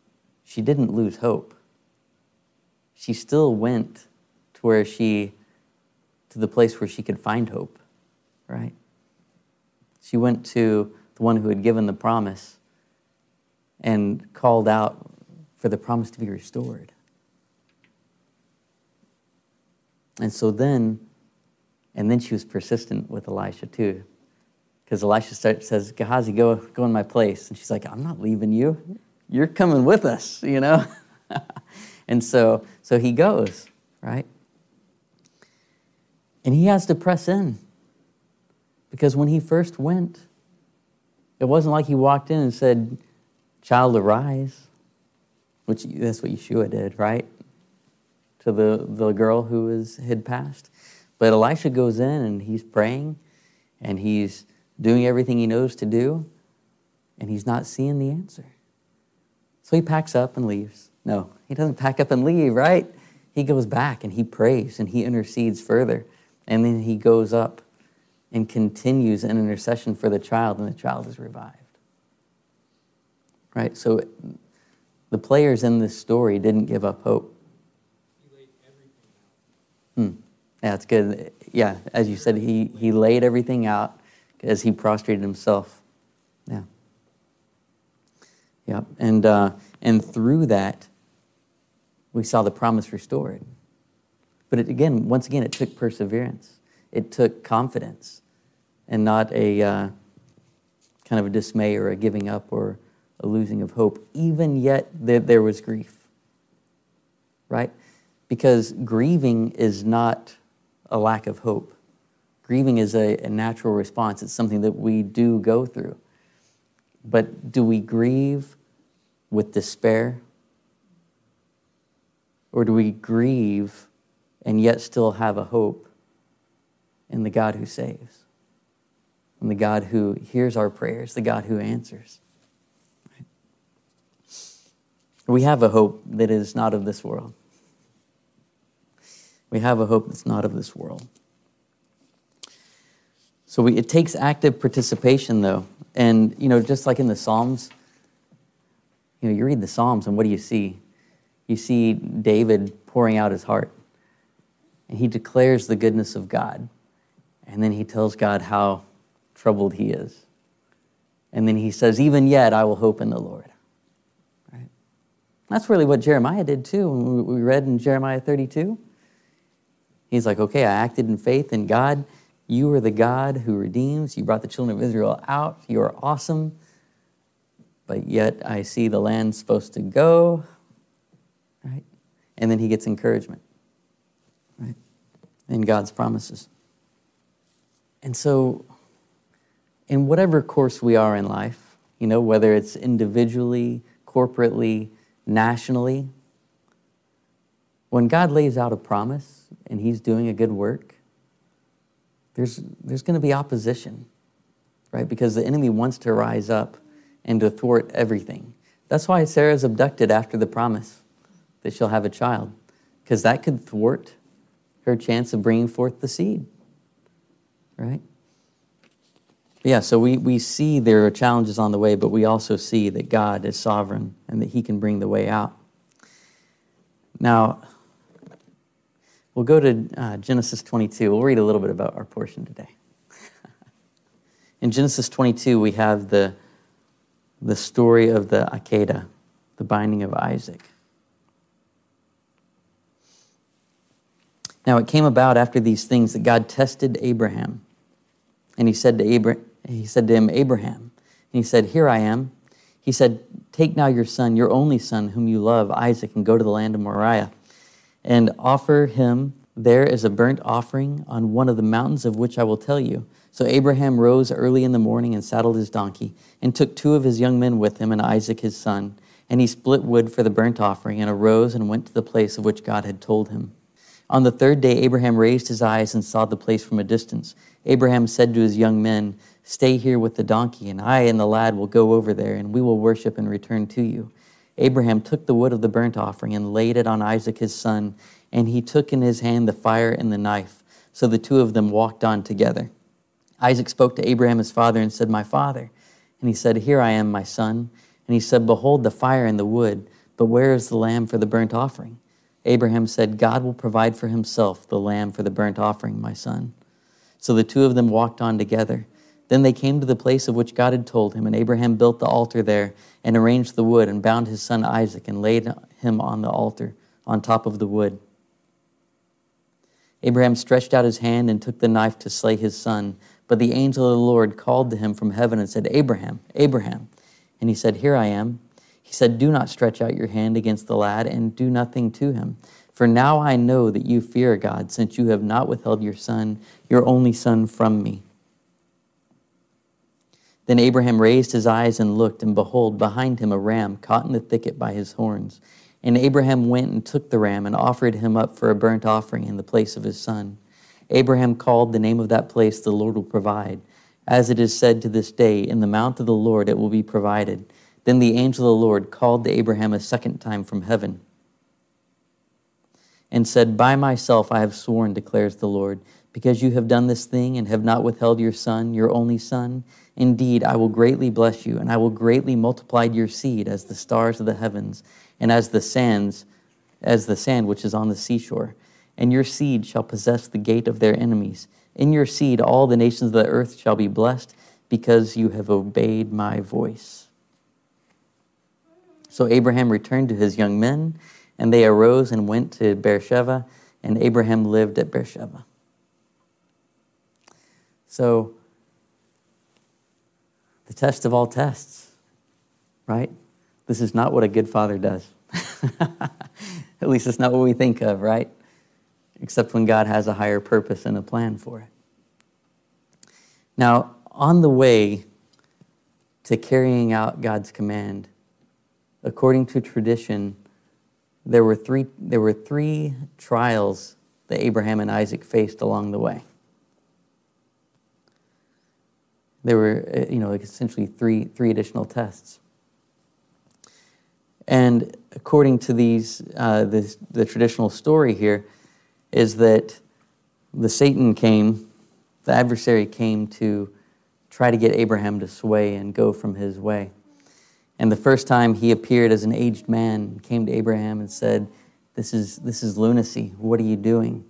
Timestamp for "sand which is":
377.16-377.74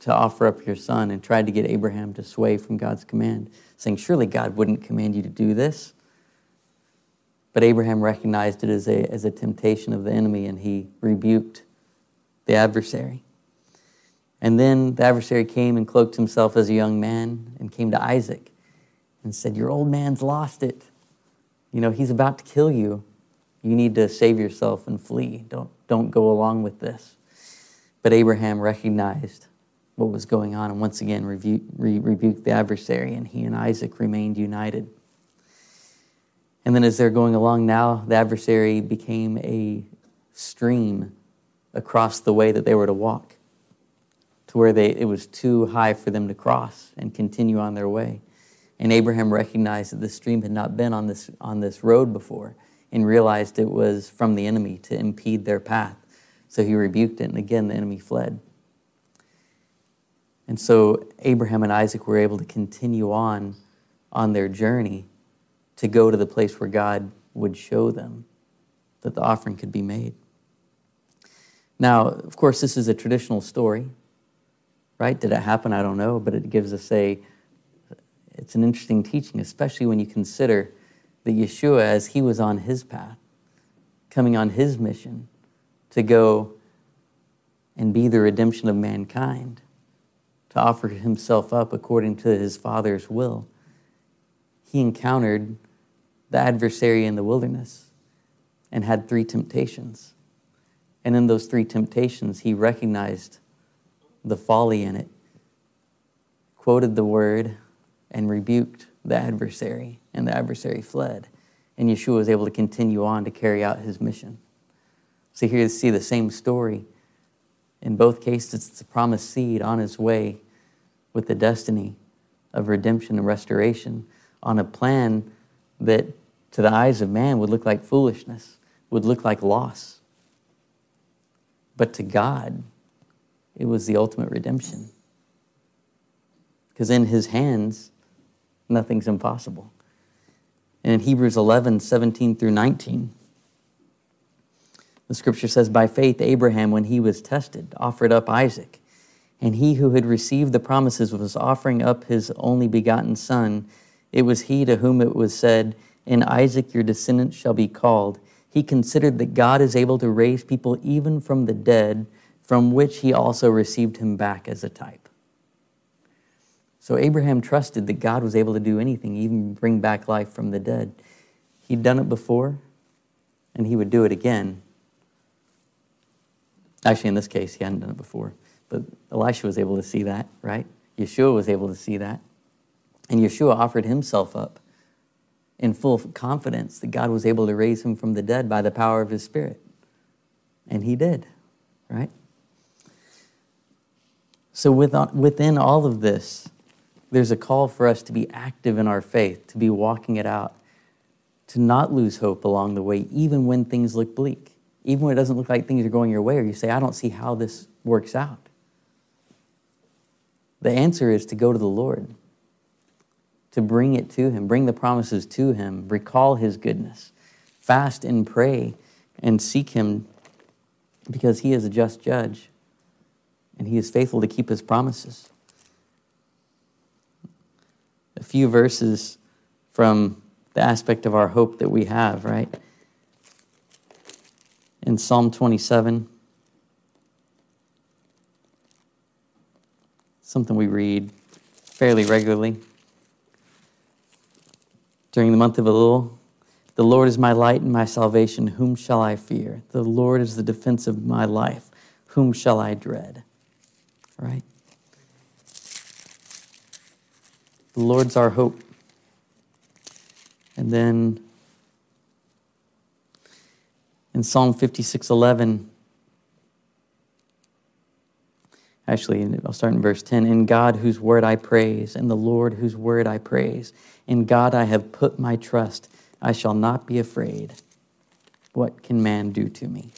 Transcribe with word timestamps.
to 0.00 0.12
offer 0.12 0.46
up 0.46 0.64
your 0.64 0.76
son? 0.76 1.10
And 1.10 1.22
tried 1.22 1.46
to 1.46 1.52
get 1.52 1.66
Abraham 1.66 2.14
to 2.14 2.22
sway 2.22 2.56
from 2.56 2.76
God's 2.76 3.04
command, 3.04 3.50
saying, 3.84 3.96
Surely 3.96 4.26
God 4.26 4.56
wouldn't 4.56 4.82
command 4.82 5.14
you 5.14 5.22
to 5.22 5.28
do 5.28 5.54
this. 5.54 5.94
But 7.52 7.62
Abraham 7.62 8.00
recognized 8.00 8.64
it 8.64 8.70
as 8.70 8.88
a, 8.88 9.04
as 9.12 9.24
a 9.24 9.30
temptation 9.30 9.92
of 9.92 10.02
the 10.02 10.10
enemy 10.10 10.46
and 10.46 10.58
he 10.58 10.88
rebuked 11.00 11.62
the 12.46 12.54
adversary. 12.54 13.22
And 14.40 14.58
then 14.58 14.96
the 14.96 15.04
adversary 15.04 15.44
came 15.44 15.76
and 15.76 15.86
cloaked 15.86 16.16
himself 16.16 16.56
as 16.56 16.68
a 16.68 16.74
young 16.74 16.98
man 16.98 17.56
and 17.60 17.70
came 17.70 17.92
to 17.92 18.02
Isaac 18.02 18.50
and 19.22 19.32
said, 19.32 19.56
Your 19.56 19.70
old 19.70 19.88
man's 19.88 20.20
lost 20.20 20.64
it 20.64 20.90
you 21.74 21.80
know, 21.80 21.90
he's 21.90 22.10
about 22.10 22.38
to 22.38 22.44
kill 22.44 22.70
you. 22.70 23.02
You 23.62 23.74
need 23.74 23.96
to 23.96 24.08
save 24.08 24.38
yourself 24.38 24.86
and 24.86 25.02
flee. 25.02 25.44
Don't, 25.48 25.70
don't 25.88 26.08
go 26.08 26.30
along 26.30 26.62
with 26.62 26.78
this. 26.78 27.16
But 28.00 28.12
Abraham 28.12 28.60
recognized 28.60 29.48
what 29.96 30.10
was 30.10 30.26
going 30.26 30.54
on 30.54 30.70
and 30.70 30.80
once 30.80 31.00
again 31.00 31.24
rebu- 31.24 31.64
re- 31.76 31.98
rebuked 31.98 32.44
the 32.44 32.50
adversary, 32.50 33.14
and 33.14 33.26
he 33.28 33.42
and 33.42 33.54
Isaac 33.56 34.00
remained 34.00 34.36
united. 34.36 34.88
And 36.64 36.74
then 36.74 36.84
as 36.84 36.96
they're 36.96 37.10
going 37.10 37.34
along 37.34 37.66
now, 37.66 38.04
the 38.06 38.14
adversary 38.14 38.80
became 38.80 39.38
a 39.38 39.84
stream 40.32 41.14
across 41.74 42.20
the 42.20 42.32
way 42.32 42.52
that 42.52 42.64
they 42.64 42.74
were 42.74 42.86
to 42.86 42.92
walk 42.92 43.36
to 44.54 44.58
where 44.58 44.72
they, 44.72 44.90
it 44.90 45.06
was 45.06 45.26
too 45.26 45.66
high 45.66 45.92
for 45.94 46.10
them 46.10 46.28
to 46.28 46.34
cross 46.34 46.92
and 46.96 47.12
continue 47.12 47.58
on 47.58 47.74
their 47.74 47.88
way. 47.88 48.20
And 48.78 48.92
Abraham 48.92 49.32
recognized 49.32 49.92
that 49.92 50.00
the 50.00 50.08
stream 50.08 50.42
had 50.42 50.52
not 50.52 50.76
been 50.76 50.94
on 50.94 51.06
this, 51.06 51.30
on 51.40 51.60
this 51.60 51.82
road 51.82 52.12
before 52.12 52.56
and 52.92 53.04
realized 53.04 53.58
it 53.58 53.70
was 53.70 54.08
from 54.08 54.36
the 54.36 54.46
enemy 54.46 54.78
to 54.78 54.96
impede 54.96 55.44
their 55.44 55.58
path. 55.58 55.96
So 56.48 56.62
he 56.64 56.74
rebuked 56.76 57.20
it, 57.20 57.24
and 57.24 57.36
again, 57.36 57.66
the 57.66 57.74
enemy 57.74 57.98
fled. 57.98 58.38
And 60.46 60.60
so 60.60 61.06
Abraham 61.20 61.62
and 61.62 61.72
Isaac 61.72 62.06
were 62.06 62.18
able 62.18 62.38
to 62.38 62.44
continue 62.44 63.12
on 63.12 63.56
on 64.12 64.32
their 64.32 64.48
journey 64.48 65.06
to 65.76 65.88
go 65.88 66.10
to 66.10 66.16
the 66.16 66.26
place 66.26 66.60
where 66.60 66.68
God 66.68 67.10
would 67.32 67.56
show 67.56 67.90
them 67.90 68.26
that 69.00 69.14
the 69.14 69.20
offering 69.20 69.56
could 69.56 69.72
be 69.72 69.82
made. 69.82 70.14
Now, 71.78 72.06
of 72.06 72.36
course, 72.36 72.60
this 72.60 72.76
is 72.76 72.86
a 72.86 72.94
traditional 72.94 73.40
story, 73.40 73.88
right? 74.98 75.18
Did 75.18 75.32
it 75.32 75.42
happen? 75.42 75.72
I 75.72 75.82
don't 75.82 75.96
know, 75.96 76.20
but 76.20 76.34
it 76.34 76.48
gives 76.48 76.72
us 76.72 76.90
a 76.92 77.18
it's 78.36 78.54
an 78.54 78.64
interesting 78.64 79.02
teaching, 79.02 79.40
especially 79.40 79.86
when 79.86 80.00
you 80.00 80.06
consider 80.06 80.72
that 81.22 81.32
Yeshua, 81.32 81.82
as 81.82 82.08
he 82.08 82.22
was 82.22 82.40
on 82.40 82.58
his 82.58 82.82
path, 82.82 83.16
coming 84.10 84.36
on 84.36 84.50
his 84.50 84.78
mission 84.78 85.28
to 85.90 86.02
go 86.02 86.54
and 87.76 87.94
be 87.94 88.08
the 88.08 88.20
redemption 88.20 88.68
of 88.68 88.76
mankind, 88.76 89.62
to 90.54 90.60
offer 90.60 90.88
himself 90.88 91.52
up 91.52 91.72
according 91.72 92.16
to 92.16 92.28
his 92.28 92.56
Father's 92.56 93.10
will, 93.10 93.46
he 94.62 94.80
encountered 94.80 95.56
the 96.30 96.38
adversary 96.38 97.04
in 97.04 97.16
the 97.16 97.24
wilderness 97.24 97.90
and 98.72 98.84
had 98.84 99.08
three 99.08 99.24
temptations. 99.24 100.14
And 101.04 101.14
in 101.16 101.26
those 101.26 101.46
three 101.46 101.64
temptations, 101.64 102.40
he 102.40 102.54
recognized 102.54 103.38
the 104.24 104.36
folly 104.36 104.84
in 104.84 104.96
it, 104.96 105.08
quoted 106.56 106.96
the 106.96 107.04
word, 107.04 107.56
and 108.12 108.30
rebuked 108.30 108.86
the 109.04 109.16
adversary, 109.16 110.00
and 110.14 110.26
the 110.26 110.36
adversary 110.36 110.80
fled. 110.80 111.28
And 111.76 111.90
Yeshua 111.90 112.14
was 112.14 112.28
able 112.28 112.44
to 112.44 112.50
continue 112.50 113.04
on 113.04 113.24
to 113.24 113.30
carry 113.30 113.62
out 113.64 113.80
his 113.80 114.00
mission. 114.00 114.38
So 115.32 115.48
here 115.48 115.58
you 115.58 115.68
see 115.68 115.90
the 115.90 116.00
same 116.00 116.30
story. 116.30 116.86
In 117.82 117.96
both 117.96 118.20
cases, 118.20 118.54
it's 118.54 118.78
the 118.78 118.84
promised 118.84 119.28
seed 119.28 119.60
on 119.60 119.78
his 119.80 119.98
way 119.98 120.38
with 121.14 121.26
the 121.28 121.34
destiny 121.34 121.94
of 122.52 122.68
redemption 122.68 123.16
and 123.16 123.26
restoration 123.26 124.06
on 124.42 124.58
a 124.58 124.64
plan 124.64 125.32
that 125.80 126.06
to 126.50 126.60
the 126.60 126.70
eyes 126.70 127.00
of 127.00 127.08
man 127.08 127.38
would 127.38 127.48
look 127.48 127.64
like 127.64 127.82
foolishness, 127.82 128.58
would 128.90 129.04
look 129.04 129.24
like 129.24 129.42
loss. 129.42 130.00
But 131.76 131.94
to 131.94 132.02
God, 132.02 132.62
it 133.56 133.64
was 133.64 133.86
the 133.86 133.96
ultimate 133.96 134.30
redemption. 134.30 134.90
Because 136.68 136.90
in 136.90 137.06
his 137.06 137.26
hands, 137.26 137.90
nothing's 138.68 139.08
impossible. 139.08 139.72
And 140.82 140.92
in 140.92 141.00
Hebrews 141.00 141.36
11, 141.36 141.80
17 141.80 142.36
through 142.36 142.50
19, 142.50 143.12
the 145.08 145.14
scripture 145.14 145.48
says, 145.48 145.68
By 145.68 145.86
faith, 145.86 146.20
Abraham, 146.20 146.70
when 146.70 146.84
he 146.84 147.00
was 147.00 147.22
tested, 147.22 147.74
offered 147.78 148.12
up 148.12 148.28
Isaac. 148.28 148.80
And 149.44 149.56
he 149.56 149.74
who 149.74 149.90
had 149.90 150.06
received 150.06 150.54
the 150.54 150.58
promises 150.58 151.12
was 151.12 151.36
offering 151.36 151.82
up 151.82 152.04
his 152.04 152.32
only 152.36 152.66
begotten 152.66 153.14
son. 153.14 153.68
It 154.10 154.22
was 154.22 154.42
he 154.42 154.64
to 154.64 154.76
whom 154.76 155.02
it 155.02 155.14
was 155.14 155.38
said, 155.38 155.76
In 156.06 156.22
Isaac 156.22 156.72
your 156.72 156.82
descendants 156.82 157.36
shall 157.36 157.52
be 157.52 157.68
called. 157.68 158.18
He 158.48 158.62
considered 158.62 159.18
that 159.18 159.34
God 159.34 159.60
is 159.60 159.76
able 159.76 159.98
to 159.98 160.08
raise 160.08 160.42
people 160.44 160.80
even 160.82 161.20
from 161.20 161.44
the 161.44 161.52
dead, 161.52 162.06
from 162.42 162.72
which 162.72 163.00
he 163.00 163.12
also 163.12 163.50
received 163.50 163.98
him 163.98 164.16
back 164.16 164.48
as 164.48 164.64
a 164.64 164.70
type. 164.70 165.10
So 166.80 166.96
Abraham 166.96 167.42
trusted 167.42 167.86
that 167.86 168.00
God 168.00 168.22
was 168.22 168.34
able 168.34 168.54
to 168.54 168.60
do 168.60 168.80
anything, 168.80 169.14
even 169.14 169.52
bring 169.52 169.78
back 169.78 170.08
life 170.08 170.30
from 170.30 170.52
the 170.52 170.58
dead. 170.58 170.94
He'd 171.60 171.82
done 171.82 171.98
it 171.98 172.08
before, 172.08 172.60
and 173.54 173.66
he 173.66 173.76
would 173.76 173.90
do 173.90 174.04
it 174.04 174.12
again. 174.12 174.62
Actually, 176.82 177.08
in 177.08 177.14
this 177.14 177.28
case, 177.28 177.52
he 177.52 177.64
hadn't 177.64 177.80
done 177.80 177.90
it 177.90 177.98
before, 177.98 178.32
Elisha 179.12 179.46
was 179.46 179.58
able 179.58 179.76
to 179.76 179.82
see 179.82 180.02
that, 180.04 180.28
right? 180.42 180.66
Yeshua 180.98 181.34
was 181.34 181.48
able 181.48 181.68
to 181.68 181.74
see 181.74 181.96
that. 181.98 182.20
And 183.10 183.20
Yeshua 183.20 183.54
offered 183.54 183.84
himself 183.84 184.34
up 184.34 184.60
in 185.58 185.74
full 185.74 185.98
confidence 185.98 186.78
that 186.80 186.88
God 186.88 187.10
was 187.10 187.26
able 187.26 187.46
to 187.46 187.54
raise 187.54 187.84
him 187.84 187.96
from 187.96 188.14
the 188.14 188.22
dead 188.22 188.48
by 188.48 188.62
the 188.62 188.70
power 188.70 189.00
of 189.00 189.10
his 189.10 189.22
Spirit. 189.22 189.60
And 190.68 190.84
he 190.84 190.96
did, 190.96 191.26
right? 191.88 192.10
So, 194.52 194.70
uh, 194.80 195.10
within 195.12 195.58
all 195.58 195.84
of 195.84 196.00
this, 196.00 196.48
there's 197.10 197.30
a 197.30 197.36
call 197.36 197.68
for 197.68 197.86
us 197.86 198.02
to 198.04 198.12
be 198.12 198.28
active 198.30 198.78
in 198.78 198.88
our 198.88 199.02
faith, 199.02 199.46
to 199.48 199.58
be 199.58 199.68
walking 199.68 200.16
it 200.16 200.26
out, 200.26 200.54
to 201.48 201.60
not 201.60 201.92
lose 201.92 202.18
hope 202.18 202.44
along 202.44 202.74
the 202.74 202.82
way, 202.82 203.06
even 203.10 203.46
when 203.46 203.64
things 203.64 203.94
look 203.94 204.14
bleak, 204.14 204.56
even 204.84 205.04
when 205.04 205.12
it 205.12 205.16
doesn't 205.16 205.36
look 205.36 205.48
like 205.48 205.66
things 205.66 205.84
are 205.84 205.90
going 205.90 206.10
your 206.10 206.22
way, 206.22 206.38
or 206.38 206.42
you 206.42 206.52
say, 206.52 206.70
I 206.70 206.80
don't 206.80 206.94
see 206.94 207.10
how 207.10 207.34
this 207.34 207.68
works 207.84 208.14
out. 208.14 208.43
The 210.64 210.70
answer 210.70 211.10
is 211.10 211.26
to 211.26 211.34
go 211.34 211.52
to 211.52 211.58
the 211.58 211.68
Lord, 211.68 212.14
to 213.50 213.60
bring 213.60 213.96
it 213.96 214.08
to 214.12 214.30
Him, 214.30 214.48
bring 214.48 214.64
the 214.64 214.72
promises 214.72 215.26
to 215.26 215.52
Him, 215.52 215.86
recall 215.88 216.36
His 216.36 216.56
goodness, 216.56 217.12
fast 217.58 218.02
and 218.02 218.26
pray 218.26 218.72
and 219.22 219.42
seek 219.42 219.70
Him 219.70 220.08
because 221.10 221.40
He 221.40 221.52
is 221.52 221.66
a 221.66 221.68
just 221.68 222.00
judge 222.00 222.48
and 223.58 223.68
He 223.68 223.76
is 223.76 223.90
faithful 223.90 224.22
to 224.22 224.26
keep 224.26 224.48
His 224.48 224.62
promises 224.62 225.28
a 228.16 228.22
few 228.22 228.48
verses 228.48 229.18
from 229.70 230.22
the 230.54 230.62
aspect 230.62 231.04
of 231.04 231.14
our 231.14 231.28
hope 231.28 231.58
that 231.58 231.68
we 231.68 231.84
have, 231.84 232.24
right? 232.24 232.48
In 234.80 234.96
Psalm 234.96 235.30
27, 235.30 236.08
something 240.34 240.56
we 240.56 240.66
read 240.66 241.12
fairly 241.62 242.04
regularly. 242.04 242.56
During 245.12 245.30
the 245.30 245.36
month 245.36 245.58
of 245.58 245.66
Elul, 245.66 246.10
the 246.74 246.82
Lord 246.82 247.06
is 247.06 247.16
my 247.16 247.30
light 247.30 247.60
and 247.60 247.70
my 247.70 247.84
salvation. 247.84 248.48
Whom 248.48 248.74
shall 248.74 249.00
I 249.00 249.14
fear? 249.14 249.62
The 249.70 249.84
Lord 249.84 250.20
is 250.20 250.34
the 250.34 250.42
defense 250.42 250.88
of 250.88 251.06
my 251.06 251.24
life. 251.24 251.70
Whom 252.06 252.32
shall 252.32 252.58
I 252.58 252.74
dread? 252.74 253.22
Right? 254.18 254.42
The 257.74 257.84
Lord's 257.84 258.16
our 258.16 258.30
hope. 258.30 258.60
And 260.56 260.72
then 260.72 261.20
in 264.12 264.24
Psalm 264.24 264.52
56:11 264.52 265.66
Actually, 268.86 269.38
I'll 269.44 269.52
start 269.52 269.72
in 269.72 269.80
verse 269.80 270.02
10. 270.02 270.26
In 270.26 270.46
God 270.46 270.76
whose 270.76 271.00
word 271.00 271.24
I 271.24 271.36
praise, 271.36 271.96
in 271.96 272.08
the 272.08 272.16
Lord 272.16 272.54
whose 272.54 272.76
word 272.76 273.06
I 273.06 273.18
praise. 273.18 273.72
In 274.06 274.26
God 274.26 274.54
I 274.54 274.64
have 274.64 274.92
put 274.92 275.18
my 275.18 275.36
trust. 275.36 275.90
I 276.20 276.32
shall 276.32 276.54
not 276.54 276.86
be 276.86 276.98
afraid. 276.98 277.54
What 278.52 278.82
can 278.82 279.02
man 279.02 279.30
do 279.30 279.48
to 279.48 279.68
me? 279.68 279.90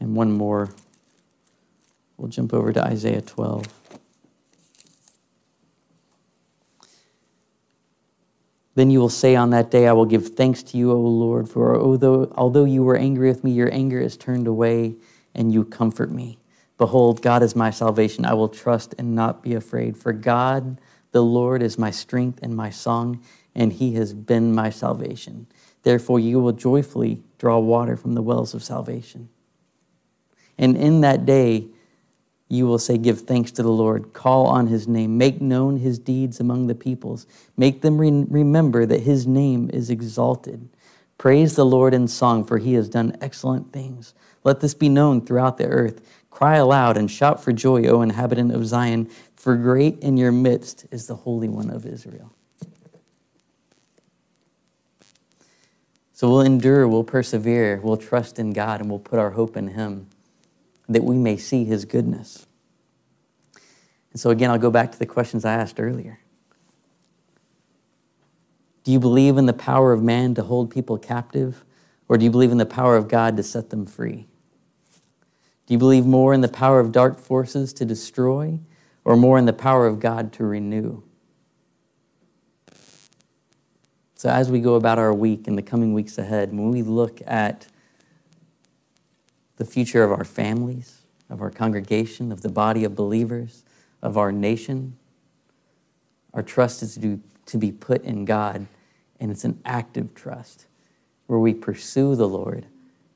And 0.00 0.16
one 0.16 0.32
more. 0.32 0.70
We'll 2.16 2.28
jump 2.28 2.52
over 2.52 2.72
to 2.72 2.84
Isaiah 2.84 3.22
12. 3.22 3.66
Then 8.74 8.90
you 8.90 9.00
will 9.00 9.08
say 9.08 9.36
on 9.36 9.50
that 9.50 9.70
day, 9.70 9.86
I 9.86 9.92
will 9.92 10.06
give 10.06 10.34
thanks 10.36 10.62
to 10.64 10.78
you, 10.78 10.92
O 10.92 10.96
Lord, 10.96 11.48
for 11.48 11.78
although, 11.78 12.32
although 12.36 12.64
you 12.64 12.82
were 12.82 12.96
angry 12.96 13.28
with 13.28 13.44
me, 13.44 13.50
your 13.50 13.72
anger 13.72 14.00
is 14.00 14.16
turned 14.16 14.46
away, 14.46 14.94
and 15.34 15.52
you 15.52 15.64
comfort 15.64 16.10
me. 16.10 16.38
Behold, 16.78 17.22
God 17.22 17.42
is 17.42 17.54
my 17.54 17.70
salvation. 17.70 18.24
I 18.24 18.34
will 18.34 18.48
trust 18.48 18.94
and 18.98 19.14
not 19.14 19.42
be 19.42 19.54
afraid. 19.54 19.96
For 19.96 20.12
God, 20.12 20.80
the 21.12 21.22
Lord, 21.22 21.62
is 21.62 21.78
my 21.78 21.90
strength 21.90 22.40
and 22.42 22.56
my 22.56 22.70
song, 22.70 23.22
and 23.54 23.72
he 23.72 23.94
has 23.94 24.14
been 24.14 24.54
my 24.54 24.70
salvation. 24.70 25.46
Therefore, 25.82 26.20
you 26.20 26.40
will 26.40 26.52
joyfully 26.52 27.22
draw 27.38 27.58
water 27.58 27.96
from 27.96 28.14
the 28.14 28.22
wells 28.22 28.54
of 28.54 28.62
salvation. 28.62 29.28
And 30.56 30.76
in 30.76 31.00
that 31.00 31.26
day, 31.26 31.68
you 32.48 32.66
will 32.66 32.78
say, 32.78 32.98
Give 32.98 33.20
thanks 33.20 33.50
to 33.52 33.62
the 33.62 33.70
Lord, 33.70 34.12
call 34.12 34.46
on 34.46 34.66
his 34.66 34.86
name, 34.86 35.16
make 35.16 35.40
known 35.40 35.78
his 35.78 35.98
deeds 35.98 36.40
among 36.40 36.66
the 36.66 36.74
peoples, 36.74 37.26
make 37.56 37.80
them 37.80 37.98
re- 37.98 38.26
remember 38.28 38.84
that 38.86 39.00
his 39.00 39.26
name 39.26 39.70
is 39.72 39.88
exalted. 39.88 40.68
Praise 41.16 41.54
the 41.54 41.64
Lord 41.64 41.94
in 41.94 42.08
song, 42.08 42.44
for 42.44 42.58
he 42.58 42.74
has 42.74 42.88
done 42.88 43.16
excellent 43.20 43.72
things. 43.72 44.14
Let 44.44 44.60
this 44.60 44.74
be 44.74 44.88
known 44.88 45.24
throughout 45.24 45.58
the 45.58 45.66
earth. 45.66 46.00
Cry 46.30 46.56
aloud 46.56 46.96
and 46.96 47.10
shout 47.10 47.42
for 47.42 47.52
joy, 47.52 47.84
O 47.84 48.02
inhabitant 48.02 48.52
of 48.52 48.66
Zion, 48.66 49.10
for 49.34 49.56
great 49.56 49.98
in 49.98 50.16
your 50.16 50.32
midst 50.32 50.86
is 50.90 51.06
the 51.06 51.16
Holy 51.16 51.48
One 51.48 51.70
of 51.70 51.84
Israel. 51.84 52.32
So 56.12 56.28
we'll 56.28 56.42
endure, 56.42 56.86
we'll 56.86 57.04
persevere, 57.04 57.80
we'll 57.82 57.96
trust 57.96 58.38
in 58.38 58.52
God, 58.52 58.80
and 58.80 58.90
we'll 58.90 58.98
put 58.98 59.18
our 59.18 59.30
hope 59.30 59.56
in 59.56 59.68
him 59.68 60.08
that 60.88 61.02
we 61.02 61.16
may 61.16 61.36
see 61.36 61.64
his 61.64 61.84
goodness. 61.84 62.46
And 64.12 64.20
so, 64.20 64.30
again, 64.30 64.50
I'll 64.50 64.58
go 64.58 64.70
back 64.70 64.92
to 64.92 64.98
the 64.98 65.06
questions 65.06 65.44
I 65.44 65.54
asked 65.54 65.80
earlier. 65.80 66.20
Do 68.84 68.92
you 68.92 68.98
believe 68.98 69.38
in 69.38 69.46
the 69.46 69.52
power 69.52 69.92
of 69.92 70.02
man 70.02 70.34
to 70.34 70.42
hold 70.42 70.70
people 70.70 70.98
captive, 70.98 71.64
or 72.08 72.18
do 72.18 72.24
you 72.24 72.30
believe 72.30 72.50
in 72.50 72.58
the 72.58 72.66
power 72.66 72.96
of 72.96 73.08
God 73.08 73.36
to 73.36 73.42
set 73.42 73.70
them 73.70 73.86
free? 73.86 74.26
Do 75.70 75.74
you 75.74 75.78
believe 75.78 76.04
more 76.04 76.34
in 76.34 76.40
the 76.40 76.48
power 76.48 76.80
of 76.80 76.90
dark 76.90 77.20
forces 77.20 77.72
to 77.74 77.84
destroy, 77.84 78.58
or 79.04 79.16
more 79.16 79.38
in 79.38 79.44
the 79.44 79.52
power 79.52 79.86
of 79.86 80.00
God 80.00 80.32
to 80.32 80.44
renew? 80.44 81.04
So, 84.16 84.28
as 84.30 84.50
we 84.50 84.58
go 84.58 84.74
about 84.74 84.98
our 84.98 85.14
week 85.14 85.46
in 85.46 85.54
the 85.54 85.62
coming 85.62 85.94
weeks 85.94 86.18
ahead, 86.18 86.48
when 86.50 86.72
we 86.72 86.82
look 86.82 87.20
at 87.24 87.68
the 89.58 89.64
future 89.64 90.02
of 90.02 90.10
our 90.10 90.24
families, 90.24 91.02
of 91.28 91.40
our 91.40 91.50
congregation, 91.50 92.32
of 92.32 92.40
the 92.40 92.48
body 92.48 92.82
of 92.82 92.96
believers, 92.96 93.62
of 94.02 94.18
our 94.18 94.32
nation, 94.32 94.96
our 96.34 96.42
trust 96.42 96.82
is 96.82 96.96
to, 96.96 97.20
to 97.46 97.58
be 97.58 97.70
put 97.70 98.02
in 98.02 98.24
God, 98.24 98.66
and 99.20 99.30
it's 99.30 99.44
an 99.44 99.60
active 99.64 100.16
trust 100.16 100.66
where 101.28 101.38
we 101.38 101.54
pursue 101.54 102.16
the 102.16 102.26
Lord 102.26 102.66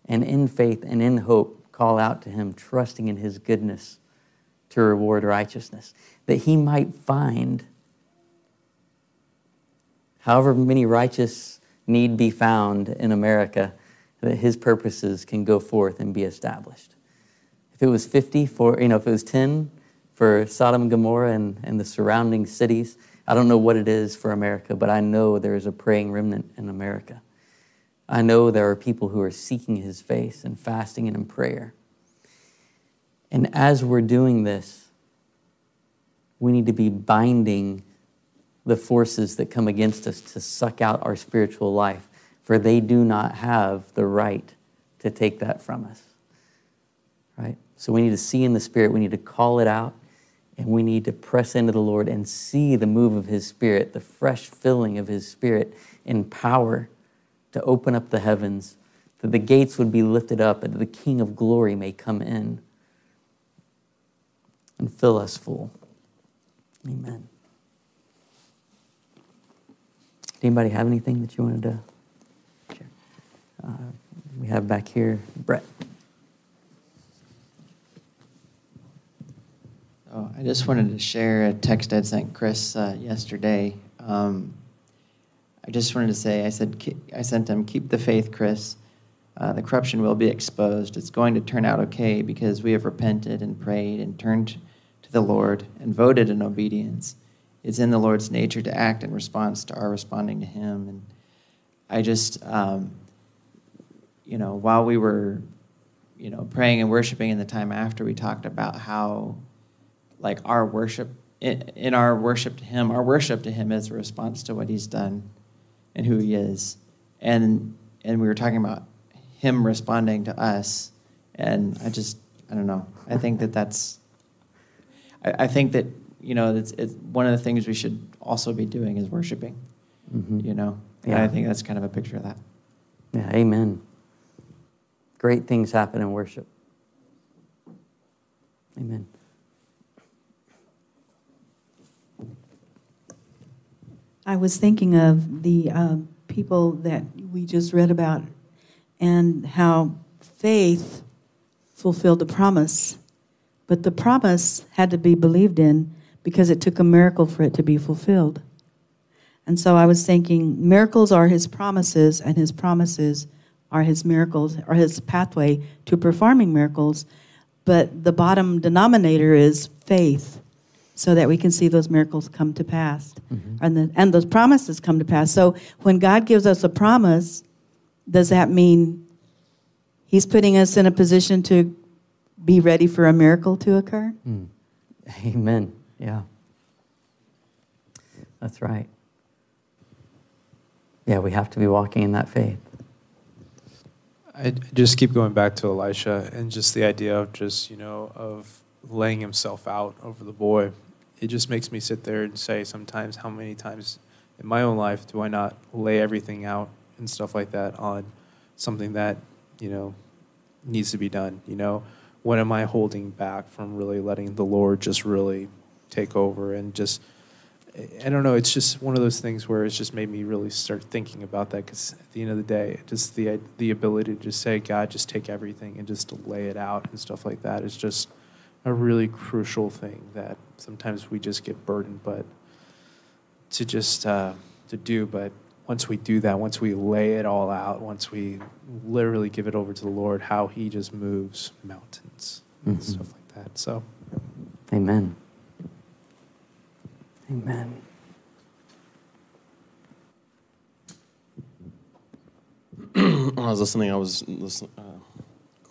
and 0.05 0.23
in 0.23 0.47
faith 0.47 0.85
and 0.87 1.03
in 1.03 1.17
hope 1.17 1.63
call 1.75 1.99
out 1.99 2.23
to 2.23 2.31
Him, 2.31 2.53
trusting 2.53 3.09
in 3.09 3.17
His 3.17 3.39
goodness 3.39 3.99
to 4.71 4.81
reward 4.81 5.25
righteousness, 5.25 5.93
that 6.27 6.37
He 6.37 6.57
might 6.57 6.95
find 6.95 7.65
however 10.21 10.55
many 10.55 10.87
righteous 10.87 11.61
need 11.87 12.17
be 12.17 12.31
found 12.31 12.89
in 12.89 13.13
America, 13.13 13.75
that 14.21 14.37
his 14.37 14.57
purposes 14.57 15.25
can 15.25 15.45
go 15.45 15.61
forth 15.61 16.01
and 16.01 16.15
be 16.15 16.23
established. 16.23 16.95
If 17.75 17.83
it 17.83 17.89
was 17.89 18.07
50 18.07 18.47
for, 18.47 18.81
you 18.81 18.89
know, 18.89 18.97
if 18.97 19.07
it 19.07 19.11
was 19.11 19.23
10 19.23 19.71
for 20.13 20.47
Sodom 20.47 20.83
and 20.83 20.91
Gomorrah 20.91 21.33
and, 21.33 21.61
and 21.63 21.79
the 21.79 21.85
surrounding 21.85 22.47
cities, 22.47 22.97
I 23.27 23.35
don't 23.35 23.49
know 23.49 23.59
what 23.59 23.77
it 23.77 23.87
is 23.87 24.17
for 24.17 24.33
America, 24.33 24.75
but 24.75 24.89
I 24.89 25.01
know 25.01 25.39
there 25.39 25.57
is 25.57 25.67
a 25.67 25.73
praying 25.73 26.11
remnant 26.11 26.51
in 26.57 26.71
America. 26.71 27.21
I 28.09 28.23
know 28.23 28.51
there 28.51 28.69
are 28.69 28.77
people 28.77 29.09
who 29.09 29.21
are 29.21 29.31
seeking 29.31 29.77
his 29.77 30.03
face 30.03 30.45
and 30.45 30.59
fasting 30.59 31.09
and 31.09 31.17
in 31.17 31.25
prayer. 31.25 31.75
And 33.31 33.55
as 33.55 33.85
we're 33.85 34.03
doing 34.03 34.45
this, 34.45 34.89
we 36.39 36.53
need 36.53 36.67
to 36.67 36.73
be 36.73 36.89
binding 36.89 37.83
the 38.67 38.77
forces 38.77 39.37
that 39.37 39.47
come 39.51 39.69
against 39.69 40.07
us 40.07 40.21
to 40.21 40.41
suck 40.41 40.81
out 40.81 41.05
our 41.05 41.17
spiritual 41.17 41.73
life, 41.73 42.09
for 42.43 42.59
they 42.59 42.81
do 42.81 43.05
not 43.05 43.37
have 43.37 43.93
the 43.95 44.07
right 44.07 44.55
to 44.99 45.11
take 45.11 45.39
that 45.39 45.63
from 45.63 45.85
us. 45.85 46.03
Right? 47.37 47.57
So 47.77 47.93
we 47.93 48.03
need 48.03 48.11
to 48.11 48.17
see 48.17 48.45
in 48.45 48.53
the 48.53 48.61
Spirit, 48.61 48.93
we 48.93 49.01
need 49.01 49.11
to 49.11 49.19
call 49.19 49.61
it 49.61 49.67
out, 49.67 49.95
and 50.57 50.67
we 50.67 50.83
need 50.83 51.05
to 51.07 51.13
press 51.13 51.55
into 51.55 51.73
the 51.73 51.81
Lord 51.81 52.09
and 52.09 52.29
see 52.29 52.77
the 52.77 52.87
move 52.87 53.15
of 53.17 53.27
His 53.27 53.47
Spirit, 53.47 53.93
the 53.93 54.01
fresh 54.01 54.47
filling 54.47 54.99
of 54.99 55.09
His 55.09 55.29
Spirit 55.29 55.75
in 56.05 56.25
power 56.25 56.89
to 57.55 57.63
open 57.63 57.95
up 57.95 58.11
the 58.11 58.19
heavens, 58.19 58.77
that 59.21 59.31
the 59.31 59.39
gates 59.39 59.79
would 59.79 59.93
be 59.93 60.03
lifted 60.03 60.41
up, 60.41 60.65
and 60.65 60.75
that 60.75 60.79
the 60.81 60.87
King 60.87 61.21
of 61.21 61.37
glory 61.37 61.77
may 61.77 61.93
come 61.93 62.21
in 62.21 62.61
and 64.81 64.93
fill 64.93 65.17
us 65.17 65.37
full. 65.37 65.71
Amen. 66.85 67.29
Anybody 70.43 70.69
have 70.71 70.89
anything 70.89 71.23
that 71.23 71.37
you 71.37 71.45
wanted 71.45 71.63
to 71.63 72.75
share? 72.75 72.87
Uh, 73.63 73.71
we 74.41 74.49
have 74.49 74.67
back 74.67 74.89
here 74.89 75.21
Brett. 75.37 75.63
Oh, 80.13 80.29
I 80.37 80.43
just 80.43 80.67
wanted 80.67 80.91
to 80.91 80.99
share 80.99 81.47
a 81.47 81.53
text 81.53 81.93
I'd 81.93 82.05
sent 82.05 82.35
Chris 82.35 82.75
uh, 82.75 82.97
yesterday. 82.99 83.77
Um, 84.01 84.55
I 85.67 85.71
just 85.71 85.95
wanted 85.95 86.09
to 86.09 86.15
say, 86.15 86.45
I 86.45 86.51
said, 86.51 86.95
I 87.17 87.23
sent 87.23 87.49
him, 87.49 87.65
keep 87.65 87.89
the 87.89 87.99
faith, 87.99 88.31
Chris. 88.33 88.77
Uh, 89.37 89.53
the 89.53 89.63
corruption 89.63 90.03
will 90.03 90.15
be 90.15 90.29
exposed. 90.29 90.97
It's 90.97 91.11
going 91.11 91.35
to 91.35 91.41
turn 91.41 91.65
out 91.65 91.81
okay 91.81 92.23
because 92.23 92.63
we 92.63 92.73
have 92.73 92.85
repented 92.85 93.43
and 93.43 93.59
prayed 93.59 94.01
and 94.01 94.19
turned 94.19 94.59
to 95.03 95.13
the 95.13 95.21
Lord 95.21 95.67
and 95.81 95.95
voted 95.95 96.31
in 96.31 96.43
obedience 96.43 97.17
it's 97.65 97.79
in 97.79 97.91
the 97.91 97.99
Lord's 97.99 98.31
nature 98.31 98.61
to 98.61 98.77
act 98.77 99.03
in 99.03 99.11
response 99.11 99.65
to 99.65 99.75
our 99.75 99.89
responding 99.89 100.41
to 100.41 100.47
Him. 100.47 100.89
And 100.89 101.07
I 101.89 102.03
just, 102.03 102.45
um, 102.45 102.93
you 104.27 104.37
know, 104.37 104.55
while 104.55 104.85
we 104.85 104.99
were, 104.99 105.41
you 106.19 106.29
know, 106.29 106.47
praying 106.51 106.83
and 106.83 106.91
worshiping 106.91 107.31
in 107.31 107.39
the 107.39 107.47
time 107.47 107.73
after, 107.73 108.05
we 108.05 108.15
talked 108.15 108.45
about 108.45 108.77
how, 108.77 109.37
like, 110.21 110.41
our 110.45 110.67
worship, 110.67 111.09
in, 111.41 111.63
in 111.75 111.95
our 111.95 112.15
worship 112.15 112.59
to 112.59 112.65
Him, 112.65 112.91
our 112.91 113.03
worship 113.03 113.43
to 113.45 113.51
Him 113.51 113.73
is 113.73 113.91
a 113.91 113.95
response 113.95 114.43
to 114.45 114.55
what 114.55 114.69
He's 114.69 114.87
done 114.87 115.31
and 115.95 116.07
who 116.07 116.19
He 116.19 116.35
is. 116.35 116.77
And, 117.21 117.77
and 118.05 118.21
we 118.21 118.27
were 118.27 118.35
talking 118.35 118.59
about 118.59 118.85
Him 119.39 119.67
responding 119.67 120.25
to 120.25 120.39
us. 120.39 120.93
And 121.35 121.79
I 121.85 121.89
just, 121.89 122.19
I 122.51 122.55
don't 122.55 122.67
know. 122.67 122.87
I 123.09 123.17
think 123.17 123.41
that 123.41 123.53
that's, 123.53 123.99
I, 125.25 125.45
I 125.45 125.47
think 125.47 125.73
that 125.73 125.87
you 126.25 126.35
know, 126.35 126.57
it's, 126.57 126.73
it's 126.73 126.95
one 126.95 127.27
of 127.27 127.33
the 127.33 127.39
things 127.39 127.67
we 127.67 127.75
should 127.75 128.01
also 128.21 128.53
be 128.53 128.65
doing 128.65 128.97
is 128.97 129.09
worshiping. 129.09 129.57
Mm-hmm. 130.15 130.41
You 130.41 130.55
know, 130.55 130.81
yeah. 131.07 131.23
I 131.23 131.29
think 131.29 131.47
that's 131.47 131.63
kind 131.63 131.79
of 131.79 131.85
a 131.85 131.89
picture 131.89 132.17
of 132.17 132.23
that. 132.23 132.39
Yeah, 133.13 133.31
amen. 133.35 133.83
Great 135.19 135.47
things 135.47 135.71
happen 135.71 136.01
in 136.01 136.13
worship. 136.13 136.47
Amen. 138.79 139.07
I 144.27 144.37
was 144.37 144.57
thinking 144.57 144.95
of 144.95 145.43
the 145.43 145.71
uh, 145.71 145.97
people 146.29 146.73
that 146.73 147.03
we 147.31 147.45
just 147.45 147.75
read 147.75 147.91
about 147.91 148.23
and 148.99 149.45
how 149.45 149.97
faith 150.21 151.03
fulfilled 151.75 152.21
the 152.21 152.27
promise, 152.27 152.97
but 153.67 153.83
the 153.83 153.91
promise 153.91 154.65
had 154.73 154.91
to 154.91 154.99
be 154.99 155.15
believed 155.15 155.59
in 155.59 155.95
because 156.23 156.49
it 156.49 156.63
took 156.63 156.79
a 156.79 156.85
miracle 156.85 157.27
for 157.27 157.43
it 157.43 157.53
to 157.55 157.63
be 157.63 157.77
fulfilled. 157.77 158.41
And 159.47 159.61
so 159.61 159.77
I 159.77 159.85
was 159.85 160.07
thinking 160.07 160.69
miracles 160.69 161.13
are 161.13 161.29
his 161.29 161.47
promises, 161.47 162.19
and 162.21 162.37
his 162.39 162.51
promises 162.51 163.27
are 163.71 163.83
his 163.83 164.07
miracles, 164.07 164.57
or 164.67 164.75
his 164.75 165.01
pathway 165.01 165.61
to 165.85 165.99
performing 165.99 166.51
miracles. 166.55 167.05
But 167.67 168.05
the 168.05 168.13
bottom 168.13 168.59
denominator 168.61 169.35
is 169.35 169.69
faith, 169.85 170.41
so 170.95 171.15
that 171.15 171.29
we 171.29 171.37
can 171.37 171.51
see 171.51 171.69
those 171.69 171.91
miracles 171.91 172.29
come 172.29 172.55
to 172.55 172.65
pass 172.65 173.15
mm-hmm. 173.33 173.57
and, 173.61 173.77
the, 173.77 173.91
and 173.97 174.15
those 174.15 174.25
promises 174.25 174.79
come 174.79 174.99
to 174.99 175.05
pass. 175.05 175.31
So 175.31 175.57
when 175.81 175.99
God 175.99 176.25
gives 176.25 176.47
us 176.47 176.63
a 176.63 176.69
promise, 176.69 177.43
does 178.09 178.29
that 178.29 178.49
mean 178.49 179.07
he's 180.07 180.25
putting 180.25 180.57
us 180.57 180.77
in 180.77 180.87
a 180.87 180.93
position 180.93 181.43
to 181.45 181.77
be 182.45 182.61
ready 182.61 182.87
for 182.87 183.07
a 183.07 183.13
miracle 183.13 183.57
to 183.59 183.77
occur? 183.77 184.15
Mm. 184.29 184.47
Amen. 185.27 185.73
Yeah. 185.99 186.23
That's 188.41 188.63
right. 188.63 188.89
Yeah, 191.07 191.19
we 191.19 191.33
have 191.33 191.51
to 191.51 191.59
be 191.59 191.67
walking 191.67 192.03
in 192.03 192.13
that 192.13 192.29
faith. 192.29 192.59
I 194.35 194.51
just 194.73 194.99
keep 194.99 195.13
going 195.13 195.33
back 195.33 195.57
to 195.57 195.69
Elisha 195.69 196.31
and 196.33 196.51
just 196.51 196.75
the 196.75 196.85
idea 196.85 197.19
of 197.19 197.33
just, 197.33 197.71
you 197.71 197.77
know, 197.77 198.11
of 198.15 198.61
laying 198.89 199.21
himself 199.21 199.69
out 199.69 199.95
over 200.03 200.25
the 200.25 200.33
boy. 200.33 200.73
It 201.25 201.29
just 201.29 201.49
makes 201.49 201.73
me 201.73 201.81
sit 201.81 202.05
there 202.05 202.23
and 202.23 202.39
say 202.39 202.65
sometimes 202.65 203.17
how 203.17 203.31
many 203.31 203.55
times 203.55 203.99
in 204.39 204.47
my 204.47 204.61
own 204.61 204.77
life 204.77 205.07
do 205.07 205.23
I 205.23 205.29
not 205.29 205.57
lay 205.73 205.99
everything 205.99 206.45
out 206.45 206.69
and 206.99 207.09
stuff 207.09 207.35
like 207.35 207.51
that 207.53 207.79
on 207.79 208.05
something 208.57 208.93
that, 208.93 209.17
you 209.59 209.71
know, 209.71 209.95
needs 210.65 210.91
to 210.91 210.99
be 210.99 211.09
done, 211.09 211.41
you 211.47 211.57
know? 211.57 211.83
What 212.23 212.39
am 212.39 212.53
I 212.53 212.65
holding 212.65 213.09
back 213.09 213.49
from 213.49 213.75
really 213.75 214.01
letting 214.01 214.35
the 214.35 214.45
Lord 214.45 214.81
just 214.81 215.07
really 215.07 215.49
take 215.89 216.15
over 216.15 216.53
and 216.53 216.75
just 216.75 217.01
I 218.03 218.09
don't 218.09 218.23
know. 218.23 218.35
It's 218.35 218.53
just 218.53 218.83
one 218.83 218.95
of 218.95 219.03
those 219.03 219.19
things 219.19 219.49
where 219.49 219.65
it's 219.65 219.77
just 219.77 219.95
made 219.95 220.11
me 220.11 220.25
really 220.25 220.51
start 220.51 220.85
thinking 220.85 221.23
about 221.23 221.51
that 221.51 221.67
because 221.67 221.95
at 221.95 222.13
the 222.13 222.21
end 222.21 222.31
of 222.31 222.37
the 222.37 222.43
day, 222.43 222.81
just 222.87 223.17
the 223.17 223.41
the 223.57 223.71
ability 223.71 224.15
to 224.15 224.21
just 224.21 224.43
say, 224.43 224.59
God, 224.59 224.91
just 224.91 225.09
take 225.09 225.31
everything 225.31 225.79
and 225.79 225.89
just 225.89 226.13
lay 226.27 226.49
it 226.49 226.57
out 226.57 226.89
and 226.91 227.01
stuff 227.01 227.25
like 227.25 227.43
that 227.43 227.65
is 227.65 227.77
just 227.77 228.11
a 228.65 228.73
really 228.73 229.09
crucial 229.09 229.71
thing 229.71 230.03
that 230.15 230.37
sometimes 230.57 231.11
we 231.11 231.19
just 231.19 231.45
get 231.45 231.65
burdened, 231.67 232.01
but 232.05 232.25
to 233.51 233.65
just 233.65 234.07
uh, 234.07 234.33
to 234.69 234.77
do. 234.77 235.07
But 235.07 235.33
once 235.67 235.89
we 235.89 235.97
do 235.97 236.21
that, 236.21 236.39
once 236.39 236.61
we 236.61 236.75
lay 236.75 237.15
it 237.15 237.27
all 237.27 237.51
out, 237.51 237.81
once 237.81 238.11
we 238.11 238.39
literally 238.85 239.31
give 239.31 239.47
it 239.47 239.55
over 239.55 239.73
to 239.73 239.83
the 239.83 239.91
Lord, 239.91 240.23
how 240.23 240.47
He 240.47 240.69
just 240.69 240.93
moves 240.93 241.53
mountains 241.63 242.43
mm-hmm. 242.61 242.71
and 242.71 242.83
stuff 242.85 243.13
like 243.13 243.29
that. 243.35 243.59
So, 243.59 243.83
Amen. 244.73 245.15
Amen. 247.31 247.83
when 252.95 253.39
I 253.39 253.51
was 253.51 253.61
listening, 253.61 253.91
I 253.91 253.97
was 253.97 254.23
listen, 254.29 254.69
uh, 254.79 254.83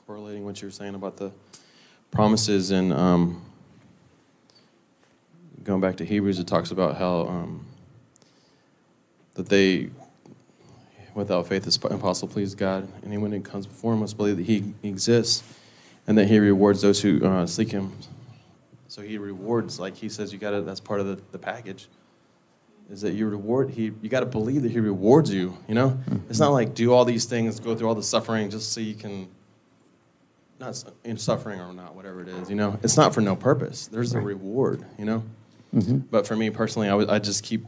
correlating 0.05 0.45
what 0.45 0.61
you 0.61 0.67
were 0.67 0.71
saying 0.71 0.95
about 0.95 1.17
the 1.17 1.31
promises 2.11 2.71
and 2.71 2.91
um, 2.91 3.41
going 5.63 5.81
back 5.81 5.97
to 5.97 6.05
Hebrews, 6.05 6.39
it 6.39 6.47
talks 6.47 6.71
about 6.71 6.97
how 6.97 7.27
um, 7.27 7.65
that 9.35 9.49
they, 9.49 9.89
without 11.13 11.47
faith, 11.47 11.65
it's 11.65 11.77
impossible 11.77 12.27
to 12.27 12.33
please 12.33 12.55
God. 12.55 12.87
Anyone 13.05 13.31
who 13.31 13.41
comes 13.41 13.65
before 13.65 13.93
Him 13.93 13.99
must 13.99 14.17
believe 14.17 14.37
that 14.37 14.45
He 14.45 14.73
exists, 14.83 15.43
and 16.07 16.17
that 16.17 16.25
He 16.25 16.39
rewards 16.39 16.81
those 16.81 17.01
who 17.01 17.23
uh, 17.25 17.45
seek 17.45 17.71
Him. 17.71 17.91
So 18.87 19.01
He 19.01 19.17
rewards, 19.17 19.79
like 19.79 19.95
He 19.95 20.09
says, 20.09 20.33
you 20.33 20.39
got 20.39 20.51
to. 20.51 20.61
That's 20.61 20.79
part 20.79 20.99
of 20.99 21.07
the, 21.07 21.21
the 21.31 21.39
package. 21.39 21.87
Is 22.91 23.01
that 23.01 23.13
you 23.13 23.27
reward? 23.27 23.69
He 23.69 23.91
you 24.01 24.09
got 24.09 24.19
to 24.19 24.25
believe 24.25 24.63
that 24.63 24.71
He 24.71 24.79
rewards 24.79 25.33
you. 25.33 25.57
You 25.67 25.75
know, 25.75 25.89
mm-hmm. 25.89 26.17
it's 26.29 26.39
not 26.39 26.49
like 26.49 26.73
do 26.73 26.93
all 26.93 27.05
these 27.05 27.25
things, 27.25 27.59
go 27.59 27.75
through 27.75 27.87
all 27.87 27.95
the 27.95 28.03
suffering 28.03 28.49
just 28.49 28.73
so 28.73 28.81
you 28.81 28.95
can 28.95 29.29
not 30.59 30.83
in 31.03 31.17
suffering 31.17 31.59
or 31.59 31.73
not, 31.73 31.95
whatever 31.95 32.21
it 32.21 32.27
is, 32.27 32.49
you 32.49 32.55
know, 32.55 32.79
it's 32.83 32.95
not 32.95 33.13
for 33.13 33.21
no 33.21 33.35
purpose. 33.35 33.87
There's 33.87 34.13
a 34.13 34.21
reward, 34.21 34.85
you 34.97 35.05
know. 35.05 35.23
Mm-hmm. 35.73 35.97
But 36.11 36.27
for 36.27 36.35
me 36.35 36.49
personally, 36.49 36.87
I, 36.87 36.91
w- 36.91 37.09
I 37.09 37.19
just 37.19 37.43
keep 37.43 37.65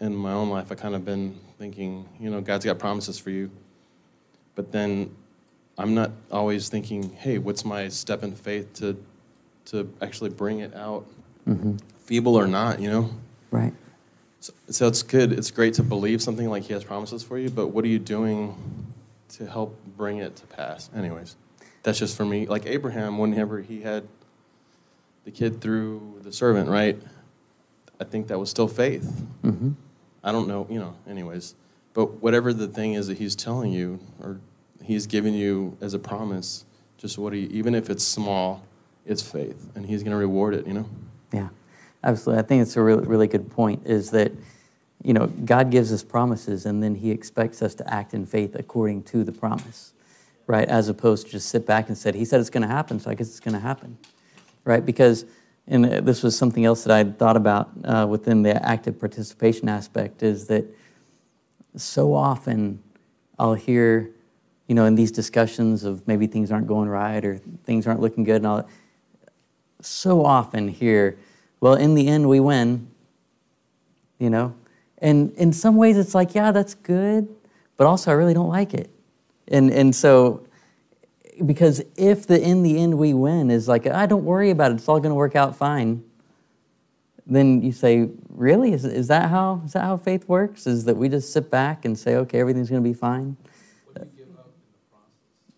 in 0.00 0.14
my 0.14 0.32
own 0.32 0.50
life. 0.50 0.70
I 0.70 0.74
kind 0.74 0.94
of 0.94 1.04
been 1.04 1.38
thinking, 1.58 2.08
you 2.20 2.30
know, 2.30 2.40
God's 2.40 2.64
got 2.64 2.78
promises 2.78 3.18
for 3.18 3.30
you, 3.30 3.50
but 4.54 4.72
then 4.72 5.14
I'm 5.78 5.94
not 5.94 6.12
always 6.30 6.68
thinking, 6.68 7.12
hey, 7.12 7.38
what's 7.38 7.64
my 7.64 7.88
step 7.88 8.22
in 8.22 8.34
faith 8.34 8.72
to 8.74 9.02
to 9.66 9.92
actually 10.00 10.30
bring 10.30 10.60
it 10.60 10.72
out, 10.76 11.04
mm-hmm. 11.44 11.76
feeble 12.04 12.36
or 12.36 12.46
not, 12.46 12.78
you 12.78 12.88
know. 12.88 13.10
Right. 13.50 13.72
So, 14.38 14.52
so 14.70 14.86
it's 14.86 15.02
good. 15.02 15.32
It's 15.32 15.50
great 15.50 15.74
to 15.74 15.82
believe 15.82 16.22
something 16.22 16.48
like 16.48 16.62
He 16.62 16.72
has 16.72 16.84
promises 16.84 17.24
for 17.24 17.36
you, 17.36 17.50
but 17.50 17.68
what 17.68 17.84
are 17.84 17.88
you 17.88 17.98
doing 17.98 18.54
to 19.30 19.46
help 19.46 19.76
bring 19.96 20.18
it 20.18 20.36
to 20.36 20.46
pass? 20.46 20.88
Anyways 20.94 21.34
that's 21.86 22.00
just 22.00 22.16
for 22.16 22.24
me. 22.24 22.46
Like 22.46 22.66
Abraham, 22.66 23.16
whenever 23.16 23.60
he 23.60 23.80
had 23.80 24.08
the 25.24 25.30
kid 25.30 25.60
through 25.60 26.20
the 26.22 26.32
servant, 26.32 26.68
right? 26.68 27.00
I 28.00 28.04
think 28.04 28.28
that 28.28 28.38
was 28.38 28.50
still 28.50 28.68
faith. 28.68 29.24
Mm-hmm. 29.42 29.72
I 30.22 30.32
don't 30.32 30.48
know, 30.48 30.66
you 30.70 30.78
know, 30.78 30.94
anyways. 31.08 31.54
But 31.94 32.22
whatever 32.22 32.52
the 32.52 32.68
thing 32.68 32.94
is 32.94 33.06
that 33.06 33.18
he's 33.18 33.34
telling 33.34 33.72
you 33.72 33.98
or 34.20 34.40
he's 34.82 35.06
giving 35.06 35.34
you 35.34 35.76
as 35.80 35.94
a 35.94 35.98
promise, 35.98 36.64
just 36.98 37.18
what 37.18 37.32
he, 37.32 37.40
even 37.44 37.74
if 37.74 37.88
it's 37.88 38.04
small, 38.04 38.62
it's 39.06 39.22
faith. 39.22 39.70
And 39.74 39.86
he's 39.86 40.02
going 40.02 40.12
to 40.12 40.18
reward 40.18 40.54
it, 40.54 40.66
you 40.66 40.74
know? 40.74 40.88
Yeah, 41.32 41.48
absolutely. 42.04 42.42
I 42.42 42.46
think 42.46 42.62
it's 42.62 42.76
a 42.76 42.82
really, 42.82 43.06
really 43.06 43.28
good 43.28 43.50
point 43.50 43.86
is 43.86 44.10
that, 44.10 44.32
you 45.02 45.14
know, 45.14 45.26
God 45.26 45.70
gives 45.70 45.92
us 45.92 46.02
promises 46.02 46.66
and 46.66 46.82
then 46.82 46.94
he 46.94 47.10
expects 47.10 47.62
us 47.62 47.74
to 47.76 47.92
act 47.92 48.12
in 48.12 48.26
faith 48.26 48.54
according 48.54 49.04
to 49.04 49.24
the 49.24 49.32
promise 49.32 49.92
right? 50.46 50.68
As 50.68 50.88
opposed 50.88 51.26
to 51.26 51.32
just 51.32 51.48
sit 51.48 51.66
back 51.66 51.88
and 51.88 51.98
said, 51.98 52.14
he 52.14 52.24
said 52.24 52.40
it's 52.40 52.50
going 52.50 52.62
to 52.62 52.68
happen, 52.68 53.00
so 53.00 53.10
I 53.10 53.14
guess 53.14 53.28
it's 53.28 53.40
going 53.40 53.54
to 53.54 53.60
happen, 53.60 53.98
right? 54.64 54.84
Because, 54.84 55.24
and 55.68 55.84
this 55.84 56.22
was 56.22 56.36
something 56.36 56.64
else 56.64 56.84
that 56.84 56.96
I 56.96 57.04
thought 57.10 57.36
about 57.36 57.70
uh, 57.84 58.06
within 58.08 58.42
the 58.42 58.64
active 58.66 58.98
participation 59.00 59.68
aspect 59.68 60.22
is 60.22 60.46
that 60.46 60.64
so 61.76 62.14
often 62.14 62.82
I'll 63.38 63.54
hear, 63.54 64.10
you 64.68 64.74
know, 64.74 64.84
in 64.84 64.94
these 64.94 65.10
discussions 65.10 65.84
of 65.84 66.06
maybe 66.06 66.26
things 66.26 66.52
aren't 66.52 66.66
going 66.66 66.88
right 66.88 67.24
or 67.24 67.38
things 67.64 67.86
aren't 67.86 68.00
looking 68.00 68.24
good, 68.24 68.36
and 68.36 68.46
I'll 68.46 68.68
so 69.80 70.24
often 70.24 70.68
hear, 70.68 71.18
well, 71.60 71.74
in 71.74 71.94
the 71.94 72.08
end, 72.08 72.28
we 72.28 72.40
win, 72.40 72.88
you 74.18 74.30
know? 74.30 74.54
And 74.98 75.32
in 75.32 75.52
some 75.52 75.76
ways, 75.76 75.98
it's 75.98 76.14
like, 76.14 76.34
yeah, 76.34 76.52
that's 76.52 76.74
good, 76.74 77.28
but 77.76 77.86
also 77.86 78.10
I 78.10 78.14
really 78.14 78.34
don't 78.34 78.48
like 78.48 78.72
it 78.72 78.90
and, 79.48 79.70
and 79.70 79.94
so, 79.94 80.46
because 81.44 81.82
if 81.96 82.26
the 82.26 82.40
in 82.40 82.62
the 82.62 82.78
end 82.78 82.96
we 82.96 83.12
win 83.12 83.50
is 83.50 83.68
like, 83.68 83.86
I 83.86 84.04
ah, 84.04 84.06
don't 84.06 84.24
worry 84.24 84.50
about 84.50 84.70
it, 84.70 84.76
it's 84.76 84.88
all 84.88 85.00
going 85.00 85.10
to 85.10 85.16
work 85.16 85.36
out 85.36 85.56
fine, 85.56 86.02
then 87.26 87.62
you 87.62 87.72
say, 87.72 88.08
really? 88.28 88.72
Is, 88.72 88.84
is, 88.84 89.08
that 89.08 89.28
how, 89.30 89.62
is 89.64 89.72
that 89.72 89.82
how 89.82 89.96
faith 89.96 90.28
works? 90.28 90.66
Is 90.66 90.84
that 90.84 90.96
we 90.96 91.08
just 91.08 91.32
sit 91.32 91.50
back 91.50 91.84
and 91.84 91.98
say, 91.98 92.14
okay, 92.16 92.38
everything's 92.38 92.70
going 92.70 92.82
to 92.82 92.88
be 92.88 92.94
fine? 92.94 93.36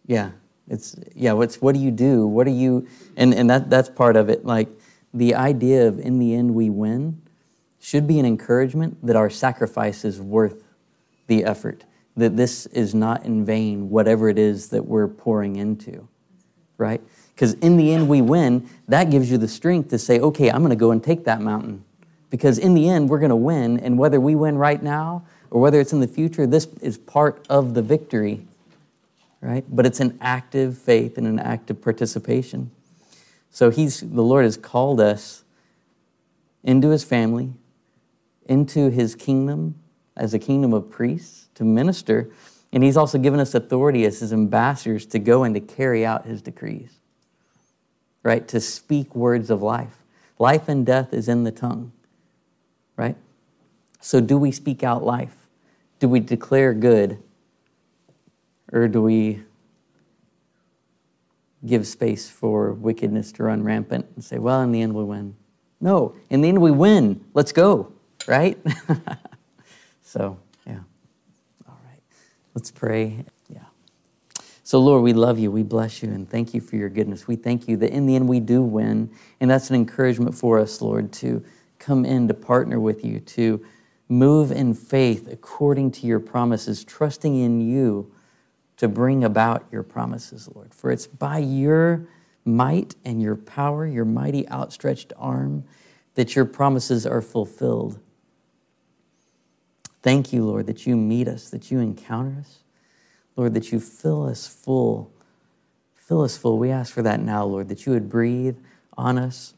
Yeah, 0.07 0.31
it's 0.69 0.97
yeah. 1.15 1.35
What's 1.35 1.61
what 1.61 1.75
do 1.75 1.81
you 1.83 1.91
do? 1.91 2.27
What 2.27 2.45
do 2.45 2.51
you 2.51 2.89
and 3.19 3.35
and 3.35 3.51
that 3.51 3.69
that's 3.69 3.91
part 3.91 4.17
of 4.17 4.31
it. 4.31 4.43
Like 4.43 4.69
the 5.13 5.35
idea 5.35 5.87
of 5.87 5.99
in 5.99 6.19
the 6.19 6.35
end 6.35 6.55
we 6.55 6.71
win 6.71 7.21
should 7.79 8.07
be 8.07 8.19
an 8.19 8.25
encouragement 8.25 9.07
that 9.07 9.17
our 9.17 9.29
sacrifice 9.29 10.07
is 10.07 10.19
worth 10.19 10.65
the 11.27 11.45
effort 11.45 11.85
that 12.19 12.37
this 12.37 12.67
is 12.67 12.95
not 12.95 13.25
in 13.25 13.45
vain, 13.45 13.91
whatever 13.91 14.29
it 14.29 14.39
is 14.39 14.69
that 14.71 14.85
we're 14.85 15.09
pouring 15.09 15.57
into, 15.57 16.09
right? 16.77 17.01
Because 17.35 17.55
in 17.55 17.77
the 17.77 17.93
end, 17.93 18.09
we 18.09 18.21
win. 18.21 18.69
That 18.89 19.11
gives 19.11 19.31
you 19.31 19.39
the 19.39 19.49
strength 19.49 19.91
to 19.91 19.99
say, 19.99 20.19
okay, 20.19 20.51
I'm 20.51 20.59
going 20.59 20.71
to 20.71 20.77
go 20.77 20.91
and 20.91 21.03
take 21.03 21.25
that 21.25 21.41
mountain. 21.41 21.85
Because 22.31 22.59
in 22.59 22.75
the 22.75 22.89
end, 22.89 23.09
we're 23.09 23.21
going 23.21 23.31
to 23.31 23.37
win. 23.37 23.79
And 23.79 23.99
whether 23.99 24.21
we 24.21 24.35
win 24.35 24.59
right 24.59 24.83
now 24.83 25.25
or 25.51 25.61
whether 25.61 25.81
it's 25.81 25.93
in 25.93 26.01
the 26.01 26.09
future, 26.09 26.47
this 26.47 26.67
is 26.83 26.99
part 26.99 27.47
of 27.49 27.75
the 27.75 27.83
victory, 27.83 28.43
right? 29.41 29.65
But 29.69 29.87
it's 29.87 30.01
an 30.01 30.19
active 30.21 30.77
faith 30.77 31.17
and 31.17 31.27
an 31.27 31.39
active 31.39 31.81
participation. 31.81 32.73
So 33.51 33.71
he's, 33.71 34.01
the 34.01 34.23
Lord 34.23 34.45
has 34.45 34.57
called 34.57 35.01
us 35.01 35.45
into 36.65 36.91
his 36.91 37.05
family, 37.05 37.53
into 38.47 38.91
his 38.91 39.15
kingdom 39.15 39.77
as 40.17 40.35
a 40.35 40.39
kingdom 40.39 40.75
of 40.75 40.91
priests 40.91 41.48
to 41.59 41.65
minister. 41.65 42.31
And 42.73 42.85
he's 42.85 42.97
also 42.97 43.19
given 43.19 43.41
us 43.41 43.55
authority 43.55 44.05
as 44.05 44.21
his 44.21 44.33
ambassadors 44.33 45.05
to 45.07 45.19
go 45.19 45.43
and 45.43 45.55
to 45.55 45.61
carry 45.61 46.07
out 46.07 46.25
his 46.25 46.41
decrees, 46.41 47.01
right? 48.23 48.47
To 48.49 48.61
speak 48.61 49.15
words 49.15 49.51
of 49.51 49.61
life. 49.61 50.05
Life 50.39 50.69
and 50.69 50.87
death 50.87 51.13
is 51.13 51.29
in 51.29 51.43
the 51.43 51.51
tongue, 51.51 51.93
right? 52.97 53.17
So, 54.01 54.21
do 54.21 54.39
we 54.39 54.53
speak 54.53 54.85
out 54.85 55.03
life? 55.03 55.35
Do 55.99 56.09
we 56.09 56.21
declare 56.21 56.73
good? 56.73 57.21
Or 58.73 58.87
do 58.87 59.03
we 59.03 59.43
give 61.67 61.89
space 61.89 62.31
for 62.31 62.73
wickedness 62.73 63.33
to 63.33 63.43
run 63.43 63.65
rampant 63.65 64.07
and 64.15 64.23
say, 64.23 64.39
well, 64.39 64.63
in 64.63 64.71
the 64.71 64.81
end 64.81 64.95
we 64.95 65.03
win? 65.03 65.35
No, 65.81 66.15
in 66.31 66.41
the 66.41 66.49
end 66.49 66.61
we 66.61 66.71
win. 66.71 67.25
Let's 67.35 67.51
go, 67.51 67.93
right? 68.29 68.57
so, 70.03 70.39
Let's 72.59 72.73
pray. 72.73 73.25
Yeah. 73.49 73.61
So, 74.65 74.81
Lord, 74.81 75.05
we 75.05 75.13
love 75.13 75.39
you. 75.39 75.49
We 75.49 75.63
bless 75.63 76.03
you 76.03 76.11
and 76.11 76.29
thank 76.29 76.55
you 76.55 76.61
for 76.61 76.75
your 76.75 76.89
goodness. 76.89 77.29
We 77.29 77.37
thank 77.37 77.69
you 77.69 77.77
that 77.77 77.93
in 77.93 78.05
the 78.07 78.17
end 78.17 78.29
we 78.29 78.41
do 78.41 78.63
win. 78.63 79.13
And 79.39 79.49
that's 79.49 79.71
an 79.71 79.77
encouragement 79.77 80.35
for 80.35 80.59
us, 80.59 80.83
Lord, 80.83 81.13
to 81.13 81.45
come 81.79 82.05
in 82.05 82.27
to 82.27 82.35
partner 82.35 82.81
with 82.81 83.05
you, 83.05 83.21
to 83.21 83.65
move 84.09 84.51
in 84.51 84.75
faith 84.75 85.29
according 85.31 85.93
to 85.93 86.09
your 86.09 86.19
promises, 86.19 86.83
trusting 86.83 87.39
in 87.39 87.61
you 87.61 88.11
to 88.79 88.89
bring 88.89 89.23
about 89.23 89.65
your 89.71 89.85
promises, 89.85 90.51
Lord. 90.53 90.75
For 90.75 90.91
it's 90.91 91.07
by 91.07 91.39
your 91.39 92.09
might 92.45 92.97
and 93.05 93.23
your 93.23 93.37
power, 93.37 93.87
your 93.87 94.05
mighty 94.05 94.49
outstretched 94.49 95.13
arm, 95.17 95.63
that 96.17 96.35
your 96.35 96.45
promises 96.45 97.07
are 97.07 97.23
fulfilled. 97.23 98.01
Thank 100.03 100.33
you, 100.33 100.45
Lord, 100.45 100.67
that 100.67 100.87
you 100.87 100.97
meet 100.97 101.29
us, 101.29 101.51
that 101.51 101.71
you 101.71 101.81
encounter 101.81 102.37
us. 102.41 102.59
Lord, 103.37 103.55
that 103.55 103.73
you 103.73 103.81
fill 103.81 104.27
us 104.27 104.47
full. 104.47 105.13
Fill 105.95 106.23
us 106.23 106.37
full. 106.37 106.59
We 106.59 106.71
ask 106.71 106.93
for 106.93 107.03
that 107.03 107.21
now, 107.21 107.45
Lord, 107.45 107.69
that 107.69 107.87
you 107.87 107.93
would 107.93 108.09
breathe 108.09 108.57
on 108.97 109.19
us 109.19 109.55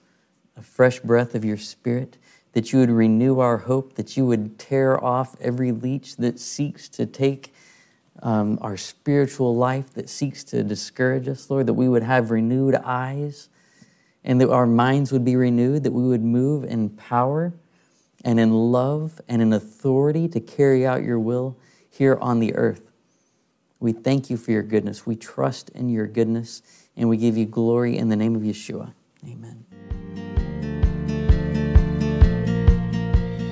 a 0.57 0.63
fresh 0.63 1.01
breath 1.01 1.35
of 1.35 1.45
your 1.45 1.57
spirit, 1.57 2.19
that 2.53 2.73
you 2.73 2.79
would 2.81 2.91
renew 2.91 3.39
our 3.39 3.59
hope, 3.59 3.95
that 3.95 4.17
you 4.17 4.27
would 4.27 4.59
tear 4.59 5.03
off 5.03 5.37
every 5.41 5.73
leech 5.73 6.17
that 6.17 6.39
seeks 6.39 6.89
to 6.91 7.07
take 7.07 7.55
um, 8.23 8.59
our 8.61 8.77
spiritual 8.77 9.57
life, 9.57 9.95
that 9.95 10.11
seeks 10.11 10.45
to 10.45 10.63
discourage 10.63 11.29
us, 11.29 11.49
Lord, 11.49 11.67
that 11.67 11.75
we 11.75 11.89
would 11.89 12.03
have 12.03 12.31
renewed 12.31 12.75
eyes 12.75 13.49
and 14.25 14.41
that 14.41 14.51
our 14.51 14.67
minds 14.67 15.13
would 15.13 15.25
be 15.25 15.37
renewed, 15.37 15.85
that 15.85 15.93
we 15.93 16.03
would 16.03 16.23
move 16.23 16.65
in 16.65 16.91
power 16.91 17.55
and 18.25 18.39
in 18.39 18.53
love 18.53 19.21
and 19.29 19.41
in 19.43 19.53
authority 19.53 20.29
to 20.29 20.41
carry 20.41 20.87
out 20.87 21.03
your 21.03 21.19
will 21.19 21.59
here 21.89 22.17
on 22.21 22.41
the 22.41 22.55
earth. 22.55 22.91
We 23.79 23.93
thank 23.93 24.29
you 24.29 24.37
for 24.37 24.51
your 24.51 24.63
goodness. 24.63 25.07
We 25.07 25.17
trust 25.17 25.71
in 25.71 25.89
your 25.89 26.07
goodness, 26.07 26.63
and 26.97 27.09
we 27.09 27.17
give 27.17 27.37
you 27.37 27.47
glory 27.47 27.97
in 27.97 28.09
the 28.09 28.17
name 28.17 28.37
of 28.37 28.43
Yeshua. 28.43 28.93
Amen. 29.25 29.65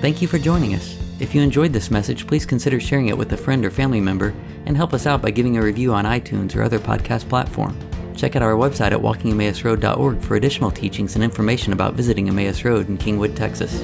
Thank 0.01 0.23
you 0.23 0.29
for 0.29 0.39
joining 0.39 0.75
us. 0.75 0.97
If 1.19 1.35
you 1.35 1.43
enjoyed 1.43 1.73
this 1.73 1.91
message, 1.91 2.27
please 2.27 2.47
consider 2.47 2.79
sharing 2.79 3.09
it 3.09 3.19
with 3.19 3.33
a 3.33 3.37
friend 3.37 3.65
or 3.65 3.71
family 3.71 4.01
member 4.01 4.33
and 4.67 4.77
help 4.77 4.95
us 4.95 5.07
out 5.07 5.21
by 5.21 5.31
giving 5.31 5.57
a 5.57 5.63
review 5.63 5.93
on 5.93 6.05
iTunes 6.05 6.55
or 6.55 6.63
other 6.63 6.79
podcast 6.79 7.29
platform. 7.29 7.77
Check 8.19 8.35
out 8.35 8.43
our 8.43 8.55
website 8.55 8.91
at 8.91 8.99
walkingemmausroad.org 8.99 10.21
for 10.21 10.35
additional 10.35 10.73
teachings 10.73 11.15
and 11.15 11.23
information 11.23 11.73
about 11.73 11.95
visiting 11.95 12.29
Emmaus 12.29 12.65
Road 12.65 12.89
in 12.89 12.99
Kingwood, 12.99 13.37
Texas. 13.37 13.81